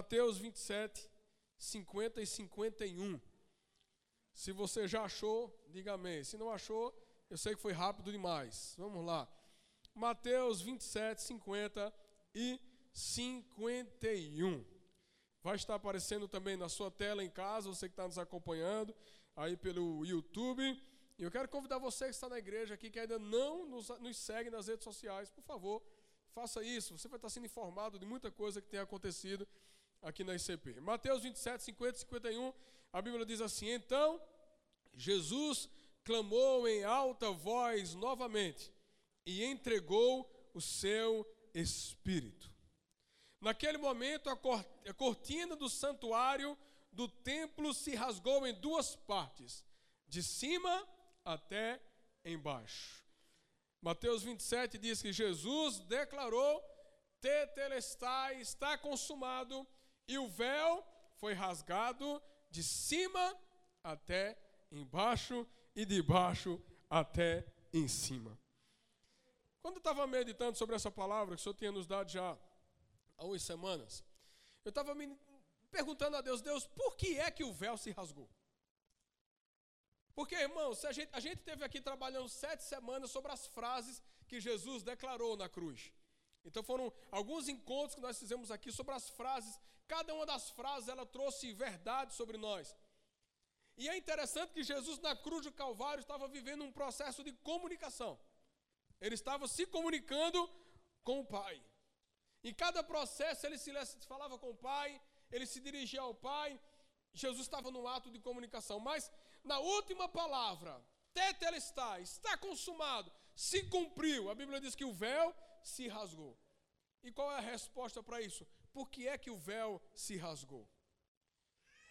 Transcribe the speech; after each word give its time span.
Mateus 0.00 0.38
27, 0.38 1.10
50 1.58 2.22
e 2.22 2.26
51. 2.26 3.20
Se 4.32 4.50
você 4.50 4.88
já 4.88 5.02
achou, 5.02 5.54
diga 5.68 5.92
amém. 5.92 6.24
Se 6.24 6.38
não 6.38 6.50
achou, 6.50 6.98
eu 7.28 7.36
sei 7.36 7.54
que 7.54 7.60
foi 7.60 7.72
rápido 7.74 8.10
demais. 8.10 8.74
Vamos 8.78 9.04
lá. 9.04 9.28
Mateus 9.94 10.62
27, 10.62 11.20
50 11.20 11.92
e 12.34 12.58
51. 12.94 14.64
Vai 15.42 15.56
estar 15.56 15.74
aparecendo 15.74 16.26
também 16.26 16.56
na 16.56 16.70
sua 16.70 16.90
tela 16.90 17.22
em 17.22 17.28
casa, 17.28 17.68
você 17.68 17.86
que 17.86 17.92
está 17.92 18.06
nos 18.06 18.16
acompanhando 18.16 18.96
aí 19.36 19.54
pelo 19.54 20.06
YouTube. 20.06 20.64
E 21.18 21.22
eu 21.22 21.30
quero 21.30 21.46
convidar 21.46 21.76
você 21.76 22.06
que 22.06 22.12
está 22.12 22.30
na 22.30 22.38
igreja 22.38 22.72
aqui, 22.72 22.90
que 22.90 22.98
ainda 22.98 23.18
não 23.18 23.66
nos, 23.66 23.90
nos 24.00 24.16
segue 24.16 24.48
nas 24.48 24.66
redes 24.66 24.84
sociais, 24.84 25.28
por 25.28 25.44
favor, 25.44 25.82
faça 26.30 26.62
isso. 26.62 26.96
Você 26.96 27.06
vai 27.06 27.18
estar 27.18 27.28
sendo 27.28 27.44
informado 27.44 27.98
de 27.98 28.06
muita 28.06 28.30
coisa 28.30 28.62
que 28.62 28.68
tem 28.68 28.80
acontecido 28.80 29.46
aqui 30.02 30.24
na 30.24 30.34
ICP. 30.34 30.80
Mateus 30.80 31.22
27, 31.22 31.62
50 31.62 31.96
e 31.96 32.00
51, 32.00 32.52
a 32.92 33.02
Bíblia 33.02 33.26
diz 33.26 33.40
assim: 33.40 33.68
Então 33.68 34.20
Jesus 34.94 35.68
clamou 36.04 36.66
em 36.66 36.84
alta 36.84 37.30
voz 37.30 37.94
novamente 37.94 38.72
e 39.26 39.44
entregou 39.44 40.28
o 40.54 40.60
seu 40.60 41.26
espírito. 41.54 42.50
Naquele 43.40 43.78
momento, 43.78 44.28
a 44.28 44.94
cortina 44.94 45.56
do 45.56 45.68
santuário 45.68 46.58
do 46.92 47.08
templo 47.08 47.72
se 47.72 47.94
rasgou 47.94 48.46
em 48.46 48.54
duas 48.54 48.96
partes, 48.96 49.64
de 50.06 50.22
cima 50.22 50.86
até 51.24 51.80
embaixo. 52.24 53.02
Mateus 53.80 54.22
27 54.22 54.76
diz 54.76 55.00
que 55.00 55.12
Jesus 55.12 55.80
declarou: 55.80 56.62
Tetelestai, 57.20 58.40
está 58.40 58.76
consumado, 58.76 59.66
e 60.10 60.18
o 60.18 60.28
véu 60.28 60.84
foi 61.18 61.32
rasgado 61.34 62.20
de 62.50 62.64
cima 62.64 63.38
até 63.82 64.36
embaixo 64.72 65.46
e 65.74 65.84
de 65.84 66.02
baixo 66.02 66.60
até 66.88 67.46
em 67.72 67.86
cima. 67.86 68.36
Quando 69.62 69.76
eu 69.76 69.78
estava 69.78 70.06
meditando 70.08 70.58
sobre 70.58 70.74
essa 70.74 70.90
palavra 70.90 71.36
que 71.36 71.40
o 71.40 71.42
Senhor 71.44 71.54
tinha 71.54 71.70
nos 71.70 71.86
dado 71.86 72.10
já 72.10 72.36
há 73.16 73.24
umas 73.24 73.42
semanas, 73.42 74.04
eu 74.64 74.70
estava 74.70 74.96
me 74.96 75.16
perguntando 75.70 76.16
a 76.16 76.20
Deus, 76.20 76.42
Deus, 76.42 76.66
por 76.66 76.96
que 76.96 77.20
é 77.20 77.30
que 77.30 77.44
o 77.44 77.52
véu 77.52 77.76
se 77.76 77.92
rasgou? 77.92 78.28
Porque, 80.12 80.34
irmãos, 80.34 80.84
a 80.84 80.92
gente, 80.92 81.10
a 81.12 81.20
gente 81.20 81.38
teve 81.38 81.64
aqui 81.64 81.80
trabalhando 81.80 82.28
sete 82.28 82.64
semanas 82.64 83.12
sobre 83.12 83.30
as 83.30 83.46
frases 83.46 84.02
que 84.26 84.40
Jesus 84.40 84.82
declarou 84.82 85.36
na 85.36 85.48
cruz. 85.48 85.92
Então 86.44 86.62
foram 86.62 86.92
alguns 87.10 87.48
encontros 87.48 87.94
que 87.94 88.00
nós 88.00 88.18
fizemos 88.18 88.50
aqui 88.50 88.72
sobre 88.72 88.94
as 88.94 89.10
frases. 89.10 89.58
Cada 89.86 90.14
uma 90.14 90.24
das 90.24 90.50
frases 90.50 90.88
ela 90.88 91.04
trouxe 91.04 91.52
verdade 91.52 92.14
sobre 92.14 92.36
nós. 92.36 92.74
E 93.76 93.88
é 93.88 93.96
interessante 93.96 94.52
que 94.52 94.62
Jesus 94.62 94.98
na 94.98 95.14
cruz 95.16 95.44
do 95.44 95.52
Calvário 95.52 96.00
estava 96.00 96.28
vivendo 96.28 96.64
um 96.64 96.72
processo 96.72 97.22
de 97.24 97.32
comunicação. 97.32 98.18
Ele 99.00 99.14
estava 99.14 99.48
se 99.48 99.66
comunicando 99.66 100.48
com 101.02 101.20
o 101.20 101.24
Pai. 101.24 101.62
Em 102.42 102.54
cada 102.54 102.82
processo 102.82 103.46
ele 103.46 103.58
se 103.58 103.72
falava 104.06 104.38
com 104.38 104.50
o 104.50 104.56
Pai, 104.56 105.00
ele 105.30 105.46
se 105.46 105.60
dirigia 105.60 106.00
ao 106.00 106.14
Pai. 106.14 106.58
Jesus 107.12 107.42
estava 107.42 107.70
no 107.70 107.86
ato 107.88 108.10
de 108.10 108.18
comunicação, 108.18 108.78
mas 108.78 109.10
na 109.42 109.58
última 109.58 110.08
palavra, 110.08 110.80
tetelestai, 111.12 112.02
está 112.02 112.36
consumado, 112.36 113.10
se 113.34 113.64
cumpriu. 113.64 114.30
A 114.30 114.34
Bíblia 114.34 114.60
diz 114.60 114.74
que 114.74 114.84
o 114.84 114.92
véu 114.92 115.34
se 115.62 115.88
rasgou. 115.88 116.36
E 117.02 117.10
qual 117.10 117.30
é 117.32 117.36
a 117.38 117.40
resposta 117.40 118.02
para 118.02 118.20
isso? 118.20 118.46
Por 118.72 118.88
que 118.88 119.08
é 119.08 119.16
que 119.18 119.30
o 119.30 119.36
véu 119.36 119.80
se 119.94 120.16
rasgou? 120.16 120.68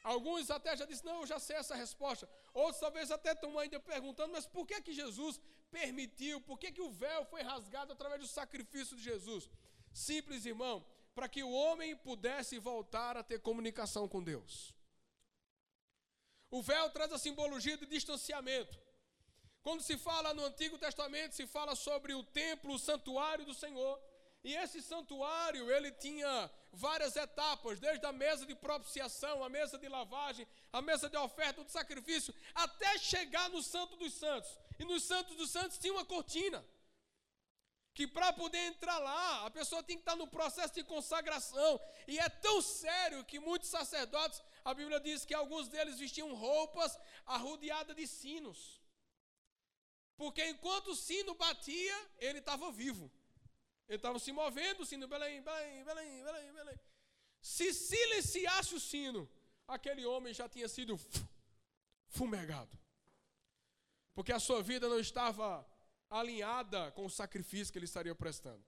Alguns 0.04 0.50
até 0.50 0.76
já 0.78 0.86
disseram, 0.86 1.14
não, 1.14 1.22
eu 1.22 1.28
já 1.28 1.40
sei 1.40 1.58
essa 1.58 1.76
resposta. 1.76 2.30
Outros 2.54 2.80
talvez 2.80 3.12
até 3.12 3.34
estão 3.34 3.58
ainda 3.60 3.80
perguntando, 3.80 4.32
mas 4.32 4.46
por 4.46 4.66
que 4.66 4.82
que 4.82 4.94
Jesus 4.94 5.40
permitiu? 5.70 6.40
Por 6.42 6.58
que 6.58 6.72
que 6.72 6.82
o 6.82 6.92
véu 6.92 7.26
foi 7.26 7.42
rasgado 7.42 7.94
através 7.94 8.22
do 8.22 8.28
sacrifício 8.28 8.96
de 8.96 9.04
Jesus? 9.04 9.50
Simples, 9.92 10.46
irmão, 10.46 10.86
para 11.14 11.28
que 11.28 11.44
o 11.44 11.52
homem 11.52 11.96
pudesse 11.96 12.58
voltar 12.60 13.18
a 13.18 13.24
ter 13.24 13.40
comunicação 13.40 14.08
com 14.08 14.24
Deus. 14.24 14.74
O 16.50 16.62
véu 16.62 16.90
traz 16.90 17.12
a 17.12 17.18
simbologia 17.18 17.78
de 17.78 17.86
distanciamento. 17.86 18.80
Quando 19.62 19.82
se 19.82 19.98
fala 19.98 20.34
no 20.34 20.46
Antigo 20.46 20.78
Testamento, 20.78 21.36
se 21.36 21.46
fala 21.46 21.76
sobre 21.76 22.14
o 22.14 22.24
templo, 22.24 22.74
o 22.74 22.80
santuário 22.80 23.46
do 23.46 23.54
Senhor. 23.54 24.00
E 24.44 24.56
esse 24.56 24.82
santuário, 24.82 25.70
ele 25.70 25.92
tinha 25.92 26.50
várias 26.72 27.16
etapas, 27.16 27.80
desde 27.80 28.06
a 28.06 28.14
mesa 28.14 28.46
de 28.46 28.56
propiciação, 28.56 29.44
a 29.44 29.50
mesa 29.50 29.78
de 29.78 29.90
lavagem, 29.90 30.48
a 30.72 30.82
mesa 30.82 31.10
de 31.10 31.18
oferta, 31.18 31.64
de 31.64 31.72
sacrifício, 31.72 32.34
até 32.56 32.98
chegar 32.98 33.50
no 33.50 33.62
Santo 33.62 33.98
dos 33.98 34.14
Santos. 34.14 34.58
E 34.78 34.86
no 34.86 34.98
Santo 35.00 35.36
dos 35.36 35.52
Santos 35.52 35.78
tinha 35.78 35.92
uma 35.92 36.06
cortina. 36.06 36.66
Que 37.94 38.08
para 38.08 38.32
poder 38.32 38.60
entrar 38.60 38.98
lá, 39.00 39.46
a 39.46 39.52
pessoa 39.52 39.84
tem 39.84 39.98
que 39.98 40.04
estar 40.04 40.16
no 40.16 40.28
processo 40.28 40.74
de 40.74 40.86
consagração. 40.86 41.82
E 42.08 42.18
é 42.18 42.30
tão 42.30 42.62
sério 42.62 43.26
que 43.26 43.42
muitos 43.42 43.68
sacerdotes, 43.68 44.42
a 44.64 44.74
Bíblia 44.74 45.02
diz 45.02 45.26
que 45.26 45.34
alguns 45.34 45.68
deles 45.68 46.00
vestiam 46.00 46.34
roupas 46.34 46.98
arrodeadas 47.26 47.94
de 47.94 48.08
sinos. 48.08 48.79
Porque 50.20 50.46
enquanto 50.54 50.88
o 50.92 50.96
sino 50.98 51.34
batia, 51.34 51.98
ele 52.18 52.40
estava 52.40 52.70
vivo. 52.70 53.10
Ele 53.88 53.96
estava 53.96 54.20
se 54.20 54.34
movendo, 54.34 54.82
o 54.82 54.86
sino, 54.86 55.08
Belém, 55.08 55.42
Belém, 55.42 55.82
Belém, 55.86 56.24
Belém, 56.26 56.52
Belém. 56.52 56.80
Se 57.42 57.74
silenciasse 57.74 58.76
o 58.76 58.82
sino, 58.82 59.22
aquele 59.66 60.06
homem 60.06 60.34
já 60.34 60.50
tinha 60.50 60.68
sido 60.68 61.00
fumegado. 62.10 62.78
Porque 64.14 64.34
a 64.34 64.42
sua 64.42 64.62
vida 64.62 64.90
não 64.90 65.00
estava 65.00 65.66
alinhada 66.10 66.92
com 66.92 67.06
o 67.06 67.10
sacrifício 67.10 67.72
que 67.72 67.80
ele 67.80 67.86
estaria 67.86 68.14
prestando. 68.14 68.64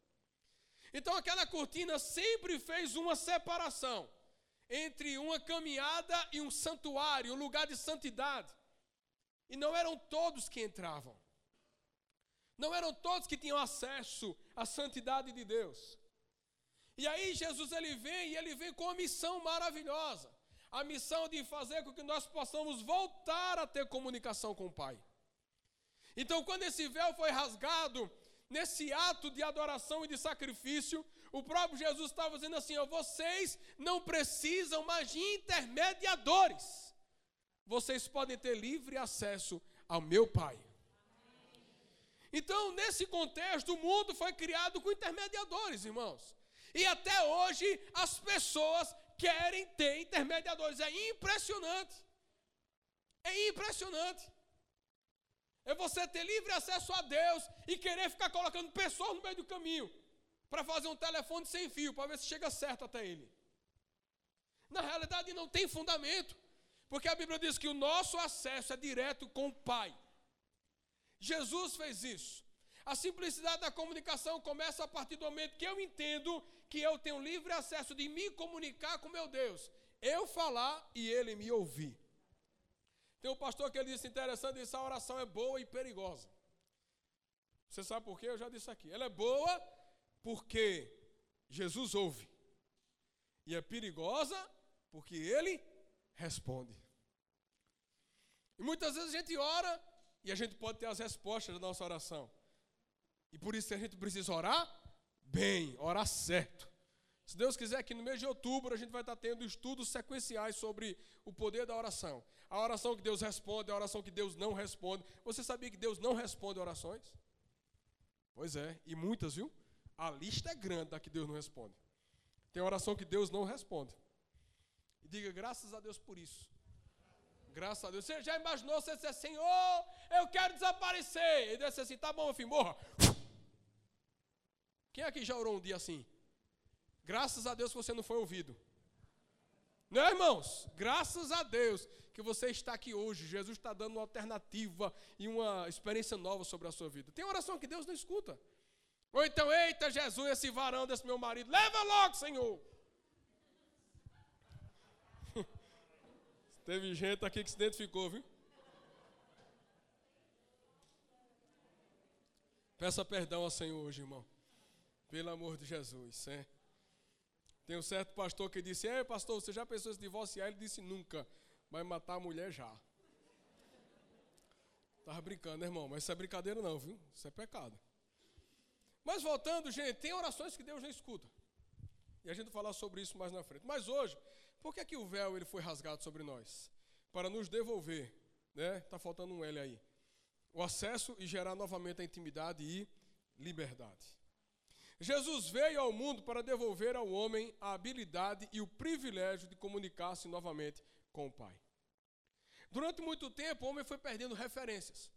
Então 0.94 1.14
aquela 1.18 1.46
cortina 1.46 2.00
sempre 2.00 2.60
fez 2.60 2.96
uma 2.96 3.14
separação 3.14 4.10
entre 4.70 5.18
uma 5.18 5.38
caminhada 5.38 6.30
e 6.32 6.40
um 6.40 6.50
santuário, 6.50 7.34
um 7.34 7.44
lugar 7.46 7.68
de 7.68 7.76
santidade. 7.76 8.54
E 9.50 9.58
não 9.58 9.76
eram 9.76 9.98
todos 9.98 10.48
que 10.48 10.64
entravam. 10.64 11.20
Não 12.62 12.76
eram 12.80 12.94
todos 13.08 13.28
que 13.30 13.42
tinham 13.44 13.58
acesso 13.58 14.28
à 14.56 14.66
santidade 14.78 15.32
de 15.38 15.44
Deus. 15.44 15.80
E 17.02 17.08
aí 17.12 17.34
Jesus 17.34 17.72
ele 17.72 17.96
vem 17.96 18.24
e 18.30 18.38
ele 18.40 18.54
vem 18.62 18.72
com 18.78 18.84
uma 18.84 18.94
missão 19.04 19.34
maravilhosa. 19.44 20.30
A 20.72 20.84
missão 20.84 21.28
de 21.28 21.44
fazer 21.44 21.84
com 21.84 21.92
que 21.98 22.04
nós 22.04 22.28
possamos 22.28 22.84
voltar 22.84 23.58
a 23.58 23.66
ter 23.66 23.88
comunicação 23.88 24.54
com 24.54 24.68
o 24.68 24.76
Pai. 24.82 24.96
Então, 26.16 26.44
quando 26.44 26.64
esse 26.70 26.88
véu 26.88 27.12
foi 27.16 27.32
rasgado, 27.32 28.02
nesse 28.48 28.94
ato 29.10 29.32
de 29.32 29.42
adoração 29.42 30.06
e 30.06 30.08
de 30.08 30.18
sacrifício, 30.28 31.04
o 31.32 31.42
próprio 31.42 31.80
Jesus 31.80 32.12
estava 32.12 32.36
dizendo 32.36 32.58
assim: 32.58 32.78
ó, 32.78 32.86
vocês 32.86 33.58
não 33.78 34.00
precisam 34.02 34.84
mais 34.84 35.10
de 35.12 35.20
intermediadores, 35.20 36.96
vocês 37.66 38.08
podem 38.08 38.38
ter 38.38 38.56
livre 38.56 38.98
acesso 38.98 39.60
ao 39.88 40.00
meu 40.00 40.28
Pai. 40.28 40.58
Então, 42.32 42.72
nesse 42.72 43.06
contexto, 43.06 43.74
o 43.74 43.78
mundo 43.78 44.16
foi 44.16 44.32
criado 44.34 44.80
com 44.80 44.92
intermediadores, 44.92 45.86
irmãos. 45.86 46.36
E 46.74 46.86
até 46.86 47.24
hoje 47.24 47.68
as 47.94 48.20
pessoas 48.20 48.96
querem 49.18 49.66
ter 49.80 50.00
intermediadores. 50.00 50.80
É 50.80 51.10
impressionante. 51.10 51.96
É 53.24 53.50
impressionante. 53.50 54.32
É 55.66 55.76
você 55.76 56.08
ter 56.08 56.24
livre 56.24 56.52
acesso 56.54 56.92
a 56.94 57.02
Deus 57.02 57.44
e 57.68 57.78
querer 57.78 58.10
ficar 58.10 58.30
colocando 58.30 58.72
pessoas 58.72 59.16
no 59.16 59.22
meio 59.22 59.36
do 59.36 59.44
caminho 59.44 59.92
para 60.50 60.64
fazer 60.64 60.88
um 60.88 60.96
telefone 60.96 61.46
sem 61.46 61.70
fio, 61.70 61.94
para 61.94 62.08
ver 62.08 62.18
se 62.18 62.26
chega 62.26 62.50
certo 62.50 62.86
até 62.86 63.06
ele. 63.06 63.32
Na 64.70 64.82
realidade, 64.82 65.34
não 65.34 65.48
tem 65.48 65.68
fundamento, 65.68 66.36
porque 66.90 67.08
a 67.08 67.16
Bíblia 67.16 67.38
diz 67.38 67.58
que 67.58 67.68
o 67.68 67.74
nosso 67.74 68.18
acesso 68.18 68.74
é 68.74 68.78
direto 68.78 69.28
com 69.30 69.48
o 69.50 69.54
Pai. 69.54 69.96
Jesus 71.22 71.76
fez 71.76 72.04
isso. 72.04 72.44
A 72.84 72.96
simplicidade 72.96 73.62
da 73.62 73.72
comunicação 73.72 74.42
começa 74.42 74.84
a 74.84 74.88
partir 74.88 75.16
do 75.16 75.26
momento 75.26 75.56
que 75.56 75.66
eu 75.66 75.80
entendo 75.80 76.44
que 76.68 76.80
eu 76.80 76.98
tenho 76.98 77.22
livre 77.22 77.54
acesso 77.54 77.94
de 77.94 78.10
me 78.10 78.32
comunicar 78.32 78.98
com 78.98 79.08
meu 79.08 79.28
Deus. 79.28 79.72
Eu 80.02 80.26
falar 80.26 80.90
e 80.96 81.08
ele 81.08 81.36
me 81.36 81.52
ouvir. 81.52 81.96
Tem 83.22 83.30
um 83.30 83.36
pastor 83.36 83.70
que 83.72 83.78
ele 83.78 83.92
disse 83.92 84.08
interessante, 84.08 84.60
essa 84.60 84.80
a 84.80 84.84
oração 84.84 85.20
é 85.20 85.26
boa 85.26 85.62
e 85.62 85.66
perigosa. 85.66 86.28
Você 87.70 87.84
sabe 87.84 88.04
por 88.04 88.20
quê? 88.20 88.28
Eu 88.28 88.38
já 88.38 88.50
disse 88.50 88.72
aqui. 88.72 88.92
Ela 88.92 89.06
é 89.06 89.10
boa 89.10 89.62
porque 90.24 90.92
Jesus 91.48 91.94
ouve. 91.94 92.28
E 93.46 93.56
é 93.56 93.62
perigosa 93.62 94.36
porque 94.90 95.16
ele 95.16 95.64
responde. 96.16 96.76
E 98.58 98.64
muitas 98.64 98.96
vezes 98.96 99.14
a 99.14 99.18
gente 99.20 99.38
ora 99.38 99.91
e 100.24 100.32
a 100.32 100.36
gente 100.36 100.56
pode 100.56 100.80
ter 100.80 100.86
as 100.86 101.00
respostas 101.00 101.54
da 101.56 101.60
nossa 101.60 101.84
oração. 101.84 102.30
E 103.32 103.38
por 103.38 103.56
isso 103.56 103.74
a 103.74 103.78
gente 103.78 103.96
precisa 103.96 104.34
orar 104.34 104.70
bem, 105.24 105.76
orar 105.80 106.06
certo. 106.06 106.70
Se 107.26 107.38
Deus 107.38 107.56
quiser 107.56 107.82
que 107.84 107.94
no 107.94 108.04
mês 108.04 108.20
de 108.20 108.26
outubro 108.26 108.74
a 108.74 108.78
gente 108.78 108.92
vai 108.92 109.02
estar 109.02 109.16
tendo 109.16 109.46
estudos 109.46 109.88
sequenciais 109.88 110.56
sobre 110.56 110.98
o 111.24 111.32
poder 111.32 111.66
da 111.66 111.76
oração. 111.76 112.24
A 112.50 112.60
oração 112.60 112.96
que 112.96 113.02
Deus 113.02 113.22
responde, 113.22 113.72
a 113.72 113.76
oração 113.76 114.04
que 114.04 114.12
Deus 114.12 114.36
não 114.36 114.52
responde. 114.52 115.06
Você 115.24 115.42
sabia 115.42 115.72
que 115.72 115.78
Deus 115.78 115.98
não 115.98 116.14
responde 116.14 116.60
orações? 116.60 117.14
Pois 118.34 118.56
é, 118.56 118.80
e 118.86 118.96
muitas, 118.96 119.36
viu? 119.36 119.52
A 119.98 120.12
lista 120.12 120.52
é 120.52 120.56
grande 120.56 120.92
da 120.92 121.00
que 121.00 121.10
Deus 121.10 121.28
não 121.28 121.36
responde. 121.36 121.74
Tem 122.52 122.62
oração 122.62 122.96
que 122.96 123.06
Deus 123.06 123.30
não 123.30 123.46
responde. 123.46 123.96
E 125.02 125.08
diga 125.08 125.32
graças 125.32 125.74
a 125.74 125.80
Deus 125.80 125.98
por 125.98 126.18
isso. 126.18 126.51
Graças 127.54 127.84
a 127.84 127.92
Deus. 127.92 128.06
Você 128.06 128.24
já 128.24 128.38
imaginou 128.38 128.80
você 128.80 128.96
dizer, 128.96 129.14
Senhor, 129.14 129.86
eu 130.20 130.28
quero 130.28 130.54
desaparecer. 130.54 131.54
E 131.54 131.58
disse 131.58 131.82
assim, 131.82 131.98
tá 131.98 132.12
bom, 132.14 132.26
meu 132.26 132.34
filho, 132.34 132.50
morra. 132.50 132.76
Quem 134.94 135.04
aqui 135.04 135.24
já 135.24 135.36
orou 135.36 135.58
um 135.58 135.62
dia 135.62 135.76
assim? 135.76 136.06
Graças 137.04 137.48
a 137.48 137.54
Deus 137.54 137.72
que 137.72 137.78
você 137.78 137.94
não 137.94 138.04
foi 138.04 138.18
ouvido. 138.18 138.56
Não, 139.90 140.02
é, 140.02 140.12
irmãos? 140.12 140.68
Graças 140.76 141.32
a 141.32 141.44
Deus 141.44 141.88
que 142.14 142.22
você 142.22 142.48
está 142.48 142.74
aqui 142.74 142.94
hoje. 142.94 143.28
Jesus 143.28 143.58
está 143.58 143.74
dando 143.74 143.94
uma 143.94 144.02
alternativa 144.02 144.94
e 145.20 145.28
uma 145.28 145.68
experiência 145.68 146.18
nova 146.18 146.44
sobre 146.44 146.68
a 146.68 146.72
sua 146.72 146.90
vida. 146.90 147.12
Tem 147.12 147.26
oração 147.26 147.60
que 147.60 147.68
Deus 147.68 147.86
não 147.86 147.94
escuta. 147.94 148.40
Ou 149.12 149.26
então, 149.26 149.52
eita 149.52 149.92
Jesus, 149.92 150.32
esse 150.32 150.50
varão 150.50 150.88
desse 150.88 151.06
meu 151.06 151.18
marido, 151.18 151.52
leva 151.52 151.84
logo, 151.84 152.16
Senhor. 152.16 152.60
Teve 156.72 156.96
gente 156.96 157.26
aqui 157.26 157.44
que 157.44 157.50
se 157.50 157.58
identificou, 157.58 158.10
viu? 158.10 158.24
Peça 162.78 163.04
perdão 163.04 163.44
ao 163.44 163.52
Senhor 163.52 163.78
hoje, 163.78 164.04
irmão. 164.04 164.26
Pelo 165.10 165.32
amor 165.32 165.58
de 165.58 165.66
Jesus, 165.66 166.30
hein? 166.30 166.48
Tem 167.68 167.76
um 167.76 167.82
certo 167.82 168.14
pastor 168.14 168.50
que 168.50 168.62
disse: 168.62 168.88
Ei, 168.88 169.04
pastor, 169.04 169.42
você 169.42 169.52
já 169.52 169.66
pensou 169.66 169.92
em 169.92 169.96
se 169.96 170.00
divorciar? 170.00 170.48
Ele 170.48 170.56
disse: 170.56 170.80
Nunca. 170.80 171.28
Mas 171.70 171.86
matar 171.86 172.14
a 172.14 172.20
mulher 172.22 172.54
já. 172.54 172.74
Estava 175.00 175.22
brincando, 175.22 175.58
né, 175.58 175.66
irmão? 175.66 175.90
Mas 175.90 176.04
isso 176.04 176.12
é 176.14 176.16
brincadeira, 176.16 176.62
não, 176.62 176.80
viu? 176.80 176.98
Isso 177.14 177.28
é 177.28 177.32
pecado. 177.32 177.78
Mas 179.04 179.22
voltando, 179.22 179.70
gente, 179.72 179.96
tem 179.96 180.14
orações 180.14 180.56
que 180.56 180.64
Deus 180.64 180.82
não 180.82 180.90
escuta. 180.90 181.28
E 182.24 182.30
a 182.30 182.34
gente 182.34 182.46
vai 182.46 182.54
falar 182.54 182.72
sobre 182.72 183.02
isso 183.02 183.18
mais 183.18 183.34
na 183.34 183.44
frente. 183.44 183.66
Mas 183.66 183.90
hoje, 183.90 184.18
por 184.62 184.74
que, 184.74 184.86
que 184.86 184.98
o 184.98 185.06
véu 185.06 185.36
ele 185.36 185.46
foi 185.46 185.62
rasgado 185.62 186.04
sobre 186.04 186.24
nós? 186.24 186.72
Para 187.12 187.30
nos 187.30 187.50
devolver, 187.50 188.14
né? 188.54 188.78
Está 188.78 188.98
faltando 189.00 189.34
um 189.34 189.44
L 189.44 189.60
aí. 189.60 189.80
O 190.54 190.62
acesso 190.62 191.16
e 191.20 191.26
gerar 191.26 191.56
novamente 191.56 192.02
a 192.02 192.06
intimidade 192.06 192.64
e 192.64 192.88
liberdade. 193.38 194.22
Jesus 195.00 195.50
veio 195.50 195.82
ao 195.82 195.92
mundo 195.92 196.22
para 196.22 196.44
devolver 196.44 196.96
ao 196.96 197.10
homem 197.10 197.54
a 197.60 197.74
habilidade 197.74 198.48
e 198.52 198.62
o 198.62 198.68
privilégio 198.68 199.48
de 199.48 199.56
comunicar-se 199.56 200.28
novamente 200.28 200.84
com 201.12 201.26
o 201.26 201.32
Pai. 201.32 201.60
Durante 202.70 203.02
muito 203.02 203.30
tempo, 203.32 203.66
o 203.66 203.70
homem 203.70 203.84
foi 203.84 203.98
perdendo 203.98 204.36
referências. 204.36 205.10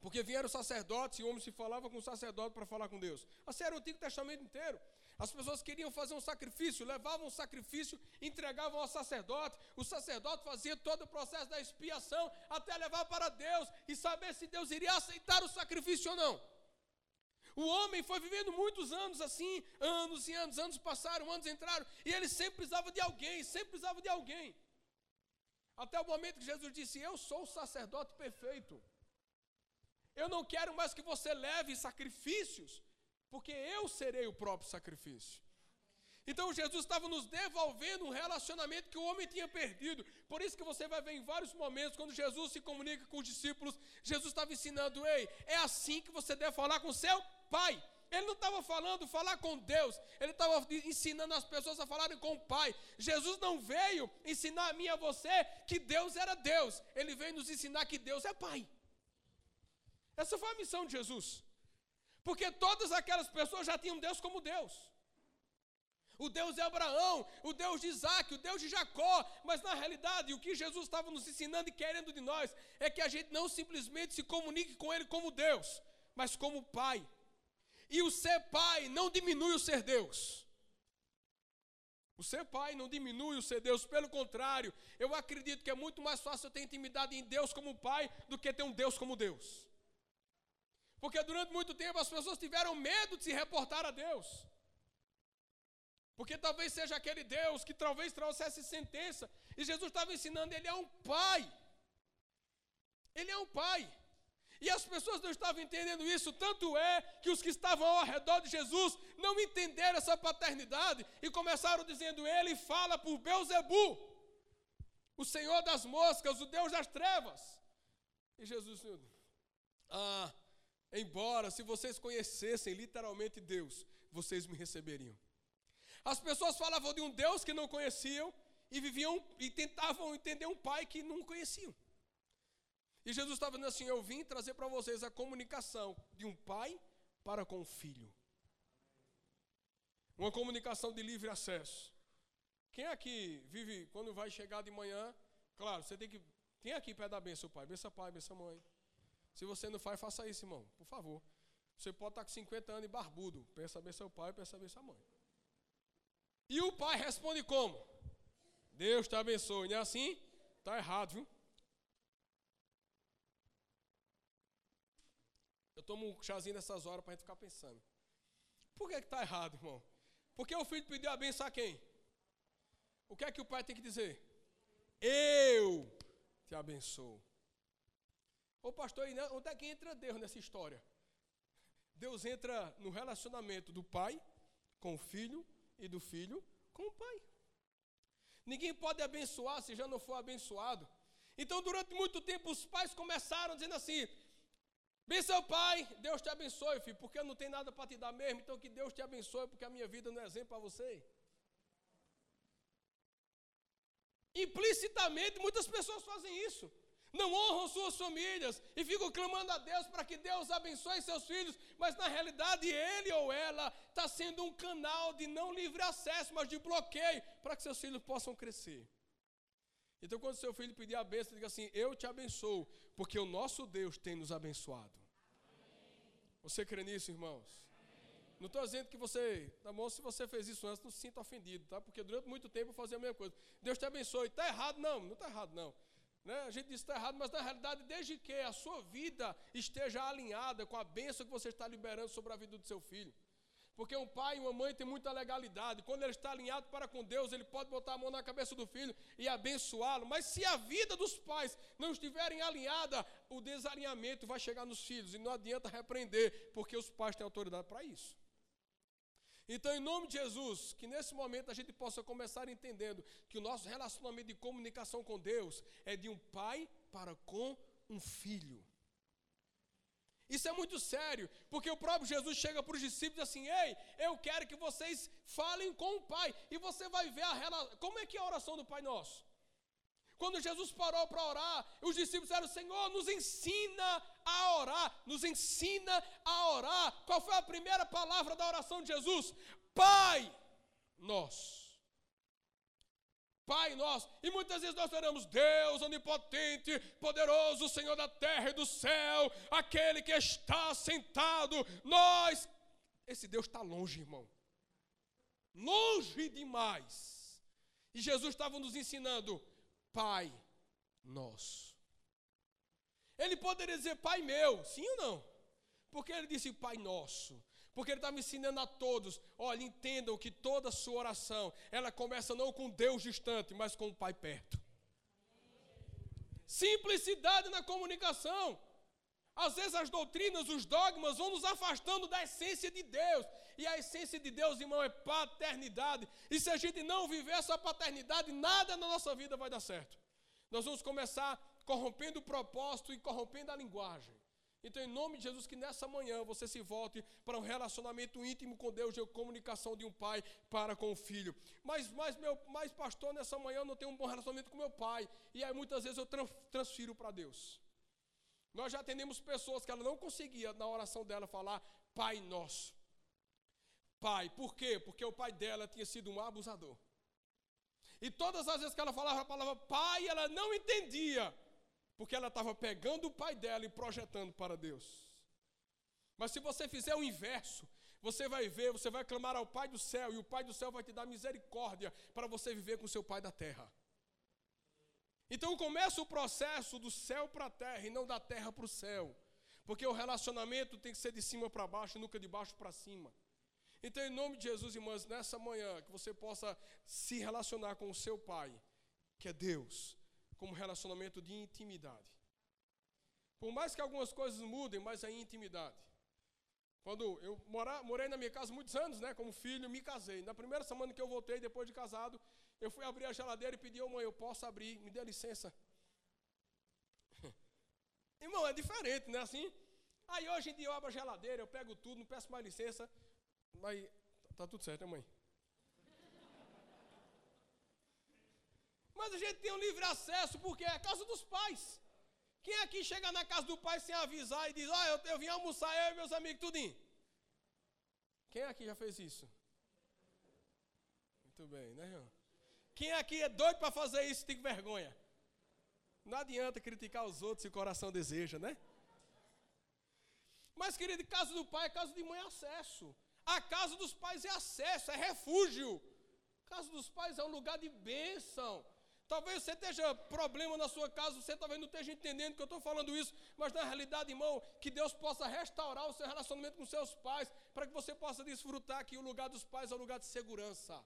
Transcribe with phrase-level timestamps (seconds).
[0.00, 3.26] Porque vieram sacerdotes e o homem se falava com o sacerdote para falar com Deus.
[3.44, 4.80] Assim era o Antigo Testamento inteiro.
[5.18, 9.58] As pessoas queriam fazer um sacrifício, levavam um sacrifício, entregavam ao sacerdote.
[9.74, 14.46] O sacerdote fazia todo o processo da expiação até levar para Deus e saber se
[14.46, 16.34] Deus iria aceitar o sacrifício ou não.
[17.54, 22.12] O homem foi vivendo muitos anos assim, anos e anos, anos passaram, anos entraram, e
[22.12, 24.54] ele sempre precisava de alguém, sempre precisava de alguém.
[25.74, 28.82] Até o momento que Jesus disse: Eu sou o sacerdote perfeito.
[30.14, 32.82] Eu não quero mais que você leve sacrifícios,
[33.30, 35.40] porque eu serei o próprio sacrifício.
[36.26, 40.04] Então Jesus estava nos devolvendo um relacionamento que o homem tinha perdido.
[40.28, 43.26] Por isso que você vai ver em vários momentos, quando Jesus se comunica com os
[43.26, 47.80] discípulos, Jesus estava ensinando, ei, é assim que você deve falar com seu Pai.
[48.10, 52.34] Ele não estava falando falar com Deus, ele estava ensinando as pessoas a falarem com
[52.34, 52.74] o Pai.
[52.98, 57.34] Jesus não veio ensinar a mim e a você que Deus era Deus, ele veio
[57.34, 58.66] nos ensinar que Deus é Pai.
[60.16, 61.42] Essa foi a missão de Jesus,
[62.26, 64.72] porque todas aquelas pessoas já tinham Deus como Deus.
[66.18, 67.16] O Deus de Abraão,
[67.48, 69.14] o Deus de Isaac, o Deus de Jacó,
[69.44, 73.00] mas na realidade o que Jesus estava nos ensinando e querendo de nós é que
[73.00, 75.80] a gente não simplesmente se comunique com Ele como Deus,
[76.16, 77.06] mas como Pai.
[77.88, 80.44] E o ser pai não diminui o ser Deus.
[82.16, 86.02] O ser pai não diminui o ser Deus, pelo contrário, eu acredito que é muito
[86.02, 89.65] mais fácil ter intimidade em Deus como pai do que ter um Deus como Deus.
[91.06, 94.26] Porque durante muito tempo as pessoas tiveram medo de se reportar a Deus.
[96.16, 99.30] Porque talvez seja aquele Deus que talvez trouxesse sentença.
[99.56, 101.42] E Jesus estava ensinando, ele é um pai.
[103.14, 103.82] Ele é um pai.
[104.60, 108.40] E as pessoas não estavam entendendo isso, tanto é que os que estavam ao redor
[108.40, 113.86] de Jesus não entenderam essa paternidade e começaram dizendo: Ele fala por Beuzebu,
[115.16, 117.40] o Senhor das moscas, o Deus das trevas.
[118.40, 118.80] E Jesus
[119.88, 120.32] Ah,
[120.98, 125.16] embora se vocês conhecessem literalmente Deus, vocês me receberiam.
[126.04, 128.32] As pessoas falavam de um Deus que não conheciam
[128.70, 131.74] e viviam e tentavam entender um pai que não conheciam.
[133.04, 136.80] E Jesus estava dizendo assim: Eu vim trazer para vocês a comunicação de um pai
[137.22, 138.12] para com o filho.
[140.16, 141.92] Uma comunicação de livre acesso.
[142.72, 145.14] Quem aqui vive, quando vai chegar de manhã,
[145.56, 146.20] claro, você tem que.
[146.60, 147.66] Quem aqui pede a benção, pai?
[147.66, 148.62] Benção pai, benção mãe.
[149.36, 151.22] Se você não faz, faça isso, irmão, por favor.
[151.76, 153.44] Você pode estar com 50 anos e barbudo.
[153.54, 154.98] Pensa bem seu pai, pensa bem sua mãe.
[156.48, 157.78] E o pai responde como?
[158.72, 159.68] Deus te abençoe.
[159.68, 160.18] Não é assim?
[160.58, 161.26] Está errado, viu?
[165.74, 167.80] Eu tomo um chazinho nessas horas para a gente ficar pensando.
[168.74, 169.82] Por que está errado, irmão?
[170.34, 171.78] Porque o filho pediu a benção a quem?
[173.06, 174.12] O que é que o pai tem que dizer?
[174.98, 175.94] Eu
[176.46, 177.22] te abençoo.
[178.68, 179.06] Ô pastor,
[179.36, 180.78] onde é que entra Deus nessa história?
[182.04, 182.54] Deus entra
[182.84, 184.14] no relacionamento do pai
[184.80, 185.40] com o filho
[185.78, 186.38] e do filho
[186.76, 187.16] com o pai.
[188.52, 190.84] Ninguém pode abençoar se já não for abençoado.
[191.42, 194.00] Então, durante muito tempo, os pais começaram dizendo assim:
[195.28, 198.58] seu pai, Deus te abençoe, filho, porque não tem nada para te dar mesmo, então
[198.58, 200.90] que Deus te abençoe, porque a minha vida não é exemplo para você.
[204.34, 206.68] Implicitamente, muitas pessoas fazem isso.
[207.16, 211.58] Não honram suas famílias e ficam clamando a Deus para que Deus abençoe seus filhos,
[211.78, 216.48] mas na realidade ele ou ela está sendo um canal de não livre acesso, mas
[216.48, 218.86] de bloqueio para que seus filhos possam crescer.
[220.02, 223.66] Então, quando seu filho pedir a bênção, diga assim: Eu te abençoo, porque o nosso
[223.66, 224.92] Deus tem nos abençoado.
[226.42, 227.66] Você crê nisso, irmãos?
[228.38, 231.18] Não estou dizendo que você, tá bom, se você fez isso antes, não se sinta
[231.20, 231.80] ofendido, tá?
[231.80, 233.34] Porque durante muito tempo eu fazia a mesma coisa.
[233.62, 234.26] Deus te abençoe.
[234.28, 234.78] Está errado?
[234.78, 235.74] Não, não está errado, não.
[236.26, 236.38] Né?
[236.42, 240.02] A gente diz que está errado, mas na realidade, desde que a sua vida esteja
[240.02, 243.14] alinhada com a bênção que você está liberando sobre a vida do seu filho.
[243.76, 245.82] Porque um pai e uma mãe têm muita legalidade.
[245.82, 248.66] Quando ele está alinhado para com Deus, ele pode botar a mão na cabeça do
[248.66, 250.06] filho e abençoá-lo.
[250.06, 255.14] Mas se a vida dos pais não estiverem alinhada, o desalinhamento vai chegar nos filhos.
[255.14, 258.16] E não adianta repreender, porque os pais têm autoridade para isso.
[259.48, 263.40] Então, em nome de Jesus, que nesse momento a gente possa começar entendendo que o
[263.40, 267.56] nosso relacionamento de comunicação com Deus é de um pai para com
[267.88, 268.64] um filho.
[270.28, 274.18] Isso é muito sério, porque o próprio Jesus chega para os discípulos assim: Ei, eu
[274.18, 277.76] quero que vocês falem com o Pai, e você vai ver a relação.
[277.76, 279.24] Como é que é a oração do Pai Nosso?
[280.18, 286.02] Quando Jesus parou para orar, os discípulos disseram: Senhor, nos ensina a orar, nos ensina
[286.24, 286.92] a orar.
[287.06, 289.32] Qual foi a primeira palavra da oração de Jesus?
[289.72, 290.30] Pai
[290.98, 291.66] nosso.
[293.46, 294.08] Pai nosso.
[294.24, 300.02] E muitas vezes nós oramos, Deus onipotente, poderoso, Senhor da terra e do céu, aquele
[300.02, 301.56] que está sentado.
[301.84, 302.48] Nós.
[303.06, 304.28] Esse Deus está longe, irmão.
[305.54, 307.40] Longe demais.
[307.94, 309.40] E Jesus estava nos ensinando
[309.92, 310.30] Pai
[311.04, 311.75] nosso.
[313.18, 315.24] Ele poderia dizer Pai meu, sim ou não?
[315.90, 317.42] Porque ele disse Pai nosso.
[317.74, 322.50] Porque ele estava ensinando a todos, olha, entendam que toda sua oração, ela começa não
[322.52, 324.58] com Deus distante, mas com o Pai perto.
[326.46, 328.58] Simplicidade na comunicação.
[329.34, 333.26] Às vezes as doutrinas, os dogmas vão nos afastando da essência de Deus.
[333.58, 336.08] E a essência de Deus, irmão, é paternidade.
[336.30, 339.98] E se a gente não viver essa paternidade, nada na nossa vida vai dar certo.
[340.50, 341.38] Nós vamos começar
[341.70, 344.14] corrompendo o propósito e corrompendo a linguagem.
[344.66, 348.56] Então, em nome de Jesus, que nessa manhã você se volte para um relacionamento íntimo
[348.56, 351.34] com Deus, de comunicação de um pai para com o filho.
[351.62, 354.70] Mas, mas, meu, mas pastor, nessa manhã eu não tenho um bom relacionamento com meu
[354.70, 355.08] pai.
[355.34, 356.06] E aí muitas vezes eu
[356.50, 357.60] transfiro para Deus.
[358.52, 361.60] Nós já atendemos pessoas que ela não conseguia, na oração dela, falar
[361.94, 362.74] Pai Nosso.
[364.00, 364.80] Pai, por quê?
[364.80, 366.76] Porque o pai dela tinha sido um abusador.
[368.00, 371.32] E todas as vezes que ela falava a palavra pai, ela não entendia,
[371.96, 375.06] porque ela estava pegando o pai dela e projetando para Deus.
[376.16, 377.68] Mas se você fizer o inverso,
[378.00, 380.70] você vai ver, você vai clamar ao Pai do céu, e o Pai do céu
[380.70, 383.70] vai te dar misericórdia para você viver com o seu Pai da terra.
[385.28, 388.68] Então começa o processo do céu para a terra e não da terra para o
[388.68, 389.14] céu.
[389.64, 393.12] Porque o relacionamento tem que ser de cima para baixo, nunca de baixo para cima.
[393.82, 397.94] Então, em nome de Jesus, irmãs, nessa manhã, que você possa se relacionar com o
[397.94, 398.54] seu Pai,
[399.18, 399.98] que é Deus,
[400.36, 402.10] como relacionamento de intimidade.
[403.40, 405.76] Por mais que algumas coisas mudem, mas é intimidade.
[406.82, 410.22] Quando eu mora, morei na minha casa muitos anos, né, como filho, me casei.
[410.22, 412.20] Na primeira semana que eu voltei, depois de casado,
[412.60, 415.52] eu fui abrir a geladeira e pedi, ô mãe, eu posso abrir, me dê licença.
[418.20, 419.18] Irmão, é diferente, né?
[419.18, 419.52] Assim.
[420.08, 422.88] Aí hoje em dia eu abro a geladeira, eu pego tudo, não peço mais licença.
[423.54, 423.84] Mas
[424.36, 425.04] tá tudo certo, né, mãe?
[428.98, 431.62] Mas a gente tem um livre acesso porque é a casa dos pais.
[432.42, 435.18] Quem aqui chega na casa do pai sem avisar e diz: Ó, oh, eu, eu
[435.22, 436.74] vim almoçar, eu e meus amigos, tudinho?
[438.30, 439.28] Quem aqui já fez isso?
[441.24, 442.10] Muito bem, né, irmão?
[442.74, 444.94] Quem aqui é doido para fazer isso tem vergonha?
[446.04, 448.56] Não adianta criticar os outros se o coração deseja, né?
[450.54, 452.94] Mas, querido, casa do pai é casa de mãe é acesso.
[453.34, 455.70] A casa dos pais é acesso, é refúgio.
[456.44, 458.64] A casa dos pais é um lugar de bênção.
[459.08, 462.60] Talvez você esteja problema na sua casa, você talvez não esteja entendendo que eu estou
[462.60, 466.92] falando isso, mas na realidade, irmão, que Deus possa restaurar o seu relacionamento com seus
[466.94, 470.06] pais, para que você possa desfrutar que o lugar dos pais é um lugar de
[470.06, 470.84] segurança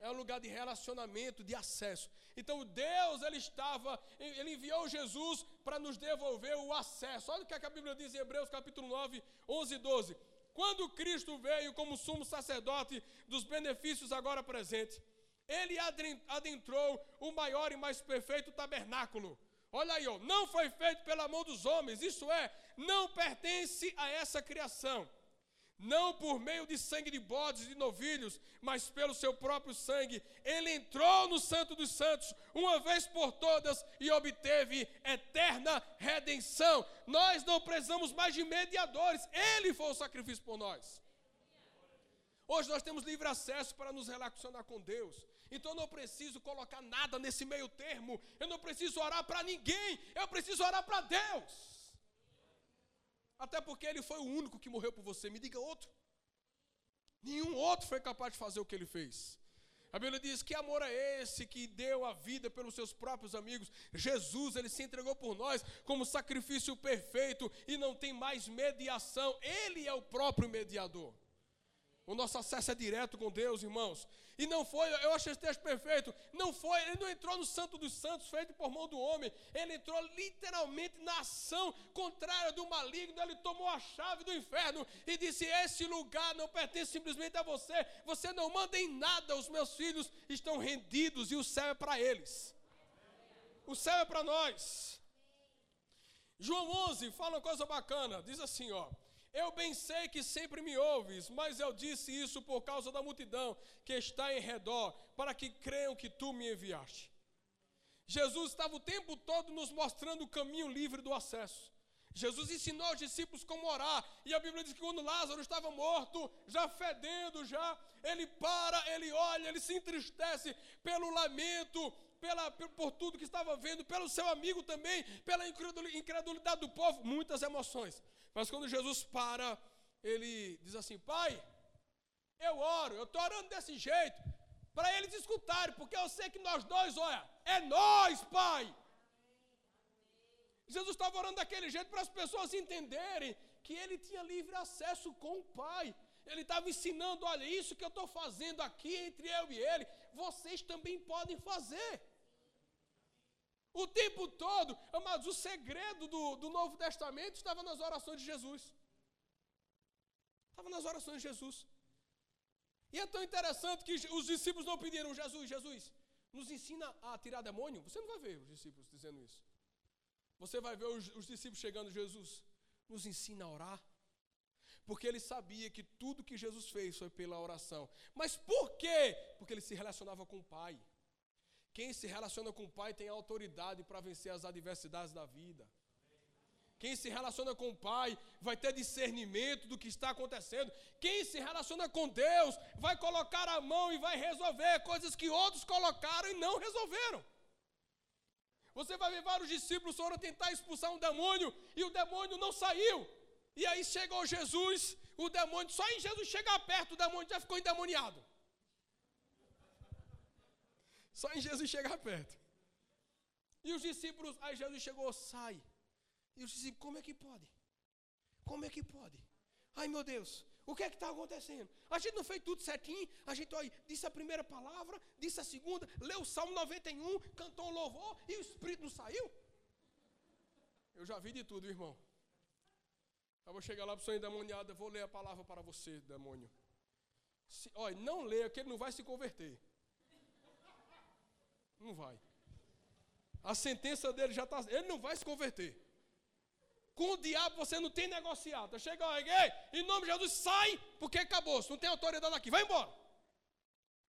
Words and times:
é 0.00 0.08
um 0.10 0.14
lugar 0.14 0.40
de 0.40 0.48
relacionamento, 0.48 1.42
de 1.42 1.54
acesso. 1.54 2.08
Então 2.36 2.64
Deus, 2.64 3.22
ele 3.22 3.36
estava, 3.36 4.00
ele 4.18 4.54
enviou 4.54 4.88
Jesus 4.88 5.44
para 5.64 5.78
nos 5.78 5.96
devolver 5.96 6.56
o 6.56 6.72
acesso. 6.72 7.32
Olha 7.32 7.42
o 7.42 7.46
que 7.46 7.54
a 7.54 7.70
Bíblia 7.70 7.94
diz 7.94 8.14
em 8.14 8.18
Hebreus 8.18 8.48
capítulo 8.48 8.86
9, 8.88 9.22
11 9.48 9.74
e 9.74 9.78
12. 9.78 10.16
Quando 10.54 10.88
Cristo 10.90 11.36
veio 11.38 11.72
como 11.72 11.96
sumo 11.96 12.24
sacerdote 12.24 13.02
dos 13.26 13.44
benefícios 13.44 14.12
agora 14.12 14.42
presentes, 14.42 15.00
ele 15.48 15.76
adentrou 16.28 17.04
o 17.20 17.32
maior 17.32 17.72
e 17.72 17.76
mais 17.76 18.00
perfeito 18.00 18.52
tabernáculo. 18.52 19.38
Olha 19.72 19.94
aí, 19.94 20.06
ó, 20.06 20.18
não 20.18 20.46
foi 20.46 20.70
feito 20.70 21.04
pela 21.04 21.28
mão 21.28 21.44
dos 21.44 21.66
homens, 21.66 22.02
isso 22.02 22.30
é, 22.30 22.50
não 22.76 23.08
pertence 23.08 23.92
a 23.96 24.08
essa 24.10 24.40
criação. 24.40 25.08
Não 25.78 26.12
por 26.14 26.40
meio 26.40 26.66
de 26.66 26.76
sangue 26.76 27.08
de 27.08 27.20
bodes 27.20 27.62
e 27.62 27.68
de 27.68 27.74
novilhos, 27.76 28.40
mas 28.60 28.90
pelo 28.90 29.14
seu 29.14 29.32
próprio 29.32 29.72
sangue. 29.72 30.20
Ele 30.44 30.72
entrou 30.72 31.28
no 31.28 31.38
Santo 31.38 31.76
dos 31.76 31.92
Santos, 31.92 32.34
uma 32.52 32.80
vez 32.80 33.06
por 33.06 33.30
todas, 33.32 33.84
e 34.00 34.10
obteve 34.10 34.88
eterna 35.04 35.80
redenção. 35.98 36.84
Nós 37.06 37.44
não 37.44 37.60
precisamos 37.60 38.12
mais 38.12 38.34
de 38.34 38.42
mediadores, 38.42 39.28
ele 39.32 39.72
foi 39.72 39.92
o 39.92 39.94
sacrifício 39.94 40.42
por 40.42 40.58
nós. 40.58 41.00
Hoje 42.48 42.68
nós 42.68 42.82
temos 42.82 43.04
livre 43.04 43.28
acesso 43.28 43.74
para 43.76 43.92
nos 43.92 44.08
relacionar 44.08 44.64
com 44.64 44.80
Deus. 44.80 45.28
Então 45.50 45.72
eu 45.72 45.76
não 45.76 45.88
preciso 45.88 46.40
colocar 46.40 46.80
nada 46.82 47.18
nesse 47.18 47.44
meio 47.44 47.68
termo. 47.68 48.20
Eu 48.38 48.48
não 48.48 48.58
preciso 48.58 49.00
orar 49.00 49.24
para 49.24 49.42
ninguém. 49.42 49.98
Eu 50.14 50.28
preciso 50.28 50.62
orar 50.62 50.84
para 50.84 51.00
Deus. 51.02 51.52
Até 53.38 53.60
porque 53.60 53.86
Ele 53.86 54.02
foi 54.02 54.18
o 54.18 54.30
único 54.40 54.58
que 54.58 54.68
morreu 54.68 54.92
por 54.92 55.02
você. 55.02 55.30
Me 55.30 55.38
diga 55.38 55.58
outro. 55.58 55.90
Nenhum 57.22 57.54
outro 57.54 57.86
foi 57.86 58.00
capaz 58.00 58.32
de 58.32 58.38
fazer 58.38 58.60
o 58.60 58.64
que 58.64 58.74
Ele 58.74 58.86
fez. 58.86 59.38
A 59.92 59.98
Bíblia 59.98 60.20
diz: 60.20 60.42
Que 60.42 60.54
amor 60.54 60.82
é 60.82 61.22
esse 61.22 61.46
que 61.46 61.66
deu 61.66 62.04
a 62.04 62.12
vida 62.12 62.50
pelos 62.50 62.74
seus 62.74 62.92
próprios 62.92 63.34
amigos? 63.34 63.70
Jesus, 63.94 64.56
ele 64.56 64.68
se 64.68 64.82
entregou 64.82 65.16
por 65.16 65.34
nós 65.34 65.64
como 65.84 66.04
sacrifício 66.04 66.76
perfeito 66.76 67.50
e 67.66 67.76
não 67.76 67.94
tem 67.94 68.12
mais 68.12 68.46
mediação, 68.46 69.38
ele 69.40 69.86
é 69.86 69.94
o 69.94 70.02
próprio 70.02 70.48
mediador. 70.48 71.14
O 72.08 72.14
nosso 72.14 72.38
acesso 72.38 72.70
é 72.70 72.74
direto 72.74 73.18
com 73.18 73.30
Deus, 73.30 73.62
irmãos. 73.62 74.08
E 74.38 74.46
não 74.46 74.64
foi, 74.64 74.88
eu 75.04 75.12
acho 75.12 75.28
esse 75.28 75.38
texto 75.38 75.60
perfeito. 75.60 76.14
Não 76.32 76.54
foi, 76.54 76.80
ele 76.82 76.96
não 76.98 77.10
entrou 77.10 77.36
no 77.36 77.44
Santo 77.44 77.76
dos 77.76 77.92
Santos 77.92 78.30
feito 78.30 78.54
por 78.54 78.70
mão 78.70 78.88
do 78.88 78.98
homem. 78.98 79.30
Ele 79.52 79.74
entrou 79.74 80.00
literalmente 80.16 80.96
na 81.02 81.20
ação 81.20 81.70
contrária 81.92 82.50
do 82.52 82.66
maligno. 82.66 83.20
Ele 83.20 83.36
tomou 83.36 83.68
a 83.68 83.78
chave 83.78 84.24
do 84.24 84.32
inferno 84.32 84.86
e 85.06 85.18
disse: 85.18 85.44
Esse 85.44 85.84
lugar 85.84 86.34
não 86.34 86.48
pertence 86.48 86.92
simplesmente 86.92 87.36
a 87.36 87.42
você. 87.42 87.86
Você 88.06 88.32
não 88.32 88.48
manda 88.48 88.78
em 88.78 88.88
nada. 88.88 89.36
Os 89.36 89.50
meus 89.50 89.74
filhos 89.74 90.10
estão 90.30 90.56
rendidos 90.56 91.30
e 91.30 91.36
o 91.36 91.44
céu 91.44 91.66
é 91.66 91.74
para 91.74 92.00
eles. 92.00 92.54
O 93.66 93.74
céu 93.76 93.98
é 93.98 94.06
para 94.06 94.22
nós. 94.22 94.98
João 96.38 96.70
11 96.88 97.10
fala 97.10 97.36
uma 97.36 97.42
coisa 97.42 97.66
bacana. 97.66 98.22
Diz 98.22 98.40
assim, 98.40 98.72
ó. 98.72 98.88
Eu 99.32 99.52
bem 99.52 99.74
sei 99.74 100.08
que 100.08 100.22
sempre 100.22 100.60
me 100.60 100.76
ouves, 100.76 101.28
mas 101.30 101.60
eu 101.60 101.72
disse 101.72 102.12
isso 102.12 102.40
por 102.42 102.62
causa 102.62 102.90
da 102.90 103.02
multidão 103.02 103.56
que 103.84 103.92
está 103.92 104.32
em 104.34 104.40
redor, 104.40 104.92
para 105.16 105.34
que 105.34 105.50
creiam 105.50 105.94
que 105.94 106.08
tu 106.08 106.32
me 106.32 106.52
enviaste. 106.52 107.12
Jesus 108.06 108.52
estava 108.52 108.74
o 108.74 108.80
tempo 108.80 109.16
todo 109.16 109.52
nos 109.52 109.70
mostrando 109.70 110.24
o 110.24 110.28
caminho 110.28 110.68
livre 110.68 111.02
do 111.02 111.12
acesso. 111.12 111.70
Jesus 112.14 112.50
ensinou 112.50 112.86
aos 112.86 112.98
discípulos 112.98 113.44
como 113.44 113.68
orar, 113.68 114.04
e 114.24 114.34
a 114.34 114.40
Bíblia 114.40 114.64
diz 114.64 114.72
que 114.72 114.80
quando 114.80 115.02
Lázaro 115.02 115.40
estava 115.40 115.70
morto, 115.70 116.30
já 116.46 116.66
fedendo, 116.68 117.44
já, 117.44 117.78
ele 118.02 118.26
para, 118.26 118.94
ele 118.94 119.12
olha, 119.12 119.48
ele 119.48 119.60
se 119.60 119.74
entristece 119.74 120.56
pelo 120.82 121.10
lamento, 121.10 121.92
pela, 122.18 122.50
por 122.50 122.90
tudo 122.92 123.18
que 123.18 123.24
estava 123.24 123.56
vendo, 123.56 123.84
pelo 123.84 124.08
seu 124.08 124.26
amigo 124.28 124.62
também, 124.62 125.04
pela 125.20 125.46
incredulidade 125.46 126.60
do 126.62 126.68
povo, 126.70 127.04
muitas 127.04 127.42
emoções. 127.42 128.02
Mas 128.38 128.50
quando 128.52 128.72
Jesus 128.76 128.98
para, 129.18 129.46
ele 130.10 130.32
diz 130.64 130.74
assim: 130.80 130.96
Pai, 131.12 131.30
eu 132.48 132.54
oro, 132.82 132.94
eu 132.94 133.06
estou 133.08 133.20
orando 133.28 133.48
desse 133.54 133.76
jeito, 133.76 134.20
para 134.76 134.88
eles 134.96 135.12
escutarem, 135.20 135.74
porque 135.78 135.96
eu 135.96 136.08
sei 136.16 136.30
que 136.34 136.38
nós 136.48 136.62
dois, 136.72 136.96
olha, 136.96 137.22
é 137.44 137.58
nós, 137.76 138.22
Pai. 138.38 138.64
Jesus 140.68 140.94
estava 140.94 141.18
orando 141.18 141.40
daquele 141.40 141.68
jeito 141.68 141.90
para 141.90 142.02
as 142.06 142.12
pessoas 142.20 142.54
entenderem 142.54 143.34
que 143.64 143.74
ele 143.82 143.98
tinha 143.98 144.22
livre 144.22 144.54
acesso 144.54 145.12
com 145.14 145.34
o 145.40 145.46
Pai. 145.62 145.86
Ele 146.24 146.42
estava 146.42 146.70
ensinando: 146.70 147.26
olha, 147.26 147.44
isso 147.60 147.74
que 147.74 147.86
eu 147.88 147.94
estou 147.94 148.06
fazendo 148.06 148.60
aqui 148.68 148.94
entre 149.06 149.28
eu 149.38 149.50
e 149.50 149.58
ele, 149.72 149.84
vocês 150.14 150.62
também 150.62 150.96
podem 151.12 151.38
fazer. 151.50 151.92
O 153.72 153.86
tempo 153.86 154.28
todo, 154.28 154.76
mas 155.04 155.26
o 155.26 155.32
segredo 155.32 156.08
do, 156.08 156.36
do 156.36 156.50
Novo 156.50 156.76
Testamento 156.76 157.36
estava 157.36 157.62
nas 157.62 157.80
orações 157.80 158.20
de 158.20 158.26
Jesus. 158.26 158.74
Estava 160.50 160.70
nas 160.70 160.84
orações 160.84 161.22
de 161.22 161.28
Jesus. 161.28 161.66
E 162.92 162.98
é 162.98 163.06
tão 163.06 163.22
interessante 163.22 163.84
que 163.84 163.94
os 164.18 164.26
discípulos 164.26 164.66
não 164.66 164.78
pediram, 164.78 165.14
Jesus, 165.14 165.48
Jesus, 165.48 165.92
nos 166.32 166.50
ensina 166.50 166.86
a 167.02 167.18
tirar 167.18 167.42
demônio. 167.42 167.82
Você 167.82 168.00
não 168.00 168.08
vai 168.08 168.18
ver 168.18 168.38
os 168.38 168.48
discípulos 168.48 168.88
dizendo 168.88 169.20
isso. 169.20 169.40
Você 170.38 170.60
vai 170.60 170.74
ver 170.76 170.86
os, 170.86 171.08
os 171.16 171.26
discípulos 171.26 171.60
chegando, 171.60 171.92
Jesus, 171.92 172.42
nos 172.88 173.04
ensina 173.06 173.44
a 173.44 173.50
orar. 173.50 173.82
Porque 174.86 175.06
ele 175.06 175.20
sabia 175.20 175.68
que 175.70 175.82
tudo 175.82 176.24
que 176.24 176.36
Jesus 176.36 176.70
fez 176.70 176.96
foi 176.96 177.10
pela 177.10 177.38
oração. 177.38 177.88
Mas 178.14 178.36
por 178.36 178.70
quê? 178.76 179.14
Porque 179.38 179.52
ele 179.52 179.60
se 179.60 179.74
relacionava 179.74 180.24
com 180.24 180.38
o 180.38 180.44
Pai. 180.44 180.80
Quem 181.78 181.92
se 181.92 182.06
relaciona 182.08 182.50
com 182.52 182.64
o 182.64 182.72
Pai 182.78 182.92
tem 182.92 183.08
autoridade 183.08 183.84
para 183.88 184.00
vencer 184.06 184.32
as 184.32 184.44
adversidades 184.44 185.12
da 185.18 185.24
vida. 185.24 185.64
Quem 186.82 186.94
se 187.00 187.08
relaciona 187.08 187.52
com 187.60 187.68
o 187.70 187.76
Pai 187.88 188.18
vai 188.46 188.56
ter 188.62 188.72
discernimento 188.72 189.68
do 189.68 189.78
que 189.78 189.86
está 189.86 190.08
acontecendo. 190.10 190.72
Quem 191.04 191.24
se 191.24 191.38
relaciona 191.48 191.88
com 191.88 192.08
Deus 192.08 192.56
vai 192.84 192.96
colocar 192.96 193.46
a 193.50 193.60
mão 193.60 193.92
e 193.92 193.98
vai 194.06 194.16
resolver 194.16 194.80
coisas 194.80 195.14
que 195.14 195.28
outros 195.42 195.62
colocaram 195.72 196.28
e 196.32 196.40
não 196.44 196.54
resolveram. 196.58 197.20
Você 198.78 198.96
vai 198.96 199.12
ver 199.12 199.22
vários 199.22 199.48
discípulos 199.48 199.94
foram 199.94 200.18
tentar 200.18 200.50
expulsar 200.50 200.90
um 200.90 200.98
demônio 200.98 201.54
e 201.76 201.84
o 201.84 201.90
demônio 201.90 202.38
não 202.38 202.50
saiu. 202.50 202.98
E 203.54 203.64
aí 203.66 203.84
chegou 203.84 204.26
Jesus, 204.26 204.96
o 205.16 205.28
demônio, 205.28 205.70
só 205.70 205.88
em 205.92 206.00
Jesus 206.00 206.26
chegar 206.26 206.58
perto, 206.72 206.94
o 206.94 207.02
demônio 207.04 207.28
já 207.28 207.38
ficou 207.38 207.56
endemoniado. 207.56 208.20
Só 211.20 211.28
em 211.36 211.40
Jesus 211.46 211.68
chegar 211.76 211.96
perto. 212.08 212.34
E 213.66 213.72
os 213.76 213.82
discípulos, 213.88 214.34
aí 214.44 214.54
Jesus 214.62 214.80
chegou, 214.86 215.12
sai. 215.12 215.56
E 216.36 216.44
os 216.44 216.50
discípulos, 216.54 216.84
como 216.84 216.98
é 216.98 217.02
que 217.06 217.14
pode? 217.26 217.48
Como 218.50 218.64
é 218.66 218.70
que 218.74 218.82
pode? 218.96 219.18
Ai 219.80 219.88
meu 219.94 220.04
Deus, 220.12 220.30
o 220.70 220.74
que 220.76 220.84
é 220.84 220.90
que 220.90 220.96
está 220.96 221.10
acontecendo? 221.10 221.68
A 221.90 221.98
gente 221.98 222.14
não 222.18 222.24
fez 222.30 222.40
tudo 222.48 222.62
certinho, 222.62 223.08
a 223.26 223.34
gente 223.38 223.52
ó, 223.54 223.60
disse 223.90 224.06
a 224.06 224.12
primeira 224.18 224.44
palavra, 224.44 225.00
disse 225.18 225.40
a 225.40 225.44
segunda, 225.44 225.88
leu 226.10 226.20
o 226.20 226.24
Salmo 226.34 226.52
91, 226.52 227.18
cantou 227.42 227.66
o 227.66 227.76
louvor 227.80 228.16
e 228.28 228.36
o 228.36 228.40
Espírito 228.40 228.82
não 228.84 228.90
saiu? 228.90 229.26
Eu 230.94 231.04
já 231.10 231.18
vi 231.18 231.32
de 231.32 231.42
tudo, 231.42 231.66
irmão. 231.74 231.96
Eu 233.46 233.52
vou 233.52 233.62
chegar 233.62 233.84
lá 233.86 233.94
para 233.96 234.02
o 234.02 234.04
senhor 234.04 234.18
endemoniado, 234.18 234.74
vou 234.82 234.88
ler 234.88 235.02
a 235.02 235.08
palavra 235.08 235.44
para 235.44 235.62
você, 235.62 236.00
demônio. 236.02 236.48
Se, 237.48 237.68
olha, 237.74 237.96
não 237.96 238.22
leia, 238.22 238.48
que 238.50 238.60
ele 238.60 238.68
não 238.68 238.78
vai 238.84 238.92
se 238.92 239.02
converter. 239.02 239.58
Não 241.78 241.94
vai. 241.94 242.18
A 243.42 243.54
sentença 243.54 244.12
dele 244.12 244.32
já 244.32 244.44
está. 244.44 244.60
Ele 244.68 244.88
não 244.88 244.98
vai 244.98 245.16
se 245.16 245.24
converter. 245.24 245.76
Com 246.94 247.12
o 247.12 247.16
diabo 247.16 247.56
você 247.56 247.78
não 247.78 247.90
tem 247.90 248.08
negociado. 248.08 248.78
Chega 248.78 249.04
alguém, 249.04 249.52
em 249.72 249.84
nome 249.84 250.06
de 250.06 250.12
Jesus, 250.12 250.32
sai, 250.32 250.76
porque 250.98 251.18
acabou. 251.18 251.64
Não 251.70 251.78
tem 251.78 251.88
autoridade 251.88 252.34
aqui, 252.34 252.50
vai 252.50 252.62
embora. 252.62 252.92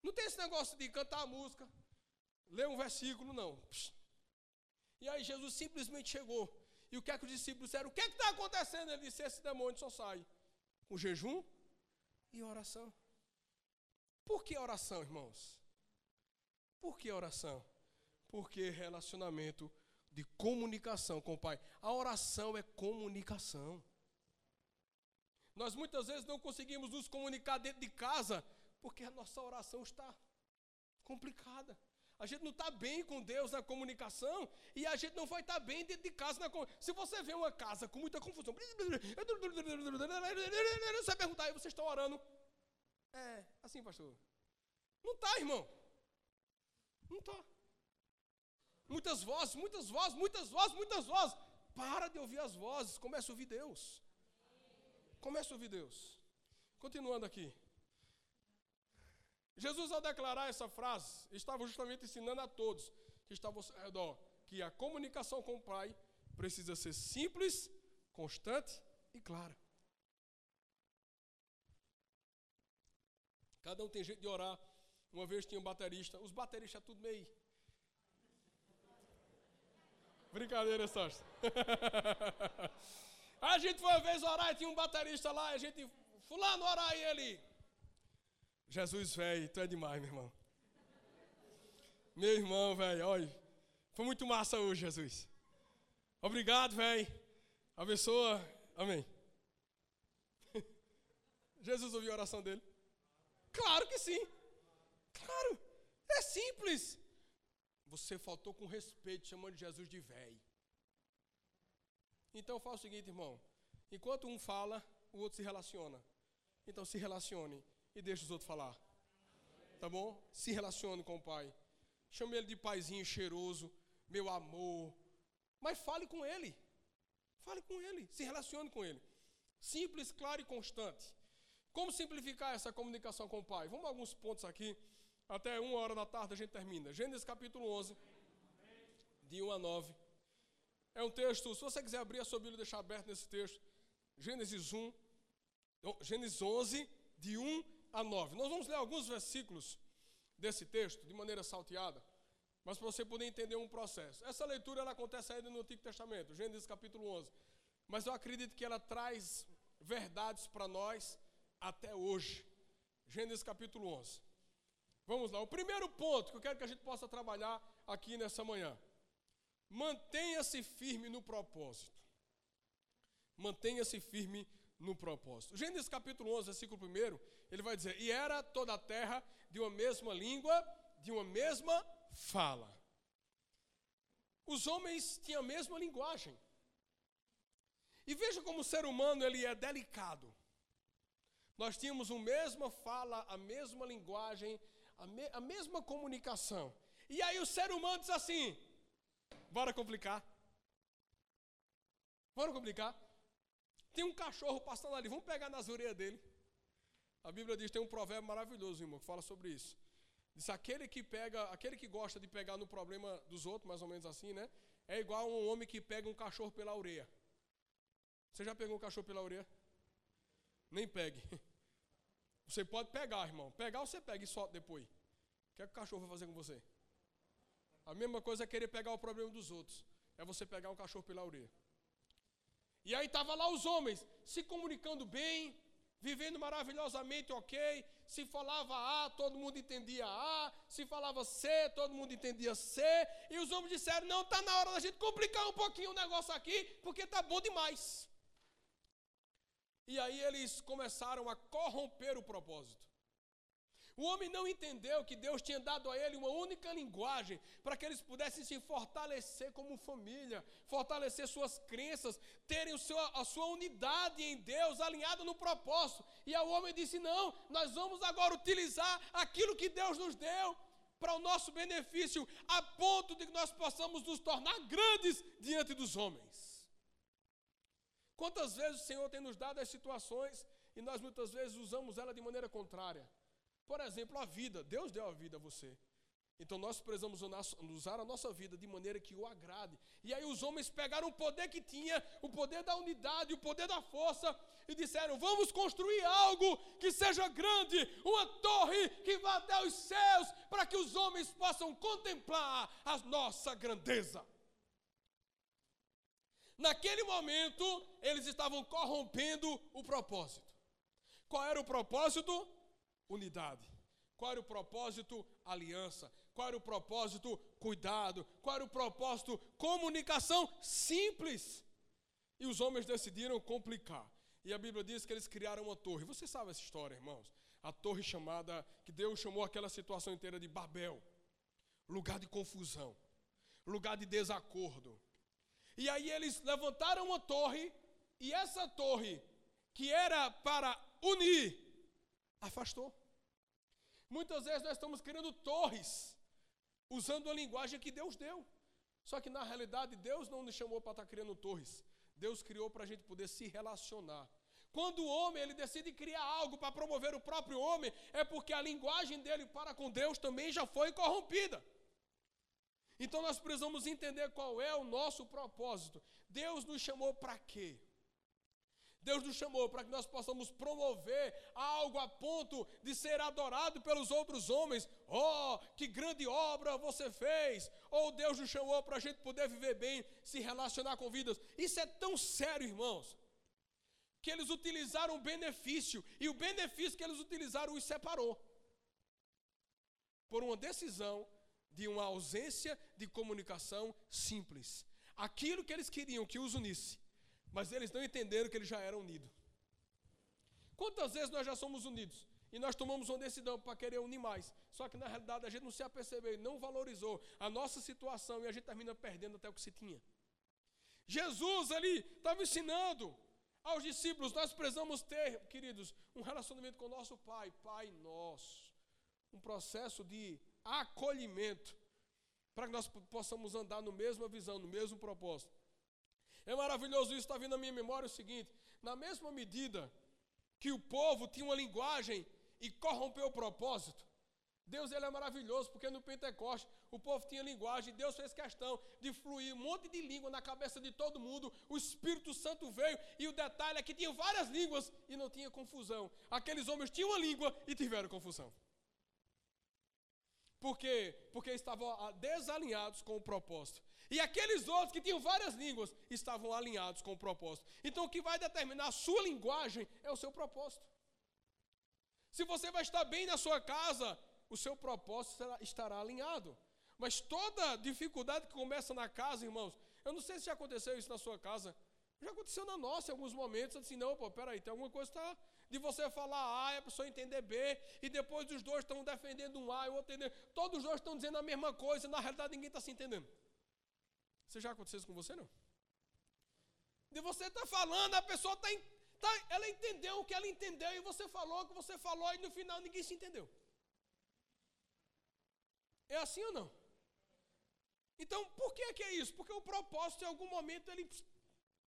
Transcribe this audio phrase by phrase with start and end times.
[0.01, 1.69] Não tem esse negócio de cantar a música,
[2.49, 3.62] ler um versículo, não.
[5.01, 6.51] E aí Jesus simplesmente chegou.
[6.91, 7.89] E o que é que os discípulos disseram?
[7.89, 8.91] O que é que está acontecendo?
[8.91, 10.25] Ele disse: esse demônio só sai
[10.88, 11.43] com jejum
[12.34, 12.91] e oração.
[14.25, 15.59] Por que oração, irmãos?
[16.80, 17.63] Por que oração?
[18.28, 19.72] Porque relacionamento
[20.12, 21.60] de comunicação com o Pai.
[21.82, 23.84] A oração é comunicação.
[25.56, 28.44] Nós muitas vezes não conseguimos nos comunicar dentro de casa
[28.82, 30.15] porque a nossa oração está
[31.04, 31.78] complicada.
[32.18, 35.54] A gente não está bem com Deus na comunicação e a gente não vai estar
[35.56, 36.39] tá bem dentro de casa.
[36.39, 38.54] Na, se você vê uma casa com muita confusão,
[41.04, 42.20] você perguntar, aí vocês estão orando?
[43.13, 44.13] É, assim, pastor.
[45.02, 45.65] Não está, irmão.
[47.19, 47.45] Não está.
[48.88, 51.38] Muitas vozes, muitas vozes, muitas vozes, muitas vozes.
[51.75, 54.01] Para de ouvir as vozes, comece a ouvir Deus.
[55.19, 56.19] Comece a ouvir Deus.
[56.79, 57.53] Continuando aqui.
[59.58, 62.91] Jesus, ao declarar essa frase, estava justamente ensinando a todos
[63.27, 65.95] que estavam ao redor que a comunicação com o Pai
[66.36, 67.69] precisa ser simples,
[68.13, 68.82] constante
[69.13, 69.55] e clara.
[73.62, 74.58] Cada um tem jeito de orar.
[75.12, 77.28] Uma vez tinha um baterista, os bateristas tudo meio.
[80.32, 81.26] Brincadeira, Sócio.
[83.41, 85.89] a gente foi uma vez orar e tinha um baterista lá, a gente,
[86.28, 87.39] fulano, orar e ele.
[88.67, 90.32] Jesus, velho, tu é demais, meu irmão.
[92.15, 93.41] Meu irmão, velho, olha,
[93.93, 95.28] foi muito massa hoje, Jesus.
[96.22, 97.08] Obrigado, velho.
[97.76, 98.45] Abençoa.
[98.76, 99.04] Amém.
[101.62, 102.62] Jesus ouviu a oração dele?
[103.52, 104.19] Claro que sim.
[105.25, 105.60] Claro.
[106.12, 106.99] É simples.
[107.86, 110.39] Você faltou com respeito, chamando Jesus de velho.
[112.34, 113.41] Então faz o seguinte, irmão.
[113.91, 114.77] Enquanto um fala,
[115.12, 116.03] o outro se relaciona.
[116.67, 117.63] Então se relacione
[117.95, 118.77] e deixe os outros falar.
[119.79, 120.21] Tá bom?
[120.32, 121.53] Se relacione com o Pai.
[122.12, 123.71] Chame ele de paizinho cheiroso,
[124.08, 124.93] meu amor.
[125.60, 126.55] Mas fale com ele.
[127.41, 129.01] Fale com ele, se relacione com ele.
[129.60, 131.15] Simples, claro e constante.
[131.71, 133.67] Como simplificar essa comunicação com o Pai?
[133.67, 134.77] Vamos a alguns pontos aqui.
[135.30, 136.92] Até uma hora da tarde a gente termina.
[136.92, 137.96] Gênesis capítulo 11,
[139.28, 139.96] de 1 a 9.
[140.96, 143.62] É um texto, se você quiser abrir a sua Bíblia e deixar aberto nesse texto,
[144.18, 144.92] Gênesis 1,
[146.02, 146.89] Gênesis 11,
[147.20, 147.63] de 1
[147.94, 148.36] a 9.
[148.36, 149.78] Nós vamos ler alguns versículos
[150.36, 152.04] desse texto de maneira salteada,
[152.63, 154.26] mas para você poder entender um processo.
[154.26, 157.32] Essa leitura ela acontece ainda no Antigo Testamento, Gênesis capítulo 11.
[157.88, 159.46] Mas eu acredito que ela traz
[159.80, 161.20] verdades para nós
[161.62, 162.44] até hoje.
[163.08, 164.29] Gênesis capítulo 11.
[165.12, 165.39] Vamos lá.
[165.41, 167.56] O primeiro ponto que eu quero que a gente possa trabalhar
[167.88, 168.80] aqui nessa manhã.
[169.67, 171.98] Mantenha-se firme no propósito.
[173.36, 175.58] Mantenha-se firme no propósito.
[175.58, 177.19] Gênesis capítulo 11, versículo 1,
[177.50, 180.56] ele vai dizer: E era toda a terra de uma mesma língua,
[181.02, 181.76] de uma mesma
[182.13, 182.72] fala.
[184.45, 186.39] Os homens tinham a mesma linguagem.
[188.06, 190.32] E veja como o ser humano ele é delicado.
[191.58, 194.60] Nós tínhamos a mesma fala, a mesma linguagem,
[194.99, 196.73] a, me, a mesma comunicação.
[197.09, 198.55] E aí o ser humano diz assim:
[199.49, 200.23] bora complicar.
[202.35, 202.95] Bora complicar.
[203.93, 206.19] Tem um cachorro passando ali, vamos pegar nas orelhas dele.
[207.23, 209.77] A Bíblia diz, tem um provérbio maravilhoso, irmão, que fala sobre isso.
[210.35, 213.88] Diz, aquele que pega, aquele que gosta de pegar no problema dos outros, mais ou
[213.88, 214.49] menos assim, né?
[214.88, 217.07] É igual a um homem que pega um cachorro pela orelha.
[218.31, 219.45] Você já pegou um cachorro pela orelha?
[220.71, 221.21] Nem pegue.
[222.49, 223.51] Você pode pegar, irmão.
[223.63, 224.88] Pegar você pega e solta depois.
[225.51, 226.57] O que, é que o cachorro vai fazer com você?
[227.85, 229.85] A mesma coisa é querer pegar o problema dos outros.
[230.17, 231.51] É você pegar um cachorro pela orelha.
[232.83, 235.55] E aí estavam lá os homens se comunicando bem,
[236.01, 237.85] vivendo maravilhosamente ok.
[238.15, 240.51] Se falava A, todo mundo entendia A.
[240.67, 242.81] Se falava C, todo mundo entendia C.
[243.29, 246.33] E os homens disseram: não, está na hora da gente complicar um pouquinho o negócio
[246.33, 248.09] aqui, porque está bom demais.
[249.93, 252.89] E aí eles começaram a corromper o propósito.
[253.97, 257.86] O homem não entendeu que Deus tinha dado a ele uma única linguagem para que
[257.88, 264.38] eles pudessem se fortalecer como família, fortalecer suas crenças, terem seu, a sua unidade em
[264.38, 266.06] Deus alinhada no propósito.
[266.23, 270.56] E o homem disse: Não, nós vamos agora utilizar aquilo que Deus nos deu
[270.99, 275.97] para o nosso benefício, a ponto de que nós possamos nos tornar grandes diante dos
[275.97, 276.48] homens.
[278.21, 282.13] Quantas vezes o Senhor tem nos dado as situações e nós muitas vezes usamos ela
[282.13, 283.05] de maneira contrária?
[283.65, 284.63] Por exemplo, a vida.
[284.75, 285.71] Deus deu a vida a você.
[286.41, 287.21] Então nós precisamos
[287.77, 289.77] usar a nossa vida de maneira que o agrade.
[290.03, 293.67] E aí os homens pegaram o poder que tinha, o poder da unidade, o poder
[293.67, 294.29] da força,
[294.67, 300.27] e disseram: vamos construir algo que seja grande, uma torre que vá até os céus,
[300.49, 304.25] para que os homens possam contemplar a nossa grandeza.
[306.60, 307.65] Naquele momento,
[308.02, 310.48] eles estavam corrompendo o propósito.
[311.28, 312.34] Qual era o propósito?
[313.10, 313.67] unidade.
[314.15, 315.26] Qual era o propósito?
[315.43, 316.12] Aliança.
[316.36, 317.38] Qual era o propósito?
[317.60, 318.26] Cuidado.
[318.41, 319.38] Qual era o propósito?
[319.58, 321.65] Comunicação simples.
[322.39, 324.08] E os homens decidiram complicar.
[324.43, 326.06] E a Bíblia diz que eles criaram uma torre.
[326.06, 327.34] Você sabe essa história, irmãos?
[327.63, 331.02] A torre chamada, que Deus chamou aquela situação inteira de Babel
[331.89, 332.95] lugar de confusão,
[333.65, 335.02] lugar de desacordo.
[335.82, 337.63] E aí eles levantaram uma torre,
[338.20, 339.13] e essa torre,
[339.74, 341.46] que era para unir,
[342.48, 342.89] afastou.
[344.10, 345.89] Muitas vezes nós estamos criando torres,
[346.89, 348.38] usando a linguagem que Deus deu.
[349.06, 351.72] Só que na realidade Deus não nos chamou para estar criando torres.
[352.18, 354.28] Deus criou para a gente poder se relacionar.
[354.74, 358.62] Quando o homem ele decide criar algo para promover o próprio homem, é porque a
[358.62, 361.63] linguagem dele para com Deus também já foi corrompida.
[362.99, 366.03] Então nós precisamos entender qual é o nosso propósito.
[366.29, 367.79] Deus nos chamou para quê?
[369.01, 374.12] Deus nos chamou para que nós possamos promover algo a ponto de ser adorado pelos
[374.12, 374.88] outros homens.
[375.07, 377.71] Oh, que grande obra você fez!
[377.89, 381.41] Ou Deus nos chamou para a gente poder viver bem, se relacionar com vidas.
[381.57, 383.17] Isso é tão sério, irmãos,
[384.21, 388.38] que eles utilizaram o benefício, e o benefício que eles utilizaram os separou.
[390.29, 391.25] Por uma decisão
[391.71, 394.86] de uma ausência de comunicação simples.
[395.15, 396.97] Aquilo que eles queriam que os unisse,
[397.51, 399.32] mas eles não entenderam que eles já eram unidos.
[400.75, 404.53] Quantas vezes nós já somos unidos e nós tomamos uma decisão para querer unir mais,
[404.71, 408.47] só que na realidade a gente não se apercebeu, não valorizou a nossa situação e
[408.47, 410.01] a gente termina perdendo até o que se tinha.
[411.05, 413.15] Jesus ali estava ensinando
[413.63, 418.71] aos discípulos: nós precisamos ter, queridos, um relacionamento com o nosso Pai, Pai nosso,
[419.34, 420.39] um processo de
[420.79, 421.75] acolhimento,
[422.53, 425.53] para que nós possamos andar no mesma visão, no mesmo propósito.
[426.45, 428.51] É maravilhoso isso, está vindo na minha memória o seguinte:
[428.82, 429.91] na mesma medida
[430.60, 432.25] que o povo tinha uma linguagem
[432.60, 434.05] e corrompeu o propósito,
[434.65, 439.12] Deus ele é maravilhoso, porque no Pentecoste o povo tinha linguagem, Deus fez questão de
[439.13, 443.27] fluir um monte de língua na cabeça de todo mundo, o Espírito Santo veio, e
[443.27, 446.12] o detalhe é que tinha várias línguas e não tinha confusão.
[446.29, 448.53] Aqueles homens tinham uma língua e tiveram confusão.
[450.60, 451.15] Por quê?
[451.32, 453.82] Porque estavam desalinhados com o propósito.
[454.12, 457.67] E aqueles outros que tinham várias línguas estavam alinhados com o propósito.
[457.84, 460.86] Então o que vai determinar a sua linguagem é o seu propósito.
[462.32, 464.17] Se você vai estar bem na sua casa,
[464.50, 466.58] o seu propósito será, estará alinhado.
[466.98, 471.10] Mas toda dificuldade que começa na casa, irmãos, eu não sei se já aconteceu isso
[471.10, 471.76] na sua casa,
[472.22, 475.17] já aconteceu na nossa em alguns momentos, assim, não, pô, peraí, tem alguma coisa que
[475.17, 475.38] está
[475.69, 477.55] de você falar A e a pessoa entender B,
[478.01, 480.36] e depois os dois estão defendendo um A e o outro entendendo.
[480.53, 483.27] Todos os dois estão dizendo a mesma coisa, e na realidade ninguém está se entendendo.
[484.47, 485.47] Você já aconteceu isso com você, não?
[487.12, 488.69] De você estar tá falando, a pessoa está.
[489.19, 492.38] Tá, ela entendeu o que ela entendeu, e você falou o que você falou, e
[492.39, 493.47] no final ninguém se entendeu.
[496.08, 496.71] É assim ou não?
[498.17, 499.34] Então, por que, que é isso?
[499.34, 501.10] Porque o propósito, em algum momento, ele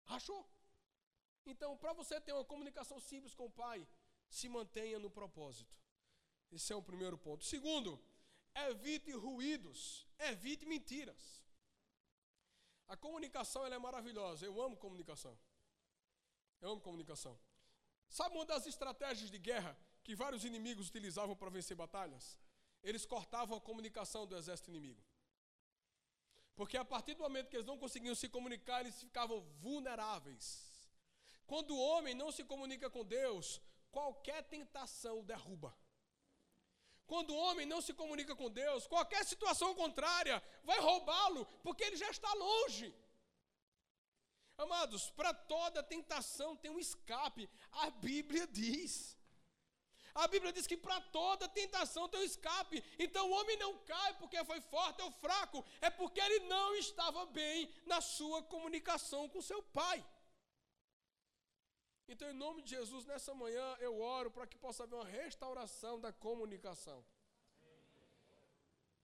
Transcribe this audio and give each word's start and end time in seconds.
rachou. 0.04 0.40
Então, 1.52 1.76
para 1.76 1.92
você 1.92 2.20
ter 2.20 2.32
uma 2.32 2.44
comunicação 2.44 2.98
simples 3.00 3.34
com 3.34 3.46
o 3.46 3.50
Pai, 3.50 3.86
se 4.28 4.48
mantenha 4.48 4.98
no 4.98 5.10
propósito. 5.10 5.76
Esse 6.52 6.72
é 6.72 6.76
o 6.76 6.82
primeiro 6.82 7.18
ponto. 7.18 7.44
Segundo, 7.44 8.00
evite 8.54 9.10
ruídos, 9.12 10.06
evite 10.18 10.64
mentiras. 10.64 11.44
A 12.86 12.96
comunicação 12.96 13.66
é 13.66 13.78
maravilhosa. 13.78 14.46
Eu 14.46 14.60
amo 14.60 14.76
comunicação. 14.76 15.38
Eu 16.60 16.70
amo 16.70 16.80
comunicação. 16.80 17.38
Sabe 18.08 18.36
uma 18.36 18.44
das 18.44 18.66
estratégias 18.66 19.30
de 19.30 19.38
guerra 19.38 19.76
que 20.04 20.14
vários 20.14 20.44
inimigos 20.44 20.88
utilizavam 20.88 21.36
para 21.36 21.50
vencer 21.50 21.76
batalhas? 21.76 22.38
Eles 22.82 23.06
cortavam 23.06 23.56
a 23.56 23.60
comunicação 23.60 24.26
do 24.26 24.36
exército 24.36 24.70
inimigo. 24.70 25.02
Porque 26.56 26.76
a 26.76 26.84
partir 26.84 27.14
do 27.14 27.22
momento 27.22 27.48
que 27.48 27.56
eles 27.56 27.66
não 27.66 27.78
conseguiam 27.78 28.14
se 28.14 28.28
comunicar, 28.28 28.80
eles 28.80 29.00
ficavam 29.00 29.40
vulneráveis. 29.60 30.69
Quando 31.50 31.72
o 31.74 31.82
homem 31.90 32.14
não 32.14 32.30
se 32.30 32.44
comunica 32.50 32.88
com 32.88 33.04
Deus, 33.04 33.60
qualquer 33.90 34.40
tentação 34.44 35.24
derruba. 35.30 35.70
Quando 37.08 37.30
o 37.30 37.40
homem 37.44 37.66
não 37.66 37.80
se 37.86 37.92
comunica 37.92 38.36
com 38.40 38.48
Deus, 38.48 38.86
qualquer 38.86 39.24
situação 39.24 39.74
contrária 39.74 40.36
vai 40.62 40.78
roubá-lo, 40.78 41.44
porque 41.64 41.82
ele 41.82 41.96
já 41.96 42.08
está 42.08 42.32
longe. 42.34 42.94
Amados, 44.56 45.10
para 45.10 45.34
toda 45.34 45.82
tentação 45.82 46.56
tem 46.56 46.70
um 46.70 46.78
escape. 46.78 47.50
A 47.72 47.90
Bíblia 47.90 48.46
diz. 48.46 49.18
A 50.14 50.28
Bíblia 50.28 50.52
diz 50.52 50.68
que 50.68 50.76
para 50.76 51.00
toda 51.18 51.48
tentação 51.48 52.08
tem 52.08 52.20
um 52.20 52.30
escape. 52.32 52.84
Então 52.96 53.28
o 53.28 53.34
homem 53.40 53.56
não 53.56 53.76
cai 53.78 54.16
porque 54.18 54.44
foi 54.44 54.60
forte 54.60 55.02
ou 55.02 55.10
fraco, 55.10 55.64
é 55.80 55.90
porque 55.90 56.20
ele 56.20 56.40
não 56.54 56.76
estava 56.76 57.26
bem 57.26 57.68
na 57.86 58.00
sua 58.00 58.40
comunicação 58.40 59.28
com 59.28 59.42
seu 59.42 59.60
pai. 59.64 59.98
Então, 62.12 62.28
em 62.28 62.38
nome 62.44 62.60
de 62.64 62.70
Jesus, 62.76 63.04
nessa 63.10 63.32
manhã 63.42 63.66
eu 63.86 64.00
oro 64.00 64.30
para 64.36 64.46
que 64.50 64.58
possa 64.58 64.82
haver 64.82 64.96
uma 64.96 65.10
restauração 65.22 65.94
da 66.04 66.12
comunicação. 66.12 66.98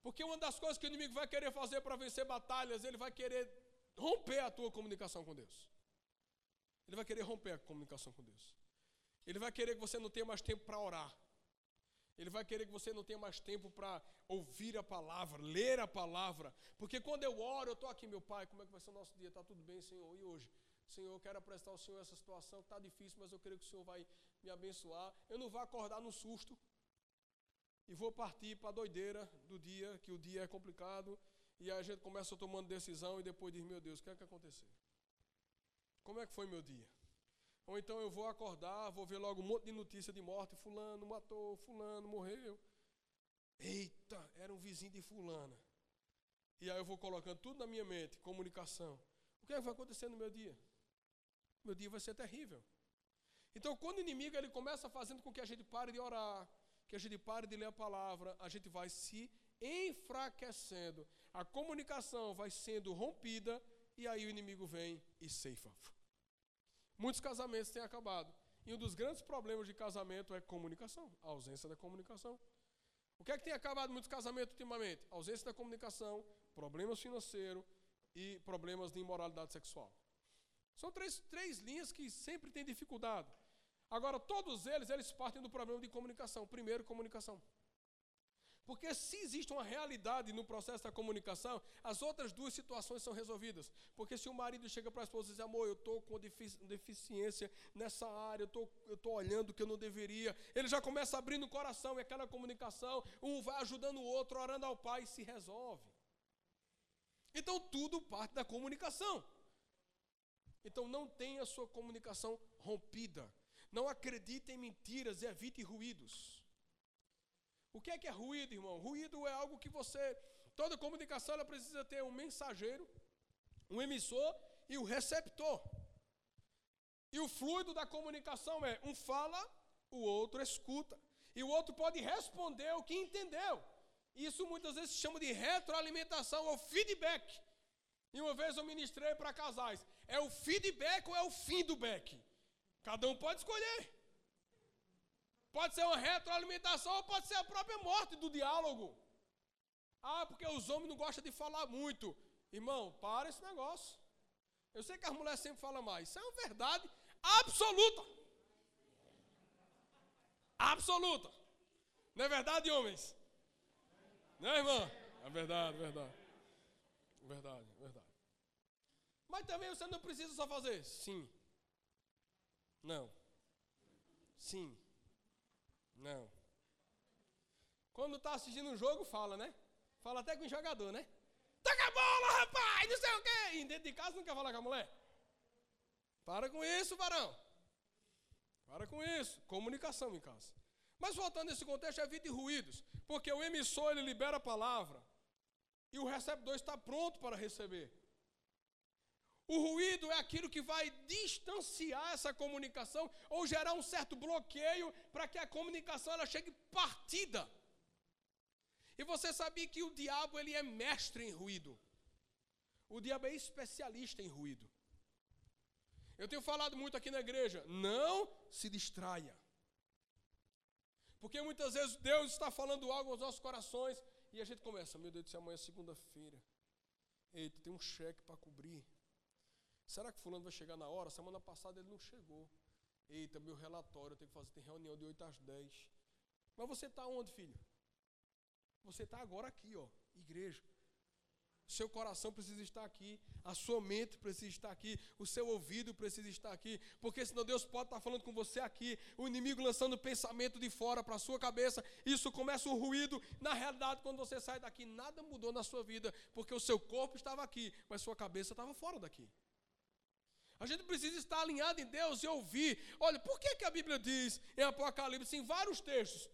Porque 0.03 0.25
uma 0.25 0.37
das 0.45 0.59
coisas 0.59 0.77
que 0.79 0.87
o 0.87 0.93
inimigo 0.93 1.15
vai 1.15 1.27
querer 1.35 1.53
fazer 1.53 1.81
para 1.81 1.95
vencer 1.95 2.25
batalhas, 2.25 2.85
ele 2.85 2.97
vai 2.97 3.13
querer 3.21 3.45
romper 3.97 4.41
a 4.41 4.51
tua 4.51 4.73
comunicação 4.73 5.25
com 5.25 5.35
Deus. 5.35 5.57
Ele 6.87 6.97
vai 6.97 7.05
querer 7.05 7.23
romper 7.23 7.53
a 7.53 7.59
comunicação 7.59 8.13
com 8.13 8.25
Deus. 8.25 8.45
Ele 9.25 9.39
vai 9.39 9.53
querer 9.53 9.75
que 9.77 9.81
você 9.81 9.99
não 10.01 10.11
tenha 10.11 10.27
mais 10.27 10.43
tempo 10.43 10.65
para 10.65 10.79
orar. 10.79 11.13
Ele 12.19 12.31
vai 12.31 12.45
querer 12.45 12.67
que 12.67 12.73
você 12.73 12.93
não 12.93 13.05
tenha 13.05 13.19
mais 13.19 13.39
tempo 13.39 13.71
para 13.71 14.03
ouvir 14.27 14.77
a 14.77 14.83
palavra, 14.83 15.41
ler 15.43 15.79
a 15.79 15.87
palavra. 15.87 16.53
Porque 16.77 17.01
quando 17.01 17.23
eu 17.23 17.41
oro, 17.41 17.71
eu 17.71 17.75
estou 17.75 17.89
aqui, 17.89 18.07
meu 18.07 18.21
pai, 18.21 18.47
como 18.47 18.63
é 18.63 18.67
que 18.67 18.73
vai 18.73 18.81
ser 18.81 18.91
o 18.91 18.95
nosso 18.95 19.15
dia? 19.17 19.29
Está 19.29 19.45
tudo 19.45 19.63
bem, 19.63 19.81
Senhor? 19.81 20.13
E 20.17 20.25
hoje? 20.25 20.49
Senhor, 20.91 21.13
eu 21.13 21.21
quero 21.21 21.39
apresentar 21.39 21.71
ao 21.71 21.79
Senhor 21.79 22.01
essa 22.01 22.17
situação 22.17 22.61
que 22.61 22.67
está 22.67 22.79
difícil, 22.79 23.19
mas 23.21 23.33
eu 23.33 23.39
creio 23.39 23.59
que 23.59 23.65
o 23.65 23.69
Senhor 23.69 23.85
vai 23.85 24.07
me 24.43 24.51
abençoar. 24.51 25.15
Eu 25.29 25.39
não 25.39 25.49
vou 25.49 25.61
acordar 25.61 26.01
no 26.01 26.13
susto 26.13 26.57
e 27.89 27.95
vou 27.95 28.13
partir 28.13 28.57
para 28.57 28.71
a 28.71 28.73
doideira 28.73 29.27
do 29.45 29.59
dia, 29.59 29.99
que 29.99 30.13
o 30.13 30.19
dia 30.19 30.43
é 30.43 30.47
complicado, 30.47 31.19
e 31.59 31.71
a 31.71 31.83
gente 31.83 32.01
começa 32.01 32.37
tomando 32.37 32.67
decisão 32.67 33.21
e 33.21 33.23
depois 33.23 33.53
diz, 33.53 33.65
meu 33.65 33.81
Deus, 33.81 34.01
o 34.01 34.03
que 34.03 34.11
é 34.11 34.17
que 34.17 34.25
aconteceu? 34.25 34.67
Como 36.03 36.21
é 36.21 36.27
que 36.27 36.33
foi 36.33 36.47
meu 36.47 36.63
dia? 36.63 36.87
Ou 37.67 37.79
então 37.79 38.01
eu 38.01 38.11
vou 38.11 38.27
acordar, 38.29 38.91
vou 38.91 39.05
ver 39.07 39.19
logo 39.19 39.43
um 39.43 39.45
monte 39.45 39.65
de 39.65 39.73
notícia 39.73 40.13
de 40.13 40.23
morte, 40.23 40.55
fulano 40.57 41.05
matou, 41.07 41.57
fulano 41.57 42.07
morreu. 42.07 42.59
Eita, 43.59 44.31
era 44.37 44.53
um 44.53 44.59
vizinho 44.59 44.93
de 44.93 45.03
fulana. 45.03 45.59
E 46.61 46.71
aí 46.71 46.79
eu 46.79 46.85
vou 46.85 46.97
colocando 46.97 47.39
tudo 47.39 47.59
na 47.59 47.67
minha 47.67 47.85
mente, 47.85 48.19
comunicação. 48.21 48.95
O 49.43 49.47
que, 49.47 49.53
é 49.53 49.57
que 49.57 49.63
vai 49.63 49.73
acontecer 49.73 50.09
no 50.09 50.17
meu 50.17 50.31
dia? 50.31 50.57
Meu 51.67 51.75
dia 51.75 51.91
vai 51.91 52.01
ser 52.07 52.15
terrível. 52.23 52.63
Então, 53.57 53.73
quando 53.83 53.99
o 53.99 54.05
inimigo 54.07 54.37
ele 54.37 54.51
começa 54.59 54.89
fazendo 54.99 55.21
com 55.23 55.33
que 55.33 55.41
a 55.41 55.49
gente 55.51 55.65
pare 55.65 55.91
de 55.91 56.01
orar, 56.07 56.49
que 56.89 56.97
a 56.99 57.03
gente 57.05 57.19
pare 57.19 57.47
de 57.47 57.57
ler 57.57 57.67
a 57.67 57.73
palavra, 57.85 58.37
a 58.39 58.49
gente 58.55 58.69
vai 58.69 58.89
se 58.89 59.31
enfraquecendo. 59.61 61.07
A 61.33 61.45
comunicação 61.45 62.35
vai 62.35 62.51
sendo 62.51 62.93
rompida 62.93 63.63
e 63.97 64.07
aí 64.07 64.27
o 64.27 64.31
inimigo 64.31 64.67
vem 64.67 65.03
e 65.21 65.29
ceifa. 65.29 65.73
Muitos 66.99 67.21
casamentos 67.21 67.71
têm 67.71 67.83
acabado. 67.83 68.33
E 68.67 68.75
um 68.75 68.79
dos 68.79 68.95
grandes 68.95 69.23
problemas 69.23 69.67
de 69.67 69.75
casamento 69.75 70.35
é 70.35 70.41
comunicação, 70.41 71.11
a 71.23 71.29
ausência 71.29 71.69
da 71.69 71.77
comunicação. 71.77 72.39
O 73.19 73.25
que 73.25 73.33
é 73.33 73.39
que 73.39 73.45
tem 73.45 73.53
acabado 73.53 73.93
muitos 73.93 74.09
casamentos 74.09 74.53
ultimamente? 74.53 75.07
A 75.11 75.15
ausência 75.15 75.45
da 75.47 75.55
comunicação, 75.55 76.25
problemas 76.55 77.01
financeiros 77.01 77.65
e 78.15 78.39
problemas 78.41 78.93
de 78.93 78.99
imoralidade 79.01 79.53
sexual. 79.53 79.93
São 80.77 80.91
três, 80.93 81.19
três 81.31 81.59
linhas 81.59 81.93
que 81.93 82.11
sempre 82.11 82.51
têm 82.51 82.65
dificuldade. 82.65 83.29
Agora, 83.91 84.19
todos 84.19 84.67
eles, 84.67 84.91
eles 84.91 85.13
partem 85.13 85.43
do 85.43 85.51
problema 85.51 85.81
de 85.81 85.89
comunicação. 85.89 86.47
Primeiro, 86.47 86.85
comunicação. 86.85 87.41
Porque 88.67 88.93
se 88.93 89.17
existe 89.19 89.53
uma 89.53 89.63
realidade 89.63 90.33
no 90.33 90.45
processo 90.45 90.83
da 90.83 90.91
comunicação, 90.91 91.63
as 91.85 92.03
outras 92.03 92.33
duas 92.33 92.53
situações 92.53 93.01
são 93.01 93.13
resolvidas. 93.13 93.71
Porque 93.95 94.19
se 94.19 94.29
o 94.29 94.35
marido 94.35 94.69
chega 94.69 94.91
para 94.91 95.03
a 95.03 95.05
esposa 95.05 95.29
e 95.29 95.31
diz, 95.31 95.41
amor, 95.41 95.69
eu 95.69 95.75
estou 95.75 96.03
com 96.03 96.19
deficiência 96.19 97.49
nessa 97.73 98.09
área, 98.09 98.43
eu 98.43 98.47
estou 98.47 98.67
tô 99.01 99.13
olhando 99.13 99.51
o 99.51 99.55
que 99.55 99.63
eu 99.63 99.69
não 99.69 99.79
deveria, 99.79 100.37
ele 100.53 100.67
já 100.67 100.81
começa 100.81 101.17
abrindo 101.17 101.47
o 101.47 101.49
coração 101.49 101.97
e 101.97 102.01
aquela 102.01 102.27
comunicação, 102.27 103.05
um 103.23 103.41
vai 103.41 103.61
ajudando 103.63 103.99
o 103.99 104.05
outro, 104.05 104.37
orando 104.37 104.67
ao 104.67 104.77
pai 104.77 105.05
e 105.05 105.07
se 105.07 105.23
resolve. 105.23 105.89
Então 107.33 107.61
tudo 107.61 108.03
parte 108.03 108.35
da 108.35 108.45
comunicação. 108.45 109.23
Então 110.69 110.87
não 110.89 111.05
tenha 111.23 111.47
sua 111.47 111.67
comunicação 111.77 112.33
rompida. 112.69 113.25
Não 113.71 113.89
acredite 113.89 114.51
em 114.53 114.59
mentiras 114.67 115.23
e 115.23 115.27
evite 115.27 115.63
ruídos. 115.63 116.15
O 117.77 117.81
que 117.81 117.91
é 117.91 117.99
que 118.03 118.09
é 118.09 118.15
ruído, 118.25 118.55
irmão? 118.59 118.77
Ruído 118.79 119.27
é 119.27 119.33
algo 119.33 119.61
que 119.63 119.69
você. 119.69 120.05
Toda 120.61 120.83
comunicação 120.85 121.35
ela 121.35 121.45
precisa 121.45 121.85
ter 121.85 122.03
um 122.03 122.11
mensageiro, 122.11 122.85
um 123.71 123.81
emissor 123.81 124.31
e 124.69 124.77
um 124.79 124.83
receptor. 124.95 125.61
E 127.13 127.21
o 127.21 127.29
fluido 127.29 127.73
da 127.73 127.87
comunicação 127.87 128.65
é 128.65 128.79
um 128.83 128.95
fala, 128.95 129.41
o 129.91 130.01
outro 130.01 130.43
escuta. 130.43 130.99
E 131.35 131.43
o 131.45 131.49
outro 131.49 131.75
pode 131.75 132.01
responder 132.01 132.73
o 132.75 132.83
que 132.83 132.95
entendeu. 132.95 133.63
Isso 134.17 134.47
muitas 134.47 134.75
vezes 134.75 134.93
se 134.93 135.03
chama 135.03 135.21
de 135.21 135.31
retroalimentação 135.33 136.43
ou 136.47 136.59
feedback. 136.59 137.25
E 138.15 138.21
uma 138.21 138.35
vez 138.35 138.57
eu 138.57 138.65
ministrei 138.65 139.15
para 139.15 139.33
casais: 139.33 139.87
é 140.09 140.21
o 140.21 140.31
feedback 140.31 141.09
ou 141.09 141.17
é 141.17 141.23
o 141.23 141.31
fim 141.31 141.65
do 141.65 141.77
back? 141.77 142.21
Cada 142.83 143.09
um 143.09 143.17
pode 143.17 143.41
escolher. 143.41 143.81
Pode 145.53 145.75
ser 145.75 145.85
uma 145.85 145.97
retroalimentação 145.97 146.95
ou 146.97 147.05
pode 147.05 147.27
ser 147.27 147.35
a 147.37 147.45
própria 147.45 147.79
morte 147.79 148.15
do 148.17 148.31
diálogo. 148.31 148.95
Ah, 150.03 150.25
porque 150.27 150.47
os 150.47 150.69
homens 150.71 150.89
não 150.89 150.97
gostam 150.97 151.25
de 151.25 151.33
falar 151.33 151.67
muito. 151.67 152.17
Irmão, 152.53 152.93
para 153.01 153.29
esse 153.29 153.43
negócio. 153.43 153.99
Eu 154.73 154.83
sei 154.83 154.99
que 154.99 155.07
as 155.07 155.13
mulheres 155.13 155.41
sempre 155.41 155.59
falam 155.59 155.83
mais. 155.83 156.09
Isso 156.09 156.19
é 156.19 156.23
uma 156.23 156.33
verdade 156.33 156.89
absoluta. 157.23 158.03
Absoluta. 160.59 161.31
Não 162.15 162.25
é 162.25 162.29
verdade, 162.29 162.71
homens? 162.71 163.17
Não 164.39 164.51
é, 164.51 164.59
irmã? 164.59 164.91
É 165.25 165.31
verdade, 165.31 165.79
verdade. 165.79 166.15
Verdade, 167.23 167.67
verdade. 167.79 168.06
Mas 169.29 169.47
também 169.47 169.69
você 169.69 169.87
não 169.87 170.01
precisa 170.01 170.33
só 170.35 170.47
fazer 170.47 170.85
sim. 170.85 171.29
Não. 172.83 173.11
Sim. 174.39 174.77
Não. 175.97 176.31
Quando 177.93 178.17
está 178.17 178.35
assistindo 178.35 178.69
um 178.71 178.77
jogo, 178.77 179.05
fala, 179.05 179.37
né? 179.37 179.53
Fala 180.01 180.21
até 180.21 180.37
com 180.37 180.45
o 180.45 180.49
jogador, 180.49 180.93
né? 180.93 181.07
Taca 181.63 181.87
a 181.87 181.91
bola, 181.91 182.39
rapaz! 182.41 182.89
Não 182.89 182.99
sei 182.99 183.15
o 183.15 183.23
quê! 183.23 183.55
E 183.55 183.65
dentro 183.65 183.85
de 183.85 183.93
casa 183.93 184.17
não 184.17 184.25
quer 184.25 184.35
falar 184.35 184.53
com 184.53 184.59
a 184.59 184.63
mulher. 184.63 184.89
Para 186.25 186.51
com 186.51 186.63
isso, 186.65 186.97
varão. 186.97 187.37
Para 188.67 188.87
com 188.87 189.03
isso. 189.03 189.41
Comunicação 189.43 190.15
em 190.15 190.21
casa. 190.21 190.53
Mas 190.99 191.15
voltando 191.15 191.49
nesse 191.49 191.65
contexto, 191.65 192.01
evite 192.01 192.29
ruídos. 192.29 192.85
Porque 193.07 193.33
o 193.33 193.43
emissor, 193.43 193.93
ele 193.93 194.03
libera 194.03 194.37
a 194.37 194.41
palavra. 194.41 195.03
E 195.93 195.99
o 195.99 196.05
receptor 196.05 196.55
está 196.55 196.77
pronto 196.77 197.19
para 197.19 197.37
receber. 197.37 197.91
O 199.49 199.59
ruído 199.59 200.11
é 200.11 200.19
aquilo 200.19 200.51
que 200.51 200.61
vai 200.61 200.91
distanciar 201.07 202.13
essa 202.13 202.35
comunicação 202.35 203.09
ou 203.31 203.47
gerar 203.47 203.75
um 203.75 203.83
certo 203.83 204.17
bloqueio 204.17 204.93
para 205.13 205.29
que 205.29 205.39
a 205.39 205.47
comunicação 205.47 206.13
ela 206.13 206.27
chegue 206.27 206.51
partida. 206.71 207.49
E 208.99 209.05
você 209.05 209.33
sabia 209.33 209.67
que 209.69 209.83
o 209.83 209.95
diabo 209.95 210.39
ele 210.39 210.53
é 210.55 210.63
mestre 210.63 211.25
em 211.29 211.31
ruído. 211.31 211.79
O 212.89 213.01
diabo 213.01 213.27
é 213.27 213.35
especialista 213.35 214.23
em 214.23 214.29
ruído. 214.29 214.69
Eu 216.19 216.29
tenho 216.29 216.43
falado 216.43 216.77
muito 216.77 216.97
aqui 216.97 217.11
na 217.11 217.21
igreja, 217.21 217.63
não 217.69 218.29
se 218.51 218.69
distraia. 218.69 219.37
Porque 221.21 221.41
muitas 221.43 221.75
vezes 221.75 221.97
Deus 221.97 222.33
está 222.33 222.51
falando 222.51 222.91
algo 222.91 223.11
aos 223.11 223.21
nossos 223.21 223.41
corações 223.41 224.03
e 224.33 224.41
a 224.41 224.45
gente 224.45 224.61
começa, 224.61 224.99
meu 224.99 225.11
Deus 225.11 225.29
céu, 225.29 225.41
amanhã 225.41 225.55
é 225.55 225.59
segunda-feira. 225.59 226.43
Eita, 227.33 227.61
tem 227.61 227.73
um 227.73 227.79
cheque 227.79 228.23
para 228.23 228.37
cobrir. 228.37 228.85
Será 229.87 230.13
que 230.13 230.21
fulano 230.21 230.43
vai 230.43 230.53
chegar 230.53 230.77
na 230.77 230.89
hora? 230.89 231.11
Semana 231.11 231.41
passada 231.41 231.81
ele 231.81 231.89
não 231.89 231.99
chegou. 231.99 232.49
Eita, 233.09 233.39
meu 233.39 233.55
relatório, 233.55 234.15
eu 234.15 234.17
tenho 234.17 234.29
que 234.29 234.35
fazer 234.35 234.51
tem 234.51 234.63
reunião 234.65 234.97
de 234.97 235.05
8 235.05 235.23
às 235.25 235.41
10. 235.41 235.89
Mas 236.57 236.69
você 236.69 236.87
está 236.87 237.07
onde, 237.07 237.33
filho? 237.33 237.55
Você 238.85 239.05
está 239.05 239.19
agora 239.19 239.49
aqui, 239.49 239.77
ó, 239.77 239.89
igreja. 240.15 240.63
Seu 241.69 241.89
coração 241.89 242.33
precisa 242.33 242.63
estar 242.63 242.85
aqui, 242.85 243.19
a 243.45 243.53
sua 243.53 243.81
mente 243.81 244.17
precisa 244.19 244.47
estar 244.47 244.71
aqui, 244.71 244.99
o 245.19 245.27
seu 245.27 245.49
ouvido 245.49 245.93
precisa 245.93 246.29
estar 246.29 246.53
aqui, 246.53 246.81
porque 247.01 247.27
senão 247.27 247.45
Deus 247.45 247.65
pode 247.65 247.89
estar 247.89 248.01
falando 248.01 248.23
com 248.23 248.33
você 248.33 248.61
aqui, 248.61 248.97
o 249.19 249.27
inimigo 249.27 249.61
lançando 249.61 249.99
pensamento 249.99 250.61
de 250.61 250.71
fora 250.71 251.03
para 251.03 251.17
a 251.17 251.19
sua 251.19 251.41
cabeça, 251.41 251.85
isso 252.05 252.31
começa 252.31 252.69
um 252.69 252.79
ruído. 252.79 253.21
Na 253.41 253.53
realidade, 253.53 254.01
quando 254.01 254.17
você 254.17 254.41
sai 254.41 254.61
daqui, 254.61 254.85
nada 254.85 255.25
mudou 255.25 255.53
na 255.53 255.65
sua 255.65 255.83
vida, 255.83 256.15
porque 256.33 256.55
o 256.55 256.61
seu 256.61 256.79
corpo 256.79 257.17
estava 257.17 257.43
aqui, 257.43 257.73
mas 257.89 258.01
sua 258.01 258.15
cabeça 258.15 258.53
estava 258.53 258.73
fora 258.73 259.01
daqui. 259.01 259.29
A 260.59 260.67
gente 260.67 260.85
precisa 260.85 261.19
estar 261.19 261.41
alinhado 261.41 261.81
em 261.81 261.87
Deus 261.87 262.23
e 262.23 262.27
ouvir. 262.27 262.79
Olha, 262.99 263.19
por 263.19 263.39
que, 263.39 263.57
que 263.57 263.65
a 263.65 263.71
Bíblia 263.71 263.99
diz 263.99 264.41
em 264.57 264.63
Apocalipse, 264.63 265.37
em 265.37 265.45
vários 265.45 265.81
textos, 265.81 266.31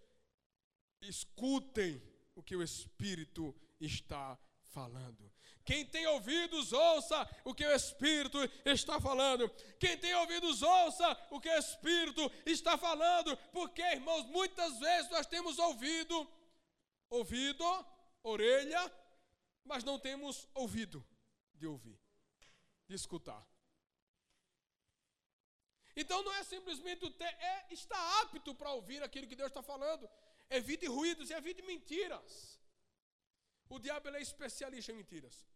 escutem 1.00 2.00
o 2.34 2.42
que 2.42 2.54
o 2.54 2.62
Espírito 2.62 3.54
está 3.80 4.38
falando. 4.72 5.30
Quem 5.64 5.84
tem 5.86 6.06
ouvidos, 6.06 6.72
ouça 6.72 7.28
o 7.44 7.54
que 7.54 7.64
o 7.64 7.74
Espírito 7.74 8.38
está 8.64 9.00
falando. 9.00 9.48
Quem 9.78 9.96
tem 9.96 10.14
ouvidos, 10.14 10.62
ouça 10.62 11.28
o 11.30 11.40
que 11.40 11.48
o 11.48 11.58
Espírito 11.58 12.30
está 12.44 12.76
falando. 12.76 13.36
Porque, 13.52 13.82
irmãos, 13.82 14.24
muitas 14.26 14.78
vezes 14.78 15.10
nós 15.10 15.26
temos 15.26 15.58
ouvido, 15.58 16.28
ouvido, 17.10 17.64
orelha, 18.22 18.92
mas 19.64 19.84
não 19.84 19.98
temos 19.98 20.48
ouvido 20.54 21.04
de 21.54 21.66
ouvir, 21.66 21.98
de 22.88 22.94
escutar. 22.94 23.46
Então 25.94 26.22
não 26.22 26.34
é 26.34 26.42
simplesmente 26.42 27.08
ter, 27.10 27.24
é 27.24 27.66
estar 27.70 28.22
apto 28.22 28.54
para 28.54 28.70
ouvir 28.72 29.02
aquilo 29.02 29.26
que 29.26 29.36
Deus 29.36 29.48
está 29.48 29.62
falando. 29.62 30.08
Evite 30.48 30.86
ruídos 30.86 31.30
e 31.30 31.34
evite 31.34 31.62
mentiras. 31.62 32.58
O 33.68 33.78
diabo 33.78 34.08
é 34.08 34.20
especialista 34.20 34.92
em 34.92 34.96
mentiras. 34.96 35.46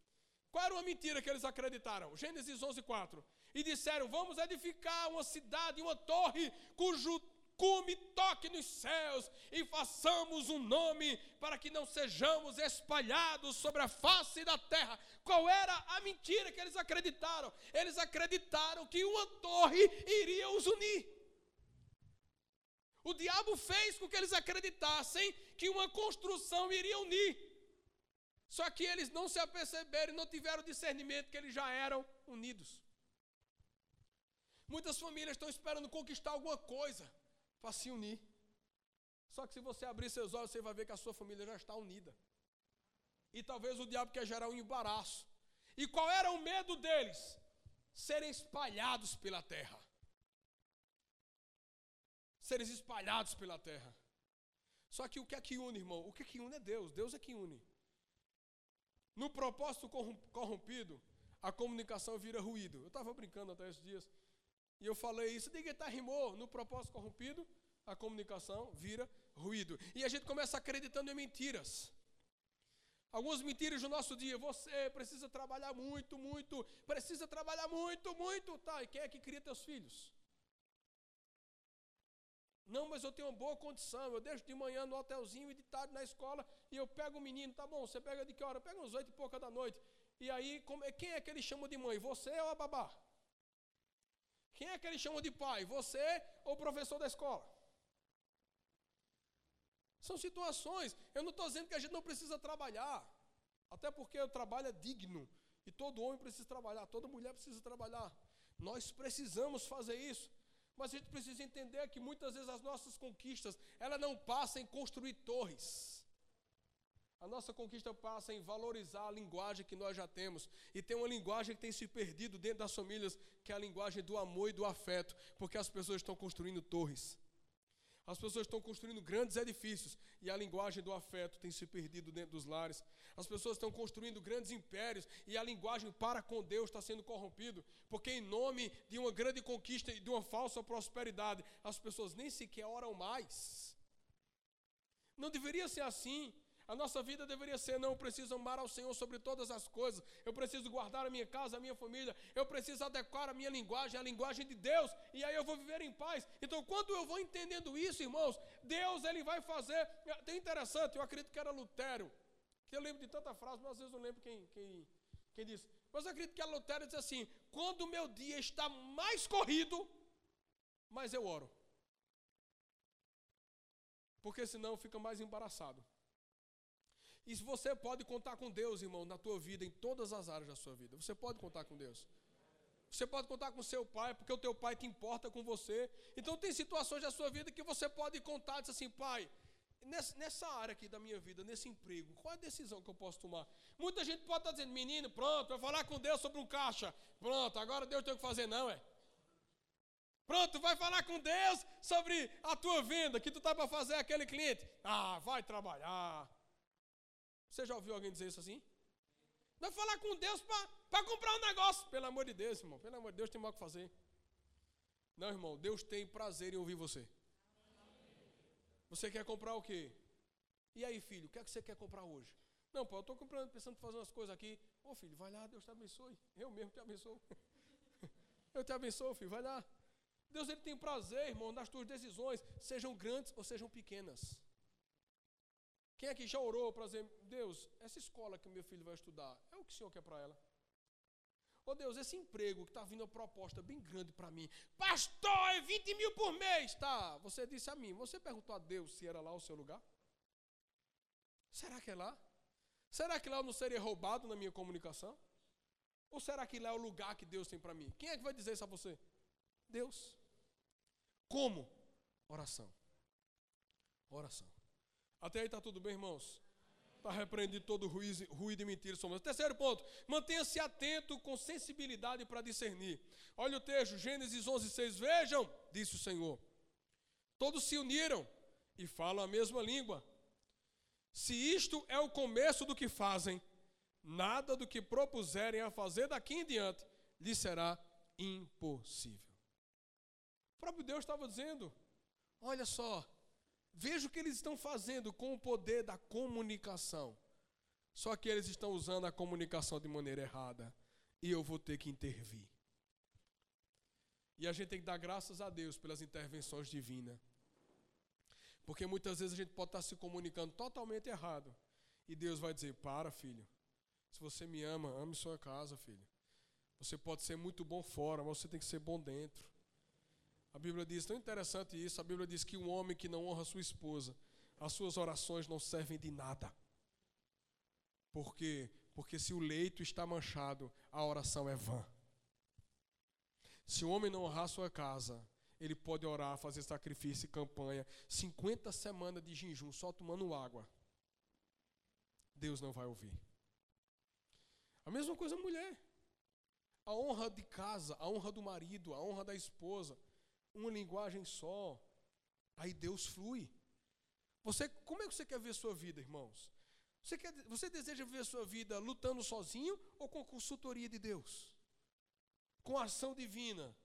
Qual 0.51 0.65
era 0.65 0.75
uma 0.75 0.83
mentira 0.83 1.21
que 1.21 1.29
eles 1.29 1.45
acreditaram? 1.45 2.17
Gênesis 2.17 2.63
11, 2.63 2.83
4. 2.83 3.25
E 3.55 3.63
disseram: 3.63 4.09
Vamos 4.09 4.39
edificar 4.39 5.11
uma 5.11 5.25
cidade, 5.25 5.83
uma 5.83 5.95
torre, 5.95 6.51
cujo 6.75 7.21
cume 7.57 7.97
toque 8.15 8.49
nos 8.49 8.67
céus 8.67 9.31
e 9.51 9.65
façamos 9.65 10.49
um 10.49 10.59
nome 10.59 11.17
para 11.41 11.59
que 11.59 11.71
não 11.71 11.87
sejamos 11.87 12.59
espalhados 12.59 13.57
sobre 13.57 13.83
a 13.83 13.89
face 13.89 14.45
da 14.45 14.59
terra. 14.59 14.99
Qual 15.25 15.49
era 15.49 15.75
a 15.89 16.01
mentira 16.01 16.53
que 16.53 16.61
eles 16.61 16.77
acreditaram? 16.77 17.53
Eles 17.73 17.99
acreditaram 17.99 18.87
que 18.87 19.05
uma 19.05 19.27
torre 19.49 19.83
iria 20.07 20.49
os 20.51 20.67
unir. 20.67 21.17
O 23.03 23.15
diabo 23.15 23.57
fez 23.57 23.99
com 23.99 24.09
que 24.09 24.17
eles 24.17 24.33
acreditassem 24.33 25.33
que 25.57 25.69
uma 25.69 25.89
construção 25.89 26.73
iria 26.73 26.99
unir. 26.99 27.31
Só 28.49 28.69
que 28.71 28.85
eles 28.85 29.11
não 29.11 29.29
se 29.29 29.39
aperceberam 29.39 30.13
e 30.13 30.17
não 30.17 30.27
tiveram 30.27 30.63
discernimento 30.63 31.31
que 31.31 31.37
eles 31.37 31.55
já 31.55 31.69
eram 31.71 32.05
unidos. 32.27 32.81
Muitas 34.69 34.99
famílias 34.99 35.37
estão 35.37 35.49
esperando 35.49 35.89
conquistar 35.89 36.33
alguma 36.33 36.57
coisa 36.59 37.09
para 37.67 37.73
se 37.73 37.91
unir. 37.91 38.19
Só 39.35 39.45
que 39.47 39.55
se 39.55 39.61
você 39.69 39.85
abrir 39.85 40.09
seus 40.09 40.33
olhos, 40.39 40.51
você 40.53 40.63
vai 40.67 40.75
ver 40.79 40.87
que 40.87 40.97
a 40.97 41.03
sua 41.05 41.13
família 41.21 41.45
já 41.51 41.57
está 41.63 41.75
unida. 41.85 42.13
E 43.37 43.43
talvez 43.51 43.81
o 43.81 43.87
diabo 43.93 44.13
quer 44.17 44.25
gerar 44.33 44.49
um 44.49 44.59
embaraço. 44.65 45.27
E 45.77 45.85
qual 45.95 46.09
era 46.19 46.31
o 46.31 46.43
medo 46.51 46.77
deles? 46.77 47.21
Serem 47.93 48.31
espalhados 48.31 49.17
pela 49.17 49.43
terra. 49.43 49.79
Serem 52.41 52.67
espalhados 52.79 53.35
pela 53.35 53.59
terra. 53.59 53.93
Só 54.89 55.09
que 55.09 55.19
o 55.19 55.27
que 55.27 55.35
é 55.35 55.41
que 55.41 55.59
une, 55.59 55.81
irmão? 55.81 56.01
O 56.09 56.13
que 56.13 56.23
é 56.23 56.27
que 56.31 56.39
une 56.39 56.55
é 56.55 56.61
Deus. 56.61 56.93
Deus 56.93 57.13
é 57.15 57.19
que 57.19 57.35
une. 57.35 57.61
No 59.17 59.29
propósito 59.29 59.89
corrompido, 60.39 61.03
a 61.43 61.51
comunicação 61.51 62.17
vira 62.17 62.41
ruído. 62.41 62.79
Eu 62.81 62.91
estava 62.93 63.13
brincando 63.13 63.51
até 63.53 63.69
esses 63.69 63.83
dias. 63.83 64.09
E 64.81 64.87
eu 64.87 64.95
falei 64.95 65.35
isso, 65.35 65.51
ninguém 65.51 65.73
está 65.73 65.87
rimou. 65.89 66.37
No 66.37 66.47
propósito 66.47 66.93
corrompido, 66.93 67.47
a 67.87 67.95
comunicação 67.95 68.71
vira 68.73 69.09
ruído. 69.35 69.79
E 69.95 70.05
a 70.05 70.09
gente 70.09 70.25
começa 70.25 70.57
acreditando 70.57 71.11
em 71.11 71.15
mentiras. 71.15 71.93
Algumas 73.13 73.41
mentiras 73.41 73.81
do 73.81 73.89
nosso 73.89 74.17
dia. 74.17 74.37
Você 74.39 74.91
precisa 74.91 75.29
trabalhar 75.29 75.73
muito, 75.73 76.19
muito. 76.19 76.65
Precisa 76.87 77.27
trabalhar 77.27 77.69
muito, 77.69 78.15
muito. 78.15 78.59
Tá, 78.59 78.83
e 78.83 78.87
quem 78.87 79.01
é 79.01 79.09
que 79.09 79.21
cria 79.21 79.41
teus 79.41 79.65
filhos? 79.65 80.13
Não, 82.67 82.89
mas 82.89 83.05
eu 83.05 83.13
tenho 83.13 83.29
uma 83.29 83.39
boa 83.45 83.57
condição. 83.57 84.13
Eu 84.13 84.21
deixo 84.21 84.45
de 84.45 84.55
manhã 84.55 84.85
no 84.85 84.97
hotelzinho 84.97 85.51
e 85.51 85.55
de 85.55 85.63
tarde 85.63 85.95
na 85.95 86.03
escola 86.03 86.45
e 86.71 86.77
eu 86.77 86.87
pego 86.87 87.19
o 87.19 87.21
menino. 87.21 87.55
Tá 87.55 87.67
bom, 87.67 87.87
você 87.87 88.01
pega 88.01 88.25
de 88.25 88.35
que 88.35 88.43
hora? 88.43 88.61
Pega 88.61 88.81
uns 88.81 88.95
oito 88.95 89.09
e 89.09 89.13
pouca 89.13 89.39
da 89.39 89.51
noite. 89.51 89.81
E 90.19 90.31
aí, 90.31 90.65
é, 90.83 90.93
quem 90.93 91.13
é 91.13 91.21
que 91.21 91.31
ele 91.31 91.43
chama 91.43 91.69
de 91.69 91.79
mãe? 91.79 91.99
Você 91.99 92.31
ou 92.41 92.49
a 92.49 92.55
babá? 92.55 92.93
Quem 94.57 94.69
é 94.71 94.79
que 94.79 94.87
ele 94.87 94.99
chama 94.99 95.23
de 95.23 95.31
pai? 95.31 95.65
Você 95.67 96.23
ou 96.45 96.55
o 96.55 96.57
professor 96.57 96.99
da 96.99 97.07
escola? 97.07 97.56
São 100.09 100.17
situações. 100.27 100.97
Eu 101.17 101.23
não 101.27 101.33
estou 101.35 101.47
dizendo 101.51 101.69
que 101.71 101.79
a 101.79 101.83
gente 101.83 101.97
não 101.99 102.07
precisa 102.09 102.39
trabalhar. 102.47 102.97
Até 103.75 103.91
porque 103.99 104.19
o 104.21 104.35
trabalho 104.39 104.69
é 104.69 104.73
digno. 104.87 105.23
E 105.69 105.73
todo 105.83 106.03
homem 106.05 106.19
precisa 106.25 106.47
trabalhar, 106.55 106.87
toda 106.87 107.09
mulher 107.09 107.33
precisa 107.35 107.61
trabalhar. 107.61 108.09
Nós 108.69 108.93
precisamos 109.01 109.67
fazer 109.75 109.97
isso. 110.13 110.31
Mas 110.77 110.93
a 110.93 110.99
gente 110.99 111.11
precisa 111.15 111.43
entender 111.43 111.83
que 111.89 112.01
muitas 112.09 112.35
vezes 112.35 112.49
as 112.49 112.63
nossas 112.63 112.97
conquistas, 113.05 113.59
ela 113.81 113.99
não 113.99 114.13
passa 114.33 114.61
em 114.61 114.67
construir 114.67 115.15
torres. 115.31 115.67
A 117.19 117.27
nossa 117.27 117.53
conquista 117.61 117.93
passa 117.95 118.33
em 118.33 118.43
valorizar 118.43 119.07
a 119.09 119.11
linguagem 119.11 119.65
que 119.65 119.75
nós 119.75 119.97
já 119.97 120.07
temos. 120.07 120.49
E 120.75 120.83
tem 120.83 120.97
uma 120.97 121.09
linguagem 121.09 121.57
que 121.57 121.63
tem 121.63 121.73
se 121.73 121.87
perdido 121.89 122.39
dentro 122.39 122.59
das 122.59 122.75
famílias, 122.75 123.19
que 123.43 123.51
é 123.53 123.55
a 123.55 123.59
linguagem 123.59 124.03
do 124.05 124.19
amor 124.19 124.51
e 124.51 124.53
do 124.53 124.65
afeto, 124.65 125.17
porque 125.39 125.59
as 125.59 125.69
pessoas 125.69 126.03
estão 126.03 126.15
construindo 126.15 126.61
torres. 126.61 127.19
As 128.07 128.19
pessoas 128.19 128.47
estão 128.47 128.61
construindo 128.61 129.03
grandes 129.03 129.37
edifícios 129.37 129.99
e 130.23 130.31
a 130.31 130.37
linguagem 130.37 130.83
do 130.83 130.93
afeto 130.93 131.39
tem 131.41 131.51
se 131.51 131.67
perdido 131.67 132.13
dentro 132.13 132.31
dos 132.31 132.45
lares. 132.45 132.83
As 133.17 133.27
pessoas 133.27 133.57
estão 133.57 133.71
construindo 133.73 134.21
grandes 134.21 134.53
impérios 134.53 135.09
e 135.27 135.37
a 135.37 135.43
linguagem 135.43 135.91
para 135.91 136.23
com 136.23 136.41
Deus 136.43 136.69
está 136.69 136.81
sendo 136.81 137.03
corrompido, 137.03 137.65
porque 137.89 138.13
em 138.13 138.21
nome 138.21 138.71
de 138.89 138.99
uma 138.99 139.11
grande 139.11 139.43
conquista 139.43 139.91
e 139.91 139.99
de 139.99 140.09
uma 140.09 140.23
falsa 140.23 140.63
prosperidade, 140.63 141.45
as 141.65 141.79
pessoas 141.79 142.15
nem 142.15 142.31
sequer 142.31 142.67
oram 142.67 142.95
mais. 142.95 143.77
Não 145.17 145.31
deveria 145.31 145.67
ser 145.67 145.81
assim. 145.81 146.33
A 146.69 146.75
nossa 146.75 147.01
vida 147.03 147.25
deveria 147.27 147.57
ser: 147.57 147.79
não, 147.79 147.91
eu 147.91 147.97
preciso 147.97 148.35
amar 148.35 148.59
ao 148.59 148.69
Senhor 148.69 148.93
sobre 148.95 149.19
todas 149.19 149.51
as 149.51 149.69
coisas, 149.69 150.03
eu 150.25 150.33
preciso 150.33 150.69
guardar 150.69 151.07
a 151.07 151.11
minha 151.11 151.27
casa, 151.27 151.57
a 151.57 151.61
minha 151.61 151.75
família, 151.75 152.15
eu 152.35 152.45
preciso 152.45 152.85
adequar 152.85 153.29
a 153.29 153.35
minha 153.35 153.51
linguagem 153.51 153.99
à 153.99 154.03
linguagem 154.03 154.45
de 154.47 154.55
Deus, 154.55 154.91
e 155.15 155.23
aí 155.23 155.35
eu 155.35 155.45
vou 155.45 155.57
viver 155.57 155.81
em 155.81 155.93
paz. 155.93 156.27
Então, 156.43 156.63
quando 156.65 156.91
eu 156.91 157.07
vou 157.07 157.21
entendendo 157.21 157.79
isso, 157.79 158.03
irmãos, 158.03 158.37
Deus 158.65 159.05
ele 159.05 159.23
vai 159.23 159.41
fazer. 159.41 159.89
É 160.27 160.35
interessante, 160.35 160.97
eu 160.97 161.03
acredito 161.03 161.33
que 161.33 161.39
era 161.39 161.51
Lutero, 161.51 162.11
que 162.69 162.77
eu 162.77 162.81
lembro 162.81 163.01
de 163.01 163.09
tanta 163.09 163.33
frase, 163.35 163.63
mas 163.63 163.73
às 163.73 163.79
vezes 163.79 163.93
não 163.93 164.01
lembro 164.01 164.21
quem, 164.21 164.47
quem, 164.49 164.89
quem 165.35 165.47
disse. 165.47 165.65
Mas 165.93 166.05
eu 166.05 166.11
acredito 166.11 166.35
que 166.35 166.43
era 166.43 166.51
Lutero 166.51 166.85
diz 166.85 166.95
assim: 166.95 167.29
quando 167.53 167.83
o 167.83 167.87
meu 167.87 168.09
dia 168.09 168.39
está 168.41 168.69
mais 168.69 169.27
corrido, 169.27 169.89
mais 170.91 171.13
eu 171.13 171.25
oro. 171.25 171.49
Porque 174.21 174.45
senão 174.45 174.77
fica 174.77 174.99
mais 174.99 175.21
embaraçado. 175.21 175.81
E 177.27 177.35
você 177.35 177.75
pode 177.75 178.05
contar 178.05 178.37
com 178.37 178.51
Deus, 178.51 178.83
irmão, 178.83 179.05
na 179.05 179.19
tua 179.19 179.39
vida, 179.39 179.65
em 179.65 179.71
todas 179.71 180.13
as 180.13 180.29
áreas 180.29 180.49
da 180.49 180.57
sua 180.57 180.75
vida. 180.75 180.97
Você 181.01 181.15
pode 181.15 181.39
contar 181.39 181.65
com 181.65 181.77
Deus. 181.77 182.07
Você 182.89 183.07
pode 183.07 183.27
contar 183.27 183.51
com 183.51 183.63
seu 183.63 183.85
pai, 183.85 184.15
porque 184.15 184.33
o 184.33 184.39
teu 184.39 184.55
pai 184.55 184.77
te 184.77 184.87
importa 184.87 185.29
com 185.29 185.43
você. 185.43 185.91
Então 186.17 186.37
tem 186.37 186.53
situações 186.53 187.03
da 187.03 187.11
sua 187.11 187.29
vida 187.29 187.51
que 187.51 187.63
você 187.63 187.89
pode 187.89 188.21
contar, 188.21 188.61
diz 188.61 188.71
assim, 188.71 188.89
pai, 188.89 189.29
nessa 190.17 190.47
área 190.49 190.73
aqui 190.73 190.89
da 190.89 190.99
minha 190.99 191.19
vida, 191.19 191.45
nesse 191.45 191.69
emprego, 191.69 192.15
qual 192.23 192.35
é 192.35 192.37
a 192.37 192.41
decisão 192.41 192.81
que 192.81 192.91
eu 192.91 192.95
posso 192.95 193.19
tomar? 193.21 193.47
Muita 193.77 194.05
gente 194.05 194.23
pode 194.23 194.39
estar 194.39 194.53
dizendo, 194.53 194.73
menino, 194.73 195.11
pronto, 195.11 195.49
vai 195.49 195.59
falar 195.59 195.85
com 195.85 195.99
Deus 195.99 196.21
sobre 196.21 196.39
um 196.39 196.47
caixa. 196.47 196.95
Pronto, 197.19 197.59
agora 197.59 197.87
Deus 197.87 198.05
tem 198.05 198.15
o 198.15 198.17
que 198.17 198.23
fazer, 198.23 198.47
não, 198.47 198.71
é? 198.71 198.81
Pronto, 200.27 200.59
vai 200.61 200.75
falar 200.77 201.03
com 201.05 201.19
Deus 201.21 201.67
sobre 201.81 202.31
a 202.43 202.57
tua 202.57 202.83
venda, 202.83 203.21
que 203.21 203.31
tu 203.31 203.39
está 203.39 203.55
para 203.55 203.69
fazer 203.69 203.95
aquele 203.95 204.27
cliente. 204.27 204.67
Ah, 204.83 205.19
vai 205.21 205.43
trabalhar. 205.43 206.29
Você 207.51 207.65
já 207.65 207.75
ouviu 207.75 207.95
alguém 207.95 208.13
dizer 208.13 208.29
isso 208.29 208.41
assim? 208.41 208.63
Vai 209.59 209.71
falar 209.71 209.99
com 209.99 210.15
Deus 210.17 210.43
para 210.91 211.05
comprar 211.05 211.35
um 211.35 211.41
negócio. 211.41 211.89
Pelo 211.91 212.07
amor 212.07 212.25
de 212.25 212.35
Deus, 212.35 212.61
irmão. 212.61 212.79
Pelo 212.79 212.97
amor 212.97 213.13
de 213.13 213.17
Deus, 213.17 213.31
tem 213.31 213.41
mais 213.41 213.53
o 213.53 213.55
que 213.55 213.61
fazer. 213.61 213.91
Não, 215.17 215.29
irmão. 215.29 215.57
Deus 215.57 215.83
tem 215.83 216.07
prazer 216.07 216.53
em 216.55 216.59
ouvir 216.59 216.75
você. 216.75 217.07
Você 218.91 219.11
quer 219.11 219.25
comprar 219.25 219.55
o 219.55 219.63
quê? 219.63 219.91
E 220.75 220.85
aí, 220.85 221.01
filho, 221.01 221.27
o 221.27 221.29
que 221.29 221.39
é 221.39 221.45
que 221.45 221.51
você 221.51 221.63
quer 221.63 221.77
comprar 221.77 222.05
hoje? 222.05 222.31
Não, 222.73 222.85
pai, 222.85 222.99
eu 222.99 223.01
estou 223.01 223.17
comprando, 223.17 223.51
pensando 223.51 223.77
em 223.77 223.81
fazer 223.81 223.97
umas 223.97 224.13
coisas 224.13 224.35
aqui. 224.35 224.59
Ô, 224.85 224.95
filho, 224.95 225.17
vai 225.17 225.31
lá, 225.31 225.47
Deus 225.47 225.65
te 225.65 225.71
abençoe. 225.71 226.19
Eu 226.37 226.51
mesmo 226.51 226.71
te 226.71 226.81
abençoo. 226.81 227.19
eu 228.53 228.63
te 228.63 228.73
abençoo, 228.73 229.15
filho, 229.15 229.31
vai 229.31 229.41
lá. 229.41 229.65
Deus 230.31 230.49
ele 230.51 230.61
tem 230.61 230.77
prazer, 230.77 231.29
irmão, 231.29 231.51
nas 231.53 231.69
tuas 231.69 231.87
decisões, 231.87 232.45
sejam 232.61 232.95
grandes 232.95 233.33
ou 233.37 233.43
sejam 233.43 233.69
pequenas. 233.71 234.39
Quem 235.99 236.09
aqui 236.09 236.27
já 236.27 236.39
orou 236.39 236.73
para 236.73 236.87
dizer, 236.87 237.05
Deus, 237.23 237.69
essa 237.81 237.99
escola 237.99 238.39
que 238.39 238.49
meu 238.49 238.63
filho 238.63 238.85
vai 238.85 238.95
estudar, 238.95 239.37
é 239.51 239.57
o 239.57 239.65
que 239.65 239.73
o 239.73 239.75
Senhor 239.75 239.91
quer 239.91 240.03
para 240.03 240.19
ela? 240.21 240.37
Ô 241.65 241.73
oh, 241.73 241.75
Deus, 241.75 241.97
esse 241.97 242.17
emprego 242.17 242.65
que 242.65 242.71
está 242.71 242.85
vindo 242.85 243.01
uma 243.01 243.09
proposta 243.09 243.61
bem 243.61 243.81
grande 243.81 244.13
para 244.13 244.31
mim, 244.31 244.49
pastor, 244.79 245.49
é 245.57 245.61
20 245.61 245.95
mil 245.95 246.13
por 246.15 246.33
mês, 246.33 246.75
tá? 246.77 247.19
Você 247.19 247.45
disse 247.45 247.69
a 247.71 247.75
mim, 247.75 247.93
você 247.93 248.21
perguntou 248.21 248.55
a 248.55 248.59
Deus 248.59 248.93
se 248.93 249.07
era 249.07 249.21
lá 249.21 249.33
o 249.33 249.41
seu 249.41 249.57
lugar? 249.57 249.83
Será 251.51 251.81
que 251.81 251.91
é 251.91 251.95
lá? 251.95 252.17
Será 252.89 253.19
que 253.19 253.29
lá 253.29 253.39
eu 253.39 253.43
não 253.43 253.53
seria 253.53 253.81
roubado 253.81 254.29
na 254.29 254.37
minha 254.37 254.53
comunicação? 254.53 255.19
Ou 256.11 256.21
será 256.21 256.47
que 256.47 256.61
lá 256.61 256.69
é 256.69 256.73
o 256.73 256.77
lugar 256.77 257.17
que 257.17 257.27
Deus 257.27 257.49
tem 257.49 257.59
para 257.59 257.75
mim? 257.75 257.93
Quem 257.99 258.11
é 258.11 258.17
que 258.17 258.23
vai 258.23 258.33
dizer 258.33 258.53
isso 258.53 258.63
a 258.63 258.67
você? 258.69 258.97
Deus. 259.69 260.17
Como? 261.29 261.69
Oração. 262.29 262.73
Oração. 264.09 264.56
Até 265.21 265.41
aí 265.41 265.47
está 265.47 265.61
tudo 265.61 265.81
bem, 265.81 265.93
irmãos? 265.93 266.43
Está 266.97 267.11
repreendido 267.11 267.65
todo 267.65 267.87
ruído, 267.87 268.27
ruído 268.35 268.63
e 268.63 268.65
mentira. 268.65 268.97
Somos. 268.97 269.21
Terceiro 269.21 269.55
ponto, 269.55 269.85
mantenha-se 270.07 270.59
atento 270.59 271.19
com 271.21 271.37
sensibilidade 271.37 272.25
para 272.25 272.41
discernir. 272.41 273.01
Olha 273.37 273.59
o 273.59 273.61
texto, 273.61 273.97
Gênesis 273.97 274.47
11, 274.47 274.71
6. 274.71 274.99
Vejam, 274.99 275.49
disse 275.73 275.95
o 275.95 275.99
Senhor. 275.99 276.39
Todos 277.39 277.65
se 277.65 277.77
uniram 277.77 278.27
e 278.79 278.87
falam 278.87 279.25
a 279.25 279.29
mesma 279.29 279.63
língua. 279.63 280.05
Se 281.13 281.35
isto 281.35 281.85
é 281.89 281.99
o 281.99 282.11
começo 282.11 282.65
do 282.65 282.75
que 282.75 282.89
fazem, 282.89 283.41
nada 284.03 284.57
do 284.57 284.67
que 284.67 284.83
propuserem 284.83 285.61
a 285.61 285.71
fazer 285.71 286.09
daqui 286.09 286.35
em 286.35 286.45
diante 286.45 286.85
lhe 287.21 287.35
será 287.35 287.79
impossível. 288.19 289.37
O 290.57 290.59
próprio 290.61 290.85
Deus 290.85 291.01
estava 291.01 291.29
dizendo: 291.29 291.73
olha 292.41 292.65
só, 292.65 293.05
Veja 293.79 294.07
o 294.07 294.11
que 294.11 294.19
eles 294.19 294.37
estão 294.37 294.57
fazendo 294.57 295.13
com 295.13 295.35
o 295.35 295.39
poder 295.39 295.83
da 295.83 295.99
comunicação. 295.99 297.17
Só 297.93 298.17
que 298.17 298.29
eles 298.29 298.49
estão 298.49 298.71
usando 298.71 299.07
a 299.07 299.13
comunicação 299.13 299.79
de 299.79 299.87
maneira 299.87 300.23
errada. 300.23 300.75
E 301.23 301.31
eu 301.31 301.43
vou 301.43 301.59
ter 301.59 301.77
que 301.77 301.91
intervir. 301.91 302.49
E 304.39 304.49
a 304.49 304.53
gente 304.53 304.69
tem 304.69 304.81
que 304.81 304.87
dar 304.87 304.97
graças 304.97 305.41
a 305.41 305.51
Deus 305.51 305.77
pelas 305.77 306.01
intervenções 306.01 306.69
divinas. 306.69 307.19
Porque 308.65 308.87
muitas 308.87 309.21
vezes 309.21 309.35
a 309.35 309.43
gente 309.43 309.53
pode 309.53 309.69
estar 309.69 309.83
se 309.83 309.95
comunicando 309.95 310.53
totalmente 310.53 311.09
errado. 311.09 311.55
E 312.09 312.17
Deus 312.17 312.39
vai 312.39 312.55
dizer: 312.55 312.75
Para, 312.77 313.11
filho. 313.11 313.47
Se 314.11 314.21
você 314.21 314.47
me 314.47 314.63
ama, 314.63 314.89
ame 315.03 315.15
sua 315.15 315.39
casa, 315.39 315.77
filho. 315.77 316.07
Você 316.79 316.97
pode 316.97 317.23
ser 317.23 317.37
muito 317.37 317.65
bom 317.65 317.83
fora, 317.83 318.25
mas 318.25 318.39
você 318.39 318.49
tem 318.49 318.59
que 318.59 318.67
ser 318.67 318.79
bom 318.79 318.99
dentro. 318.99 319.45
A 320.57 320.59
Bíblia 320.59 320.87
diz, 320.87 321.05
tão 321.05 321.19
interessante 321.19 321.77
isso, 321.77 322.01
a 322.01 322.05
Bíblia 322.05 322.27
diz 322.27 322.43
que 322.43 322.57
um 322.57 322.71
homem 322.71 322.97
que 322.97 323.11
não 323.11 323.27
honra 323.27 323.45
sua 323.45 323.61
esposa, 323.61 324.17
as 324.59 324.73
suas 324.73 324.97
orações 324.97 325.47
não 325.47 325.61
servem 325.61 325.99
de 325.99 326.11
nada. 326.11 326.51
Por 328.11 328.35
quê? 328.35 328.71
Porque 328.95 329.19
se 329.19 329.35
o 329.35 329.39
leito 329.39 329.83
está 329.83 330.07
manchado, 330.07 330.73
a 330.91 331.05
oração 331.05 331.47
é 331.47 331.55
vã. 331.55 331.87
Se 333.67 333.85
o 333.85 333.91
homem 333.91 334.11
não 334.11 334.23
honrar 334.23 334.49
sua 334.49 334.71
casa, 334.71 335.23
ele 335.61 335.75
pode 335.75 336.07
orar, 336.07 336.39
fazer 336.39 336.63
sacrifício 336.63 337.27
e 337.27 337.29
campanha, 337.29 337.87
50 338.09 338.73
semanas 338.73 339.23
de 339.23 339.35
jejum 339.35 339.71
só 339.71 339.93
tomando 339.93 340.33
água. 340.33 340.67
Deus 342.35 342.63
não 342.63 342.73
vai 342.73 342.87
ouvir. 342.87 343.13
A 344.87 344.91
mesma 344.91 345.15
coisa 345.15 345.35
a 345.35 345.39
mulher. 345.39 345.79
A 346.87 346.95
honra 346.95 347.29
de 347.29 347.43
casa, 347.43 347.95
a 347.99 348.09
honra 348.09 348.33
do 348.33 348.43
marido, 348.43 348.95
a 348.95 349.03
honra 349.03 349.23
da 349.23 349.35
esposa, 349.35 349.99
uma 350.57 350.71
linguagem 350.71 351.25
só, 351.25 351.81
aí 352.57 352.73
Deus 352.73 353.07
flui. 353.07 353.49
Você, 354.43 354.69
como 354.85 355.03
é 355.03 355.09
que 355.09 355.15
você 355.15 355.27
quer 355.27 355.41
ver 355.41 355.55
sua 355.55 355.75
vida, 355.75 356.01
irmãos? 356.01 356.51
Você, 357.03 357.17
quer, 357.19 357.33
você 357.45 357.71
deseja 357.71 358.05
ver 358.05 358.25
sua 358.25 358.45
vida 358.45 358.79
lutando 358.79 359.23
sozinho 359.23 359.79
ou 359.99 360.09
com 360.09 360.25
consultoria 360.25 360.89
de 360.89 360.99
Deus? 360.99 361.53
Com 362.63 362.79
ação 362.79 363.15
divina? 363.15 363.77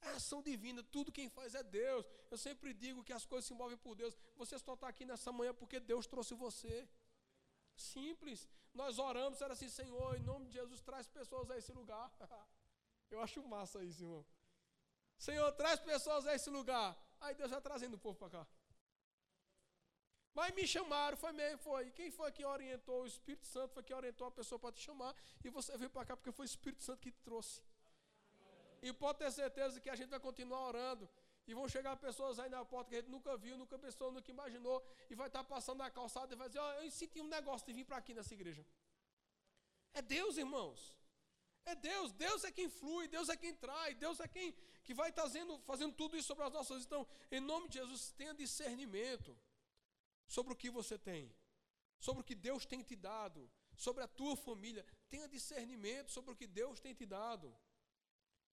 É 0.00 0.10
ação 0.10 0.42
divina, 0.42 0.82
tudo 0.82 1.12
quem 1.12 1.28
faz 1.28 1.54
é 1.54 1.62
Deus. 1.62 2.06
Eu 2.30 2.38
sempre 2.38 2.72
digo 2.72 3.02
que 3.02 3.12
as 3.12 3.24
coisas 3.24 3.46
se 3.46 3.54
movem 3.54 3.76
por 3.76 3.94
Deus. 3.94 4.16
Você 4.36 4.58
só 4.58 4.74
está 4.74 4.88
aqui 4.88 5.04
nessa 5.04 5.32
manhã 5.32 5.52
porque 5.52 5.78
Deus 5.80 6.06
trouxe 6.06 6.34
você. 6.34 6.88
Simples. 7.76 8.48
Nós 8.74 8.98
oramos, 8.98 9.40
era 9.40 9.52
assim, 9.52 9.68
Senhor, 9.68 10.16
em 10.16 10.22
nome 10.22 10.46
de 10.46 10.52
Jesus, 10.52 10.80
traz 10.80 11.06
pessoas 11.08 11.50
a 11.50 11.58
esse 11.58 11.72
lugar. 11.72 12.12
Eu 13.10 13.20
acho 13.20 13.42
massa 13.46 13.82
isso, 13.84 14.02
irmão. 14.02 14.24
Senhor, 15.18 15.50
traz 15.52 15.80
pessoas 15.80 16.26
a 16.26 16.34
esse 16.34 16.48
lugar. 16.48 16.96
Aí 17.20 17.34
Deus 17.34 17.50
vai 17.50 17.60
trazendo 17.60 17.94
o 17.94 17.98
povo 17.98 18.16
para 18.18 18.30
cá. 18.30 18.46
Mas 20.38 20.54
me 20.54 20.66
chamaram, 20.66 21.16
foi 21.16 21.32
mesmo, 21.32 21.58
foi. 21.58 21.90
Quem 21.90 22.10
foi 22.10 22.30
que 22.30 22.44
orientou? 22.44 23.02
O 23.02 23.06
Espírito 23.06 23.46
Santo 23.46 23.74
foi 23.74 23.82
que 23.82 23.92
orientou 23.92 24.26
a 24.28 24.30
pessoa 24.30 24.58
para 24.58 24.70
te 24.70 24.80
chamar. 24.80 25.12
E 25.44 25.50
você 25.50 25.76
veio 25.76 25.90
para 25.90 26.04
cá 26.06 26.16
porque 26.16 26.30
foi 26.30 26.44
o 26.44 26.52
Espírito 26.52 26.84
Santo 26.84 27.00
que 27.00 27.10
te 27.10 27.20
trouxe. 27.22 27.60
E 28.80 28.92
pode 28.92 29.18
ter 29.18 29.32
certeza 29.32 29.80
que 29.80 29.90
a 29.90 29.96
gente 29.96 30.10
vai 30.10 30.20
continuar 30.20 30.60
orando. 30.68 31.08
E 31.48 31.54
vão 31.54 31.66
chegar 31.66 31.96
pessoas 31.96 32.38
aí 32.38 32.48
na 32.50 32.64
porta 32.64 32.90
que 32.90 32.96
a 32.96 33.00
gente 33.00 33.10
nunca 33.10 33.36
viu, 33.36 33.56
nunca 33.56 33.76
pensou, 33.78 34.12
nunca 34.12 34.30
imaginou. 34.30 34.84
E 35.10 35.14
vai 35.14 35.26
estar 35.26 35.42
passando 35.42 35.78
na 35.78 35.90
calçada 35.90 36.32
e 36.34 36.36
vai 36.36 36.48
dizer: 36.48 36.60
oh, 36.60 36.72
Eu 36.82 36.90
senti 36.90 37.20
um 37.20 37.26
negócio 37.26 37.66
de 37.66 37.72
vir 37.72 37.84
para 37.84 37.96
aqui 37.96 38.14
nessa 38.14 38.32
igreja. 38.34 38.64
É 39.94 40.02
Deus, 40.02 40.36
irmãos. 40.36 40.97
É 41.68 41.74
Deus. 41.74 42.12
Deus 42.12 42.44
é 42.44 42.50
quem 42.50 42.68
flui, 42.68 43.06
Deus 43.08 43.28
é 43.28 43.36
quem 43.36 43.54
traz, 43.54 43.94
Deus 44.04 44.20
é 44.20 44.26
quem 44.26 44.54
que 44.84 44.94
vai 44.94 45.10
trazendo, 45.12 45.58
fazendo 45.70 45.94
tudo 45.94 46.16
isso 46.16 46.28
sobre 46.28 46.44
as 46.44 46.52
nossas. 46.52 46.84
Então, 46.86 47.06
em 47.30 47.40
nome 47.40 47.68
de 47.68 47.78
Jesus, 47.78 48.12
tenha 48.12 48.34
discernimento 48.34 49.36
sobre 50.26 50.52
o 50.52 50.56
que 50.56 50.70
você 50.70 50.96
tem, 51.10 51.34
sobre 51.98 52.22
o 52.22 52.24
que 52.24 52.34
Deus 52.34 52.64
tem 52.64 52.82
te 52.82 52.96
dado, 52.96 53.50
sobre 53.76 54.02
a 54.02 54.08
tua 54.08 54.34
família. 54.34 54.84
Tenha 55.10 55.28
discernimento 55.28 56.10
sobre 56.10 56.32
o 56.32 56.36
que 56.36 56.46
Deus 56.46 56.80
tem 56.80 56.94
te 56.94 57.04
dado. 57.04 57.54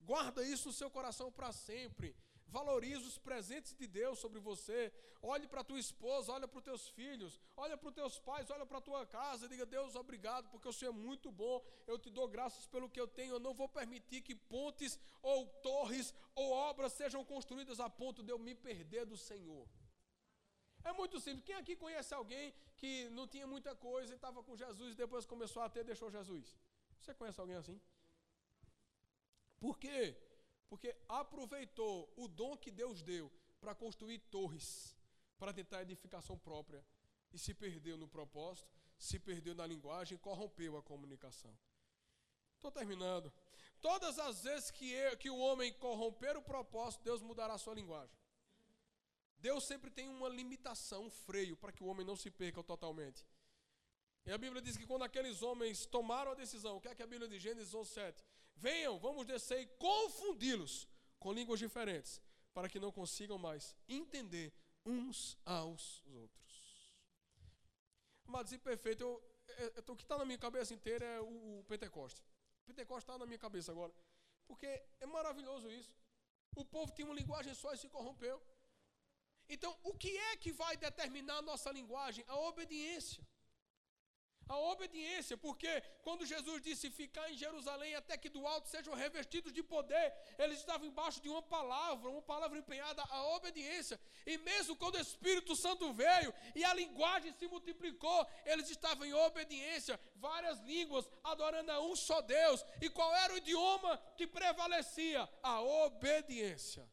Guarda 0.02 0.44
isso 0.44 0.68
no 0.68 0.74
seu 0.74 0.90
coração 0.92 1.32
para 1.32 1.52
sempre. 1.54 2.16
Valorize 2.48 3.06
os 3.06 3.18
presentes 3.18 3.76
de 3.76 3.88
Deus 3.88 4.20
sobre 4.20 4.40
você. 4.40 4.94
Olhe 5.22 5.48
para 5.48 5.64
tua 5.64 5.80
esposa, 5.80 6.32
olha 6.32 6.48
para 6.48 6.60
os 6.60 6.64
teus 6.64 6.88
filhos, 6.90 7.42
olha 7.58 7.76
para 7.76 7.90
os 7.90 7.96
teus 7.96 8.20
pais, 8.20 8.50
olha 8.50 8.66
para 8.66 8.78
a 8.78 8.82
tua 8.82 9.06
casa. 9.06 9.50
Diga, 9.50 9.66
Deus, 9.66 9.96
obrigado, 9.96 10.50
porque 10.50 10.68
o 10.68 10.74
Senhor 10.74 10.94
é 10.94 10.98
muito 10.98 11.32
bom. 11.32 11.64
Eu 11.88 11.98
te 11.98 12.10
dou 12.10 12.28
graças 12.28 12.68
pelo 12.68 12.90
que 12.90 13.00
eu 13.00 13.08
tenho. 13.08 13.34
Eu 13.34 13.40
não 13.40 13.54
vou 13.54 13.68
permitir 13.68 14.22
que 14.22 14.36
pontes 14.36 15.00
ou 15.22 15.48
torres 15.62 16.14
ou 16.36 16.52
obras 16.52 16.94
sejam 16.94 17.26
construídas 17.26 17.80
a 17.80 17.90
ponto 17.90 18.22
de 18.22 18.32
eu 18.32 18.38
me 18.38 18.54
perder 18.54 19.06
do 19.06 19.18
Senhor. 19.18 19.68
É 20.84 20.94
muito 20.94 21.20
simples. 21.20 21.44
Quem 21.44 21.56
aqui 21.56 21.76
conhece 21.76 22.14
alguém 22.14 22.54
que 22.78 23.10
não 23.10 23.28
tinha 23.28 23.48
muita 23.48 23.76
coisa 23.76 24.14
e 24.14 24.16
estava 24.16 24.44
com 24.44 24.56
Jesus 24.56 24.94
e 24.94 24.96
depois 24.96 25.26
começou 25.26 25.62
a 25.64 25.70
ter 25.70 25.84
deixou 25.84 26.12
Jesus? 26.12 26.56
Você 27.00 27.14
conhece 27.16 27.40
alguém 27.40 27.56
assim? 27.56 27.82
Por 29.60 29.80
quê? 29.80 30.16
Porque 30.68 30.96
aproveitou 31.08 32.12
o 32.18 32.28
dom 32.28 32.58
que 32.58 32.72
Deus 32.72 33.02
deu 33.02 33.32
para 33.60 33.76
construir 33.76 34.20
torres, 34.20 34.96
para 35.38 35.54
tentar 35.54 35.82
edificação 35.82 36.38
própria, 36.38 36.86
e 37.32 37.38
se 37.38 37.54
perdeu 37.54 37.98
no 37.98 38.08
propósito, 38.08 38.70
se 38.98 39.20
perdeu 39.20 39.54
na 39.54 39.66
linguagem, 39.66 40.18
corrompeu 40.18 40.78
a 40.78 40.84
comunicação. 40.84 41.56
Estou 42.56 42.72
terminando. 42.72 43.32
Todas 43.82 44.18
as 44.18 44.44
vezes 44.44 44.72
que, 44.72 44.90
eu, 44.90 45.18
que 45.18 45.30
o 45.30 45.38
homem 45.38 45.74
corromper 45.74 46.38
o 46.38 46.42
propósito, 46.42 47.04
Deus 47.04 47.22
mudará 47.22 47.54
a 47.54 47.58
sua 47.58 47.76
linguagem. 47.76 48.18
Deus 49.38 49.64
sempre 49.66 49.92
tem 49.92 50.10
uma 50.10 50.30
limitação, 50.30 51.06
um 51.06 51.10
freio, 51.10 51.56
para 51.56 51.72
que 51.72 51.84
o 51.84 51.88
homem 51.88 52.06
não 52.06 52.16
se 52.16 52.32
perca 52.32 52.64
totalmente. 52.64 53.24
E 54.26 54.32
a 54.32 54.38
Bíblia 54.38 54.62
diz 54.62 54.76
que 54.76 54.88
quando 54.88 55.04
aqueles 55.04 55.44
homens 55.44 55.86
tomaram 55.86 56.32
a 56.32 56.36
decisão, 56.36 56.78
o 56.78 56.82
que 56.82 56.88
é 56.88 56.96
que 56.96 57.04
a 57.04 57.08
Bíblia 57.08 57.30
diz? 57.30 57.42
Gênesis 57.42 57.74
11, 57.74 57.92
7. 57.92 58.26
Venham, 58.56 58.98
vamos 59.00 59.26
descer 59.26 59.62
e 59.62 59.68
confundi-los 59.78 60.88
com 61.20 61.34
línguas 61.34 61.60
diferentes, 61.60 62.22
para 62.54 62.70
que 62.70 62.80
não 62.80 62.92
consigam 62.92 63.38
mais 63.38 63.76
entender 63.88 64.54
uns 64.86 65.38
aos 65.46 66.04
outros. 66.06 66.92
Amados, 68.26 68.52
e 68.52 68.58
perfeito, 68.58 69.02
eu, 69.02 69.24
eu, 69.58 69.74
eu, 69.76 69.94
o 69.94 69.96
que 69.96 70.04
está 70.04 70.18
na 70.18 70.26
minha 70.26 70.38
cabeça 70.38 70.74
inteira 70.74 71.06
é 71.06 71.22
o, 71.22 71.60
o 71.60 71.66
Pentecoste. 71.68 72.22
O 72.64 72.66
Pentecoste 72.66 73.04
está 73.04 73.18
na 73.18 73.26
minha 73.26 73.38
cabeça 73.38 73.72
agora. 73.72 73.94
Porque 74.48 74.68
é 75.00 75.06
maravilhoso 75.06 75.70
isso. 75.72 75.96
O 76.56 76.64
povo 76.64 76.92
tinha 76.94 77.06
uma 77.06 77.16
linguagem 77.16 77.54
só 77.54 77.74
e 77.74 77.78
se 77.78 77.90
corrompeu. 77.90 78.42
Então, 79.48 79.78
o 79.84 79.94
que 79.94 80.16
é 80.18 80.38
que 80.38 80.52
vai 80.52 80.76
determinar 80.78 81.38
a 81.38 81.42
nossa 81.42 81.72
linguagem? 81.72 82.24
A 82.28 82.38
obediência. 82.40 83.24
A 84.48 84.58
obediência, 84.58 85.36
porque 85.36 85.82
quando 86.04 86.26
Jesus 86.26 86.62
disse 86.62 86.92
ficar 86.92 87.32
em 87.32 87.38
Jerusalém 87.38 87.96
até 87.96 88.16
que 88.18 88.30
do 88.30 88.46
alto 88.46 88.70
sejam 88.70 88.94
revestidos 88.94 89.52
de 89.52 89.64
poder, 89.64 90.14
eles 90.38 90.60
estavam 90.60 90.88
embaixo 90.88 91.20
de 91.20 91.30
uma 91.30 91.42
palavra, 91.42 92.10
uma 92.10 92.22
palavra 92.22 92.58
empenhada, 92.58 93.04
a 93.10 93.28
obediência. 93.36 94.00
E 94.26 94.38
mesmo 94.38 94.76
quando 94.76 94.96
o 94.96 95.02
Espírito 95.02 95.56
Santo 95.56 95.92
veio 95.94 96.34
e 96.54 96.64
a 96.64 96.74
linguagem 96.74 97.34
se 97.34 97.48
multiplicou, 97.48 98.28
eles 98.46 98.70
estavam 98.70 99.06
em 99.06 99.14
obediência, 99.14 100.00
várias 100.16 100.60
línguas, 100.60 101.10
adorando 101.24 101.72
a 101.72 101.82
um 101.82 101.96
só 101.96 102.22
Deus. 102.22 102.64
E 102.82 102.90
qual 102.90 103.14
era 103.16 103.34
o 103.34 103.38
idioma 103.38 103.98
que 104.16 104.28
prevalecia? 104.28 105.28
A 105.42 105.62
obediência. 105.62 106.88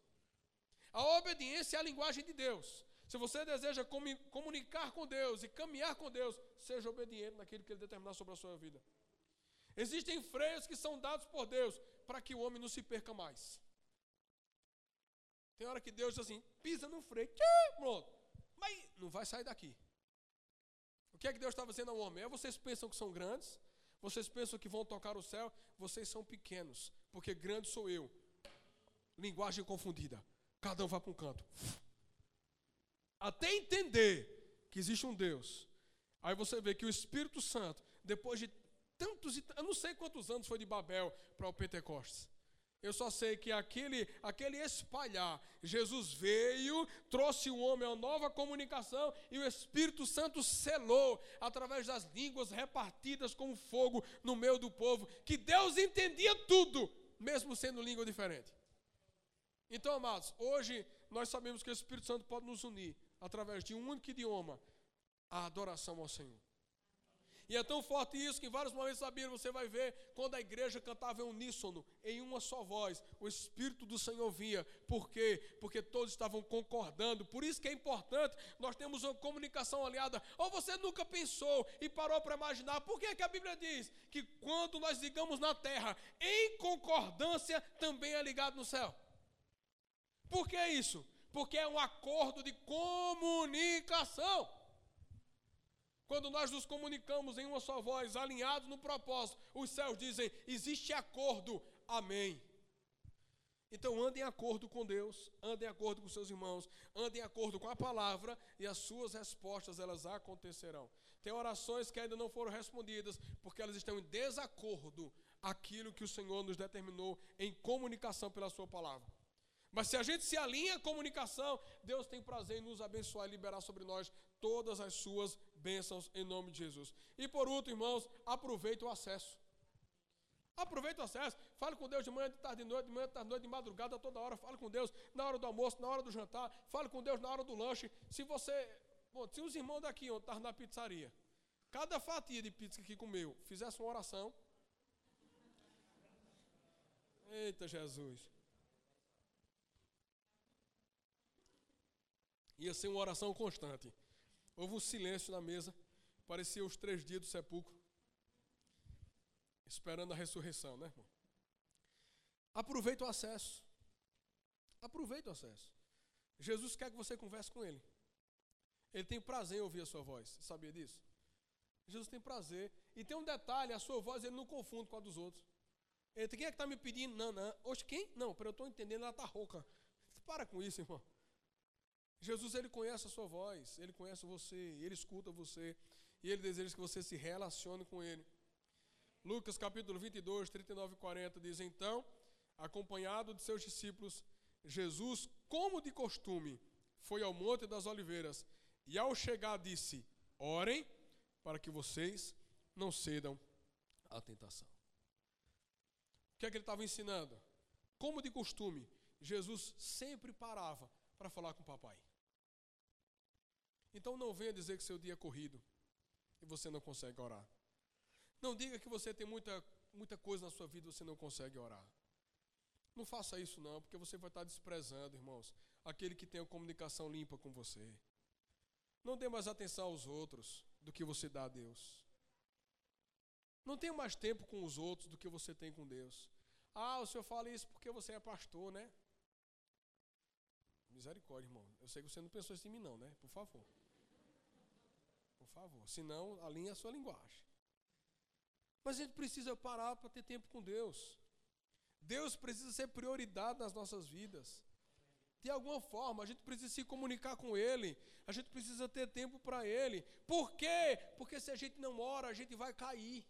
A 0.93 1.05
obediência 1.19 1.77
é 1.77 1.81
a 1.81 1.83
linguagem 1.83 2.25
de 2.25 2.33
Deus. 2.33 2.87
Se 3.13 3.19
você 3.19 3.45
deseja 3.45 3.85
comunicar 4.31 4.91
com 4.93 5.07
Deus 5.07 5.43
e 5.43 5.49
caminhar 5.61 5.95
com 5.97 6.11
Deus, 6.11 6.35
seja 6.57 6.89
obediente 6.89 7.37
naquilo 7.37 7.63
que 7.63 7.71
Ele 7.71 7.81
determinar 7.81 8.15
sobre 8.15 8.33
a 8.33 8.37
sua 8.43 8.57
vida. 8.57 8.83
Existem 9.77 10.23
freios 10.23 10.67
que 10.67 10.75
são 10.75 10.99
dados 10.99 11.27
por 11.27 11.45
Deus 11.45 11.79
para 12.07 12.23
que 12.23 12.35
o 12.35 12.41
homem 12.41 12.59
não 12.59 12.71
se 12.71 12.83
perca 12.83 13.13
mais. 13.13 13.61
Tem 15.59 15.67
hora 15.67 15.79
que 15.79 15.93
Deus 15.93 16.15
diz 16.15 16.25
assim: 16.25 16.43
pisa 16.63 16.89
no 16.89 17.03
freio, 17.03 17.29
pronto, 17.77 18.11
mas 18.57 18.83
não 18.97 19.11
vai 19.11 19.27
sair 19.27 19.45
daqui. 19.45 19.77
O 21.13 21.19
que 21.19 21.29
é 21.29 21.35
que 21.35 21.39
Deus 21.39 21.53
estava 21.53 21.71
dizendo 21.71 21.91
ao 21.91 21.99
homem? 21.99 22.25
É 22.25 22.29
vocês 22.31 22.57
pensam 22.57 22.89
que 22.89 22.97
são 22.97 23.13
grandes, 23.13 23.61
vocês 24.01 24.27
pensam 24.27 24.59
que 24.59 24.71
vão 24.71 24.87
tocar 24.87 25.19
o 25.19 25.23
céu, 25.23 25.53
vocês 25.77 26.09
são 26.09 26.25
pequenos, 26.25 26.91
porque 27.11 27.35
grande 27.35 27.69
sou 27.69 27.91
eu. 27.91 28.11
Linguagem 29.19 29.63
confundida. 29.63 30.25
Cada 30.63 30.83
um 30.83 30.89
vai 30.89 30.99
para 30.99 31.11
um 31.11 31.15
canto 31.15 31.45
até 33.23 33.55
entender 33.55 34.29
que 34.71 34.79
existe 34.79 35.07
um 35.07 35.15
Deus. 35.15 35.69
Aí 36.23 36.35
você 36.35 36.61
vê 36.61 36.75
que 36.75 36.85
o 36.85 36.89
Espírito 36.89 37.41
Santo, 37.41 37.83
depois 38.05 38.39
de 38.41 38.51
tantos, 38.99 39.41
eu 39.57 39.63
não 39.63 39.75
sei 39.75 39.95
quantos 39.95 40.31
anos 40.31 40.47
foi 40.47 40.59
de 40.59 40.67
Babel 40.67 41.11
para 41.37 41.49
o 41.49 41.53
Pentecostes. 41.53 42.29
Eu 42.83 42.93
só 42.93 43.11
sei 43.11 43.37
que 43.37 43.53
aquele, 43.53 44.09
aquele 44.25 44.57
espalhar, 44.57 45.41
Jesus 45.63 46.13
veio, 46.13 46.85
trouxe 47.09 47.49
o 47.49 47.59
homem 47.59 47.89
a 47.89 47.95
nova 47.95 48.29
comunicação 48.29 49.15
e 49.31 49.39
o 49.39 49.47
Espírito 49.47 50.05
Santo 50.05 50.43
selou 50.43 51.23
através 51.41 51.87
das 51.87 52.05
línguas 52.13 52.51
repartidas 52.51 53.35
como 53.35 53.55
fogo 53.55 54.05
no 54.25 54.35
meio 54.35 54.59
do 54.59 54.69
povo, 54.69 55.07
que 55.25 55.37
Deus 55.37 55.77
entendia 55.77 56.35
tudo, 56.47 56.91
mesmo 57.21 57.55
sendo 57.55 57.81
língua 57.81 58.05
diferente. 58.05 58.53
Então, 59.71 59.95
amados, 59.95 60.35
hoje 60.37 60.85
nós 61.09 61.29
sabemos 61.29 61.63
que 61.63 61.71
o 61.71 61.73
Espírito 61.73 62.07
Santo 62.07 62.25
pode 62.25 62.47
nos 62.47 62.65
unir 62.65 62.97
através 63.23 63.63
de 63.63 63.73
um 63.73 63.89
único 63.89 64.11
idioma, 64.11 64.61
a 65.31 65.47
adoração 65.47 65.99
ao 66.01 66.09
Senhor. 66.09 66.39
E 67.49 67.57
é 67.57 67.63
tão 67.63 67.83
forte 67.83 68.17
isso 68.17 68.41
que 68.41 68.49
vários 68.49 68.73
momentos 68.73 69.01
da 69.01 69.11
Bíblia 69.11 69.29
você 69.29 69.53
vai 69.53 69.69
ver 69.69 69.93
quando 70.15 70.35
a 70.35 70.41
igreja 70.41 70.81
cantava 70.81 71.21
em 71.21 71.25
uníssono, 71.25 71.85
em 72.03 72.21
uma 72.21 72.41
só 72.41 72.63
voz, 72.65 73.03
o 73.21 73.29
Espírito 73.29 73.85
do 73.85 73.99
Senhor 73.99 74.31
vinha. 74.31 74.65
Por 74.87 75.11
quê? 75.11 75.57
Porque 75.61 75.83
todos 75.83 76.11
estavam 76.11 76.43
concordando. 76.43 77.27
Por 77.27 77.45
isso 77.45 77.61
que 77.61 77.69
é 77.69 77.73
importante 77.73 78.35
nós 78.59 78.75
temos 78.75 79.05
uma 79.05 79.15
comunicação 79.15 79.85
aliada. 79.85 80.23
Ou 80.39 80.51
você 80.51 80.77
nunca 80.79 81.05
pensou 81.05 81.67
e 81.81 81.89
parou 81.89 82.21
para 82.23 82.37
imaginar, 82.37 82.81
por 82.81 82.99
que, 82.99 83.15
que 83.15 83.23
a 83.23 83.29
Bíblia 83.29 83.57
diz 83.57 83.93
que 84.11 84.23
quando 84.41 84.81
nós 84.81 84.99
ligamos 84.99 85.39
na 85.39 85.55
terra, 85.55 85.97
em 86.21 86.57
concordância 86.57 87.61
também 87.79 88.15
é 88.15 88.23
ligado 88.23 88.57
no 88.57 88.65
céu? 88.65 88.95
Por 90.31 90.49
que 90.49 90.57
isso? 90.69 91.07
Porque 91.33 91.59
é 91.59 91.67
um 91.67 91.79
acordo 91.79 92.43
de 92.43 92.53
comunicação. 92.53 94.49
Quando 96.07 96.31
nós 96.31 96.51
nos 96.51 96.67
comunicamos 96.67 97.39
em 97.39 97.47
uma 97.47 97.59
só 97.59 97.81
voz, 97.81 98.17
alinhados 98.17 98.69
no 98.69 98.77
propósito, 98.77 99.39
os 99.55 99.71
céus 99.71 99.99
dizem: 99.99 100.31
existe 100.47 100.93
acordo, 100.93 101.63
amém. 101.89 102.41
Então 103.71 104.05
ande 104.05 104.21
em 104.21 104.23
acordo 104.23 104.69
com 104.69 104.85
Deus, 104.85 105.33
ande 105.43 105.65
em 105.65 105.69
acordo 105.69 106.03
com 106.03 106.09
seus 106.09 106.29
irmãos, 106.29 106.69
ande 106.95 107.19
em 107.19 107.23
acordo 107.23 107.59
com 107.59 107.71
a 107.71 107.75
palavra 107.75 108.39
e 108.59 108.67
as 108.67 108.77
suas 108.77 109.15
respostas 109.15 109.81
elas 109.81 110.05
acontecerão. 110.05 110.91
Tem 111.23 111.33
orações 111.33 111.91
que 111.91 111.99
ainda 111.99 112.15
não 112.15 112.29
foram 112.29 112.53
respondidas 112.53 113.19
porque 113.43 113.63
elas 113.63 113.75
estão 113.75 113.99
em 113.99 114.03
desacordo 114.03 115.11
aquilo 115.41 115.93
que 115.93 116.05
o 116.05 116.09
Senhor 116.09 116.43
nos 116.45 116.59
determinou 116.59 117.19
em 117.39 117.55
comunicação 117.55 118.31
pela 118.31 118.51
sua 118.51 118.67
palavra. 118.67 119.11
Mas 119.73 119.89
se 119.89 119.97
a 119.97 120.03
gente 120.03 120.23
se 120.23 120.37
alinha 120.37 120.75
à 120.77 120.81
comunicação, 120.81 121.59
Deus 121.83 122.07
tem 122.07 122.23
prazer 122.23 122.59
em 122.59 122.61
nos 122.61 122.83
abençoar 122.83 123.27
e 123.27 123.31
liberar 123.31 123.63
sobre 123.63 123.85
nós 123.85 124.13
todas 124.39 124.81
as 124.81 124.93
suas 124.95 125.39
bênçãos 125.55 126.11
em 126.15 126.25
nome 126.25 126.51
de 126.51 126.59
Jesus. 126.59 126.95
E 127.17 127.27
por 127.27 127.49
último, 127.49 127.75
irmãos, 127.77 128.09
aproveite 128.27 128.85
o 128.85 128.91
acesso. 128.91 129.39
Aproveite 130.57 131.01
o 131.01 131.05
acesso. 131.05 131.39
Fale 131.57 131.75
com 131.77 131.89
Deus 131.89 132.05
de 132.05 132.11
manhã, 132.11 132.29
de 132.29 132.37
tarde, 132.37 132.63
de 132.63 132.69
noite, 132.69 132.87
de 132.87 132.93
manhã, 132.93 133.07
de 133.07 133.15
tarde, 133.15 133.29
de 133.29 133.31
noite, 133.31 133.43
de 133.43 133.49
madrugada, 133.49 133.99
toda 133.99 134.21
hora. 134.21 134.37
Fale 134.37 134.59
com 134.59 134.71
Deus 134.71 134.93
na 135.15 135.27
hora 135.27 135.39
do 135.39 135.47
almoço, 135.47 135.81
na 135.81 135.89
hora 135.89 136.03
do 136.03 136.11
jantar. 136.11 136.51
Fale 136.71 136.89
com 136.91 137.03
Deus 137.03 137.19
na 137.21 137.31
hora 137.31 137.43
do 137.43 137.55
lanche. 137.55 137.91
Se 138.11 138.23
você. 138.25 138.53
Bom, 139.15 139.27
se 139.27 139.41
os 139.41 139.55
irmãos 139.55 139.81
daqui 139.81 140.11
ontem 140.11 140.25
estavam 140.25 140.43
na 140.43 140.53
pizzaria, 140.53 141.13
cada 141.71 141.99
fatia 141.99 142.43
de 142.43 142.51
pizza 142.51 142.83
que 142.83 142.97
comeu 142.97 143.35
fizesse 143.45 143.81
uma 143.81 143.89
oração. 143.89 144.33
Eita 147.27 147.67
Jesus. 147.67 148.31
Ia 152.65 152.73
ser 152.73 152.89
uma 152.89 153.01
oração 153.01 153.35
constante. 153.35 153.93
Houve 154.55 154.75
um 154.75 154.81
silêncio 154.81 155.33
na 155.33 155.41
mesa, 155.41 155.75
parecia 156.27 156.65
os 156.65 156.77
três 156.77 157.05
dias 157.05 157.21
do 157.21 157.27
sepulcro, 157.27 157.75
esperando 159.67 160.13
a 160.13 160.17
ressurreição, 160.17 160.77
né, 160.77 160.87
irmão? 160.87 161.07
Aproveita 162.55 163.05
o 163.05 163.09
acesso. 163.09 163.65
Aproveita 164.81 165.31
o 165.31 165.33
acesso. 165.33 165.73
Jesus 166.39 166.77
quer 166.77 166.91
que 166.91 166.97
você 166.97 167.17
converse 167.17 167.51
com 167.51 167.65
Ele. 167.65 167.83
Ele 168.95 169.05
tem 169.05 169.21
prazer 169.21 169.59
em 169.59 169.63
ouvir 169.63 169.81
a 169.81 169.87
sua 169.87 170.03
voz. 170.03 170.29
Você 170.29 170.43
sabia 170.43 170.73
disso? 170.73 171.03
Jesus 171.89 172.09
tem 172.09 172.21
prazer. 172.21 172.71
E 172.95 173.05
tem 173.05 173.17
um 173.17 173.25
detalhe: 173.25 173.73
a 173.73 173.79
sua 173.79 174.01
voz 174.01 174.23
ele 174.23 174.37
não 174.37 174.47
confunde 174.47 174.89
com 174.89 174.97
a 174.97 175.01
dos 175.01 175.17
outros. 175.17 175.45
Ele, 176.15 176.29
quem 176.29 176.47
é 176.47 176.51
que 176.51 176.55
está 176.55 176.67
me 176.67 176.77
pedindo? 176.77 177.17
Não, 177.17 177.33
não. 177.33 177.55
Oxe, 177.65 177.85
quem? 177.85 178.09
Não, 178.15 178.35
para 178.35 178.49
eu 178.49 178.51
estou 178.51 178.67
entendendo, 178.69 179.03
ela 179.03 179.11
está 179.11 179.25
rouca. 179.25 179.67
Para 180.27 180.45
com 180.47 180.63
isso, 180.63 180.81
irmão. 180.81 181.03
Jesus, 182.23 182.55
ele 182.55 182.69
conhece 182.69 183.09
a 183.09 183.11
sua 183.11 183.27
voz, 183.27 183.77
ele 183.79 183.93
conhece 183.93 184.25
você, 184.25 184.55
ele 184.85 184.95
escuta 184.95 185.33
você, 185.33 185.77
e 186.23 186.31
ele 186.31 186.41
deseja 186.41 186.73
que 186.73 186.81
você 186.81 187.03
se 187.03 187.17
relacione 187.17 187.85
com 187.85 188.01
ele. 188.01 188.25
Lucas 189.25 189.59
capítulo 189.59 189.99
22, 189.99 190.49
39 190.49 190.95
e 190.95 190.97
40 190.99 191.41
diz: 191.41 191.59
Então, 191.59 192.05
acompanhado 192.57 193.35
de 193.35 193.43
seus 193.43 193.63
discípulos, 193.63 194.25
Jesus, 194.65 195.29
como 195.49 195.81
de 195.81 195.91
costume, 195.91 196.61
foi 197.01 197.25
ao 197.25 197.35
Monte 197.35 197.67
das 197.67 197.87
Oliveiras 197.87 198.47
e, 198.87 198.97
ao 198.97 199.17
chegar, 199.17 199.57
disse: 199.59 200.07
Orem 200.39 200.87
para 201.43 201.59
que 201.59 201.73
vocês 201.73 202.37
não 202.77 202.93
cedam 202.93 203.39
à 204.09 204.21
tentação. 204.21 204.69
O 206.37 206.39
que 206.39 206.47
é 206.47 206.51
que 206.51 206.57
ele 206.57 206.63
estava 206.63 206.85
ensinando? 206.85 207.37
Como 207.99 208.23
de 208.23 208.31
costume, 208.31 208.89
Jesus 209.21 209.75
sempre 209.77 210.33
parava 210.33 210.89
para 211.19 211.29
falar 211.29 211.55
com 211.55 211.63
o 211.63 211.67
papai. 211.67 211.97
Então 213.95 214.17
não 214.17 214.33
venha 214.33 214.53
dizer 214.53 214.77
que 214.77 214.85
seu 214.85 214.99
dia 214.99 215.13
é 215.13 215.17
corrido 215.17 215.63
e 216.41 216.47
você 216.47 216.71
não 216.71 216.81
consegue 216.81 217.21
orar. 217.21 217.47
Não 218.41 218.57
diga 218.57 218.79
que 218.79 218.89
você 218.89 219.15
tem 219.15 219.27
muita, 219.27 219.65
muita 219.93 220.17
coisa 220.17 220.45
na 220.45 220.51
sua 220.51 220.67
vida 220.67 220.89
e 220.89 220.93
você 220.93 221.05
não 221.05 221.17
consegue 221.17 221.59
orar. 221.59 221.85
Não 222.95 223.07
faça 223.07 223.39
isso 223.39 223.61
não, 223.61 223.81
porque 223.81 223.97
você 223.97 224.17
vai 224.17 224.29
estar 224.29 224.45
desprezando, 224.45 225.17
irmãos, 225.17 225.55
aquele 225.85 226.15
que 226.15 226.27
tem 226.27 226.41
a 226.41 226.47
comunicação 226.47 227.09
limpa 227.09 227.39
com 227.39 227.51
você. 227.51 227.95
Não 229.05 229.17
dê 229.17 229.29
mais 229.29 229.49
atenção 229.49 229.87
aos 229.87 230.07
outros 230.07 230.65
do 230.81 230.93
que 230.93 231.05
você 231.05 231.29
dá 231.29 231.45
a 231.45 231.49
Deus. 231.49 232.03
Não 233.65 233.77
tenha 233.77 233.93
mais 233.93 234.15
tempo 234.15 234.45
com 234.47 234.65
os 234.65 234.77
outros 234.79 235.09
do 235.09 235.17
que 235.17 235.29
você 235.29 235.55
tem 235.55 235.73
com 235.73 235.87
Deus. 235.87 236.29
Ah, 236.75 237.01
o 237.01 237.07
senhor 237.07 237.23
fala 237.23 237.49
isso 237.49 237.69
porque 237.69 237.91
você 237.91 238.13
é 238.13 238.21
pastor, 238.21 238.73
né? 238.73 238.91
Misericórdia, 240.91 241.49
irmão. 241.49 241.67
Eu 241.81 241.89
sei 241.89 242.03
que 242.03 242.09
você 242.09 242.21
não 242.21 242.29
pensou 242.29 242.55
isso 242.55 242.67
em 242.69 242.71
mim, 242.71 242.81
não, 242.81 242.97
né? 242.97 243.15
Por 243.21 243.29
favor. 243.29 243.67
Por 245.47 245.55
favor. 245.61 245.89
Senão, 245.89 246.43
alinhe 246.45 246.71
a 246.71 246.75
sua 246.75 246.91
linguagem. 246.91 247.45
Mas 248.85 248.97
a 248.97 249.03
gente 249.03 249.15
precisa 249.15 249.57
parar 249.57 249.97
para 249.97 250.11
ter 250.11 250.23
tempo 250.23 250.49
com 250.49 250.63
Deus. 250.63 251.19
Deus 252.01 252.35
precisa 252.37 252.73
ser 252.73 252.89
prioridade 252.89 253.59
nas 253.59 253.73
nossas 253.73 254.09
vidas. 254.09 254.63
De 255.43 255.51
alguma 255.51 255.81
forma, 255.81 256.23
a 256.23 256.27
gente 256.27 256.41
precisa 256.43 256.69
se 256.69 256.85
comunicar 256.85 257.37
com 257.37 257.57
Ele. 257.57 257.97
A 258.27 258.33
gente 258.33 258.47
precisa 258.47 258.89
ter 258.89 259.07
tempo 259.09 259.39
para 259.39 259.67
Ele. 259.67 260.03
Por 260.27 260.53
quê? 260.53 260.99
Porque 261.17 261.41
se 261.41 261.51
a 261.51 261.57
gente 261.57 261.79
não 261.81 261.99
ora, 261.99 262.29
a 262.29 262.33
gente 262.33 262.55
vai 262.55 262.73
cair. 262.73 263.27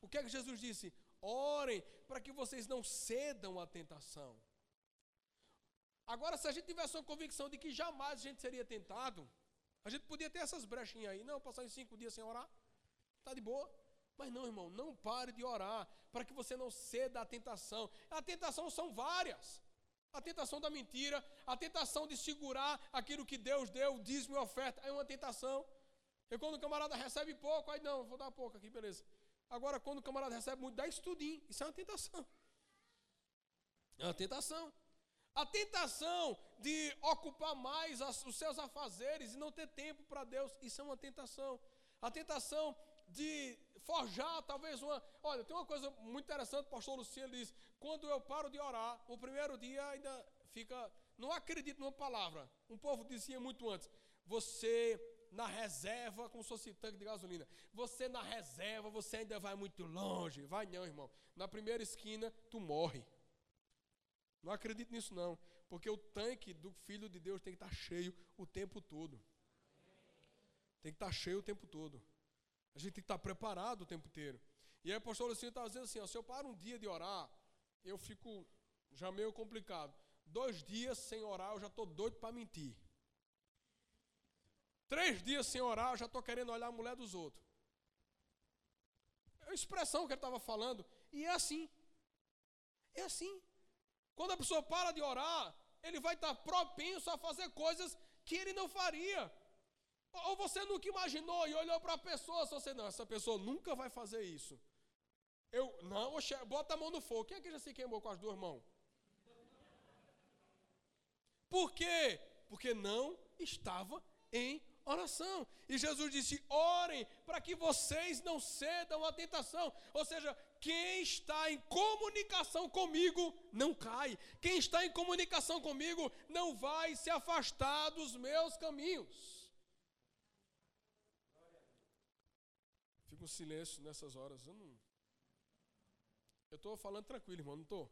O 0.00 0.08
que 0.08 0.18
é 0.18 0.22
que 0.22 0.28
Jesus 0.28 0.58
disse? 0.58 0.92
Orem 1.20 1.82
para 2.08 2.20
que 2.20 2.32
vocês 2.32 2.66
não 2.66 2.82
cedam 2.82 3.60
à 3.60 3.66
tentação. 3.66 4.40
Agora, 6.06 6.36
se 6.36 6.48
a 6.48 6.52
gente 6.52 6.66
tivesse 6.66 6.96
uma 6.96 7.04
convicção 7.04 7.48
de 7.48 7.56
que 7.56 7.70
jamais 7.70 8.18
a 8.18 8.22
gente 8.22 8.40
seria 8.40 8.64
tentado, 8.64 9.30
a 9.84 9.90
gente 9.90 10.04
podia 10.04 10.28
ter 10.28 10.40
essas 10.40 10.64
brechinhas 10.64 11.12
aí. 11.12 11.24
Não, 11.24 11.40
passar 11.40 11.64
em 11.64 11.68
cinco 11.68 11.96
dias 11.96 12.12
sem 12.14 12.24
orar. 12.24 12.48
Está 13.18 13.34
de 13.34 13.40
boa. 13.40 13.68
Mas 14.16 14.30
não, 14.32 14.46
irmão, 14.46 14.68
não 14.70 14.94
pare 14.94 15.32
de 15.32 15.42
orar 15.42 15.88
para 16.12 16.24
que 16.24 16.34
você 16.34 16.56
não 16.56 16.70
ceda 16.70 17.22
à 17.22 17.24
tentação. 17.24 17.90
A 18.10 18.20
tentação 18.20 18.68
são 18.68 18.92
várias. 18.92 19.62
A 20.12 20.20
tentação 20.20 20.60
da 20.60 20.68
mentira, 20.68 21.24
a 21.46 21.56
tentação 21.56 22.06
de 22.06 22.16
segurar 22.16 22.80
aquilo 22.92 23.24
que 23.24 23.38
Deus 23.38 23.70
deu, 23.70 23.98
dízimo 24.00 24.36
e 24.36 24.38
oferta, 24.38 24.80
é 24.82 24.92
uma 24.92 25.04
tentação. 25.04 25.64
E 26.30 26.36
quando 26.36 26.54
o 26.56 26.60
camarada 26.60 26.96
recebe 26.96 27.34
pouco, 27.34 27.70
aí 27.70 27.80
não, 27.80 28.04
vou 28.04 28.18
dar 28.18 28.30
pouco 28.30 28.56
aqui, 28.56 28.68
beleza. 28.68 29.04
Agora, 29.48 29.80
quando 29.80 29.98
o 29.98 30.02
camarada 30.02 30.34
recebe 30.34 30.60
muito, 30.60 30.76
dá 30.76 30.86
estudinho. 30.86 31.42
Isso 31.48 31.62
é 31.62 31.66
uma 31.66 31.72
tentação. 31.72 32.26
É 33.98 34.04
uma 34.04 34.14
tentação. 34.14 34.72
A 35.34 35.46
tentação 35.46 36.36
de 36.58 36.96
ocupar 37.02 37.54
mais 37.54 38.00
os 38.00 38.36
seus 38.36 38.58
afazeres 38.58 39.34
e 39.34 39.38
não 39.38 39.50
ter 39.50 39.68
tempo 39.68 40.02
para 40.04 40.24
Deus, 40.24 40.54
isso 40.60 40.80
é 40.80 40.84
uma 40.84 40.96
tentação. 40.96 41.58
A 42.02 42.10
tentação 42.10 42.76
de 43.08 43.58
forjar 43.80 44.42
talvez 44.42 44.82
uma. 44.82 45.02
Olha, 45.22 45.44
tem 45.44 45.56
uma 45.56 45.66
coisa 45.66 45.90
muito 46.00 46.24
interessante, 46.24 46.66
o 46.66 46.70
pastor 46.70 46.96
Luciano 46.96 47.32
diz: 47.32 47.54
quando 47.78 48.08
eu 48.08 48.20
paro 48.20 48.50
de 48.50 48.58
orar, 48.58 49.00
o 49.08 49.16
primeiro 49.16 49.56
dia 49.56 49.86
ainda 49.88 50.26
fica. 50.52 50.90
Não 51.16 51.32
acredito 51.32 51.78
numa 51.78 51.92
palavra. 51.92 52.50
Um 52.68 52.78
povo 52.78 53.04
dizia 53.04 53.38
muito 53.40 53.68
antes: 53.68 53.88
você 54.26 54.98
na 55.32 55.46
reserva, 55.46 56.28
como 56.28 56.42
se 56.42 56.48
fosse 56.48 56.74
tanque 56.74 56.98
de 56.98 57.04
gasolina. 57.04 57.46
Você 57.72 58.08
na 58.08 58.22
reserva, 58.22 58.90
você 58.90 59.18
ainda 59.18 59.38
vai 59.38 59.54
muito 59.54 59.84
longe. 59.84 60.44
Vai 60.46 60.66
não, 60.66 60.84
irmão. 60.84 61.10
Na 61.36 61.46
primeira 61.46 61.82
esquina, 61.82 62.32
tu 62.50 62.58
morre. 62.58 63.04
Não 64.42 64.52
acredito 64.52 64.90
nisso 64.90 65.14
não, 65.14 65.38
porque 65.68 65.88
o 65.90 65.96
tanque 65.96 66.52
do 66.54 66.70
Filho 66.70 67.08
de 67.08 67.20
Deus 67.20 67.40
tem 67.40 67.54
que 67.54 67.62
estar 67.62 67.74
cheio 67.74 68.14
o 68.36 68.46
tempo 68.46 68.80
todo. 68.80 69.20
Tem 70.82 70.92
que 70.92 70.96
estar 70.96 71.12
cheio 71.12 71.38
o 71.38 71.42
tempo 71.42 71.66
todo. 71.66 72.02
A 72.74 72.78
gente 72.78 72.92
tem 72.92 73.02
que 73.02 73.12
estar 73.12 73.18
preparado 73.18 73.82
o 73.82 73.86
tempo 73.86 74.06
inteiro. 74.08 74.40
E 74.82 74.90
aí 74.90 74.94
o 74.94 74.98
apóstolo 74.98 75.30
Luciano 75.30 75.50
estava 75.50 75.68
dizendo 75.68 75.84
assim, 75.84 76.00
ó, 76.00 76.06
se 76.06 76.16
eu 76.16 76.22
paro 76.22 76.48
um 76.48 76.56
dia 76.56 76.78
de 76.78 76.86
orar, 76.86 77.30
eu 77.84 77.98
fico 77.98 78.46
já 78.92 79.12
meio 79.12 79.32
complicado. 79.32 79.94
Dois 80.24 80.62
dias 80.62 80.96
sem 80.98 81.22
orar, 81.22 81.52
eu 81.52 81.60
já 81.60 81.66
estou 81.66 81.84
doido 81.84 82.16
para 82.16 82.32
mentir. 82.32 82.74
Três 84.88 85.22
dias 85.22 85.46
sem 85.46 85.60
orar, 85.60 85.92
eu 85.92 85.96
já 85.96 86.06
estou 86.06 86.22
querendo 86.22 86.50
olhar 86.50 86.68
a 86.68 86.72
mulher 86.72 86.96
dos 86.96 87.14
outros. 87.14 87.44
É 89.42 89.50
a 89.50 89.54
expressão 89.54 90.06
que 90.06 90.12
ele 90.12 90.18
estava 90.18 90.40
falando. 90.40 90.84
E 91.12 91.24
é 91.24 91.30
assim. 91.30 91.68
É 92.94 93.02
assim. 93.02 93.42
Quando 94.14 94.32
a 94.32 94.36
pessoa 94.36 94.62
para 94.62 94.92
de 94.92 95.02
orar, 95.02 95.54
ele 95.82 96.00
vai 96.00 96.14
estar 96.14 96.34
propenso 96.34 97.10
a 97.10 97.18
fazer 97.18 97.48
coisas 97.50 97.96
que 98.24 98.36
ele 98.36 98.52
não 98.52 98.68
faria. 98.68 99.32
Ou 100.12 100.36
você 100.36 100.64
nunca 100.64 100.88
imaginou 100.88 101.46
e 101.48 101.54
olhou 101.54 101.80
para 101.80 101.94
a 101.94 101.98
pessoa, 101.98 102.46
você 102.46 102.74
não, 102.74 102.86
essa 102.86 103.06
pessoa 103.06 103.38
nunca 103.38 103.74
vai 103.74 103.88
fazer 103.88 104.22
isso. 104.22 104.60
Eu, 105.52 105.66
não, 105.82 106.14
oxe, 106.14 106.34
bota 106.46 106.74
a 106.74 106.76
mão 106.76 106.90
no 106.90 107.00
fogo. 107.00 107.24
Quem 107.24 107.36
é 107.36 107.40
que 107.40 107.50
já 107.50 107.58
se 107.58 107.72
queimou 107.72 108.00
com 108.00 108.08
as 108.08 108.18
duas 108.18 108.36
mãos? 108.36 108.62
Por 111.48 111.72
quê? 111.72 112.20
Porque 112.48 112.72
não 112.72 113.18
estava 113.38 114.02
em 114.32 114.62
oração. 114.84 115.46
E 115.68 115.76
Jesus 115.78 116.10
disse: 116.10 116.44
orem 116.48 117.04
para 117.26 117.40
que 117.40 117.54
vocês 117.54 118.22
não 118.22 118.38
cedam 118.38 119.04
à 119.04 119.12
tentação. 119.12 119.72
Ou 119.92 120.04
seja, 120.04 120.36
quem 120.60 121.02
está 121.02 121.50
em 121.50 121.58
comunicação 121.62 122.68
comigo 122.68 123.34
não 123.52 123.74
cai. 123.74 124.18
Quem 124.40 124.58
está 124.58 124.84
em 124.84 124.92
comunicação 124.92 125.60
comigo 125.60 126.12
não 126.28 126.54
vai 126.56 126.94
se 126.94 127.08
afastar 127.08 127.90
dos 127.90 128.14
meus 128.16 128.56
caminhos. 128.58 129.50
Fico 133.08 133.24
em 133.24 133.26
silêncio 133.26 133.82
nessas 133.82 134.14
horas. 134.14 134.46
Eu 134.46 134.54
não. 134.54 134.78
Estou 136.50 136.76
falando 136.76 137.06
tranquilo, 137.06 137.40
irmão, 137.40 137.56
não 137.56 137.62
estou? 137.62 137.90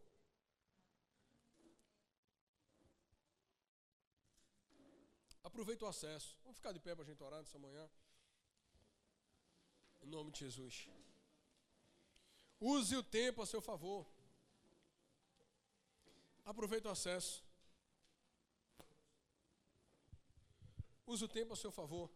Aproveita 5.43 5.87
o 5.87 5.89
acesso. 5.89 6.37
Vamos 6.43 6.59
ficar 6.59 6.73
de 6.73 6.81
pé 6.81 6.95
para 6.95 7.05
a 7.05 7.07
gente 7.07 7.23
orar 7.23 7.41
nessa 7.41 7.59
manhã. 7.59 7.89
Em 10.03 10.07
nome 10.07 10.31
de 10.33 10.41
Jesus. 10.41 10.89
Use 12.61 12.97
o 12.97 13.03
tempo 13.03 13.43
a 13.43 13.47
seu 13.47 13.61
favor. 13.61 14.07
Aproveita 16.45 16.89
o 16.89 16.93
acesso. 16.93 17.45
Use 21.07 21.25
o 21.25 21.29
tempo 21.29 21.53
a 21.53 21.57
seu 21.57 21.71
favor. 21.71 22.11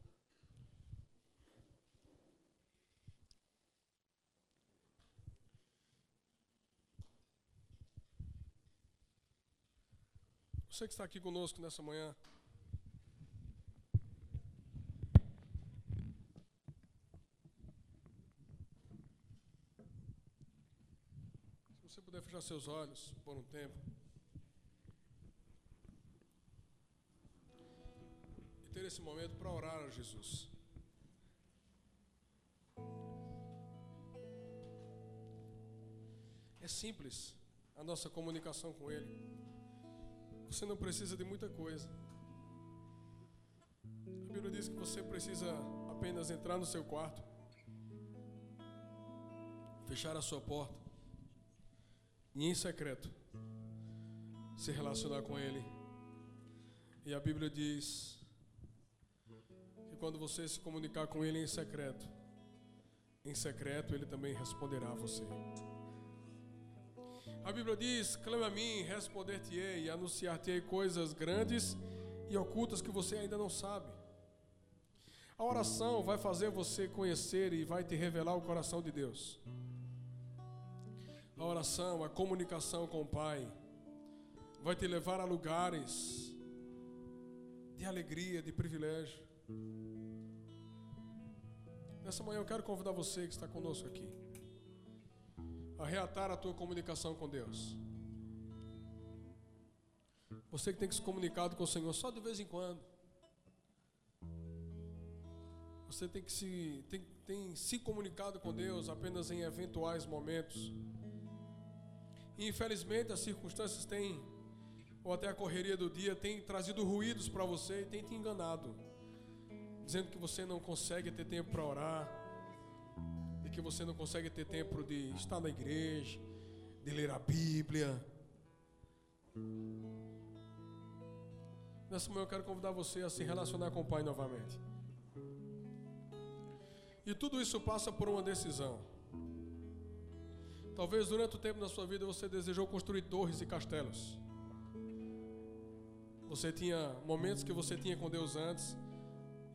Você 10.68 10.88
que 10.88 10.94
está 10.94 11.04
aqui 11.04 11.20
conosco 11.20 11.60
nessa 11.60 11.82
manhã. 11.82 12.16
Fechar 22.32 22.40
seus 22.40 22.66
olhos 22.66 23.12
por 23.26 23.36
um 23.36 23.42
tempo. 23.42 23.78
ter 28.72 28.84
esse 28.86 29.02
momento 29.02 29.36
para 29.36 29.52
orar 29.52 29.84
a 29.84 29.90
Jesus. 29.90 30.50
É 36.58 36.66
simples 36.66 37.36
a 37.76 37.84
nossa 37.84 38.08
comunicação 38.08 38.72
com 38.72 38.90
Ele. 38.90 39.14
Você 40.50 40.64
não 40.64 40.78
precisa 40.78 41.14
de 41.14 41.24
muita 41.24 41.50
coisa. 41.50 41.86
A 44.30 44.32
Bíblia 44.32 44.50
diz 44.50 44.70
que 44.70 44.76
você 44.76 45.02
precisa 45.02 45.52
apenas 45.90 46.30
entrar 46.30 46.56
no 46.56 46.64
seu 46.64 46.82
quarto, 46.82 47.22
fechar 49.86 50.16
a 50.16 50.22
sua 50.22 50.40
porta 50.40 50.81
e 52.34 52.46
em 52.46 52.54
secreto 52.54 53.10
se 54.56 54.72
relacionar 54.72 55.22
com 55.22 55.38
Ele. 55.38 55.64
E 57.04 57.14
a 57.14 57.20
Bíblia 57.20 57.50
diz 57.50 58.18
que 59.88 59.96
quando 59.96 60.18
você 60.18 60.46
se 60.48 60.60
comunicar 60.60 61.06
com 61.06 61.24
Ele 61.24 61.42
em 61.42 61.46
secreto, 61.46 62.08
em 63.24 63.34
secreto 63.34 63.94
Ele 63.94 64.06
também 64.06 64.34
responderá 64.34 64.90
a 64.90 64.94
você. 64.94 65.24
A 67.44 67.52
Bíblia 67.52 67.76
diz: 67.76 68.16
clama 68.16 68.46
a 68.46 68.50
mim, 68.50 68.82
responder-te-ei 68.82 69.90
anunciar-te-ei 69.90 70.60
coisas 70.60 71.12
grandes 71.12 71.76
e 72.30 72.36
ocultas 72.36 72.80
que 72.80 72.90
você 72.90 73.16
ainda 73.16 73.36
não 73.36 73.50
sabe. 73.50 73.92
A 75.36 75.44
oração 75.44 76.04
vai 76.04 76.18
fazer 76.18 76.50
você 76.50 76.86
conhecer 76.86 77.52
e 77.52 77.64
vai 77.64 77.82
te 77.82 77.96
revelar 77.96 78.36
o 78.36 78.42
coração 78.42 78.80
de 78.80 78.92
Deus. 78.92 79.40
A 81.36 81.44
oração, 81.44 82.04
a 82.04 82.08
comunicação 82.08 82.86
com 82.86 83.00
o 83.00 83.06
Pai, 83.06 83.50
vai 84.62 84.76
te 84.76 84.86
levar 84.86 85.20
a 85.20 85.24
lugares 85.24 86.32
de 87.76 87.84
alegria, 87.84 88.42
de 88.42 88.52
privilégio. 88.52 89.20
Nessa 92.04 92.22
manhã 92.22 92.38
eu 92.38 92.44
quero 92.44 92.62
convidar 92.62 92.92
você 92.92 93.26
que 93.26 93.34
está 93.34 93.48
conosco 93.48 93.88
aqui 93.88 94.08
a 95.78 95.86
reatar 95.86 96.30
a 96.30 96.36
tua 96.36 96.54
comunicação 96.54 97.14
com 97.14 97.28
Deus. 97.28 97.76
Você 100.50 100.72
que 100.72 100.78
tem 100.78 100.88
que 100.88 100.94
se 100.94 101.02
comunicado 101.02 101.56
com 101.56 101.64
o 101.64 101.66
Senhor 101.66 101.92
só 101.92 102.10
de 102.10 102.20
vez 102.20 102.38
em 102.38 102.46
quando. 102.46 102.80
Você 105.86 106.08
tem 106.08 106.22
que 106.22 106.30
se 106.30 106.84
tem, 106.88 107.04
tem 107.26 107.56
se 107.56 107.78
comunicado 107.78 108.38
com 108.38 108.52
Deus 108.52 108.88
apenas 108.88 109.30
em 109.30 109.40
eventuais 109.40 110.06
momentos. 110.06 110.72
E 112.42 112.48
infelizmente 112.48 113.12
as 113.12 113.20
circunstâncias 113.20 113.84
têm 113.84 114.20
ou 115.04 115.12
até 115.12 115.28
a 115.28 115.34
correria 115.34 115.76
do 115.76 115.88
dia 115.88 116.16
tem 116.16 116.40
trazido 116.40 116.82
ruídos 116.82 117.28
para 117.28 117.44
você 117.44 117.82
e 117.82 117.86
tem 117.86 118.02
te 118.02 118.16
enganado, 118.16 118.74
dizendo 119.86 120.10
que 120.10 120.18
você 120.18 120.44
não 120.44 120.58
consegue 120.58 121.12
ter 121.12 121.24
tempo 121.24 121.52
para 121.52 121.64
orar, 121.64 122.08
de 123.44 123.48
que 123.48 123.60
você 123.60 123.84
não 123.84 123.94
consegue 123.94 124.28
ter 124.28 124.44
tempo 124.44 124.82
de 124.82 125.10
estar 125.12 125.38
na 125.38 125.50
igreja, 125.50 126.18
de 126.82 126.90
ler 126.90 127.12
a 127.12 127.18
Bíblia. 127.20 128.04
Nessa 131.88 132.10
manhã 132.10 132.22
eu 132.22 132.28
quero 132.28 132.42
convidar 132.42 132.72
você 132.72 133.02
a 133.02 133.10
se 133.10 133.22
relacionar 133.22 133.70
com 133.70 133.82
o 133.82 133.84
Pai 133.84 134.02
novamente. 134.02 134.60
E 137.06 137.14
tudo 137.14 137.40
isso 137.40 137.60
passa 137.60 137.92
por 137.92 138.08
uma 138.08 138.20
decisão. 138.20 138.80
Talvez 140.74 141.08
durante 141.08 141.36
o 141.36 141.38
tempo 141.38 141.60
da 141.60 141.68
sua 141.68 141.86
vida 141.86 142.06
você 142.06 142.28
desejou 142.28 142.66
construir 142.66 143.02
torres 143.02 143.40
e 143.40 143.46
castelos. 143.46 144.18
Você 146.28 146.50
tinha 146.50 146.96
momentos 147.04 147.44
que 147.44 147.52
você 147.52 147.76
tinha 147.76 147.96
com 147.96 148.08
Deus 148.08 148.36
antes, 148.36 148.76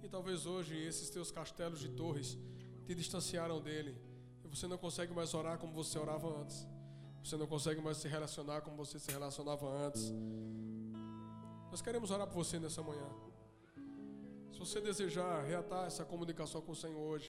e 0.04 0.08
talvez 0.08 0.46
hoje 0.46 0.78
esses 0.78 1.10
teus 1.10 1.32
castelos 1.32 1.80
de 1.80 1.90
torres 1.90 2.38
te 2.86 2.94
distanciaram 2.94 3.60
dele, 3.60 4.00
e 4.44 4.48
você 4.48 4.68
não 4.68 4.78
consegue 4.78 5.12
mais 5.12 5.34
orar 5.34 5.58
como 5.58 5.74
você 5.74 5.98
orava 5.98 6.28
antes. 6.40 6.68
Você 7.24 7.36
não 7.36 7.48
consegue 7.48 7.82
mais 7.82 7.98
se 7.98 8.08
relacionar 8.08 8.62
como 8.62 8.78
você 8.78 9.00
se 9.00 9.12
relacionava 9.12 9.68
antes. 9.68 10.14
Nós 11.72 11.82
queremos 11.82 12.12
orar 12.12 12.28
por 12.28 12.36
você 12.36 12.60
nessa 12.60 12.82
manhã. 12.82 13.10
Se 14.54 14.60
você 14.60 14.80
desejar 14.80 15.44
reatar 15.44 15.88
essa 15.88 16.06
comunicação 16.06 16.62
com 16.62 16.72
o 16.72 16.76
Senhor 16.76 17.00
hoje, 17.00 17.26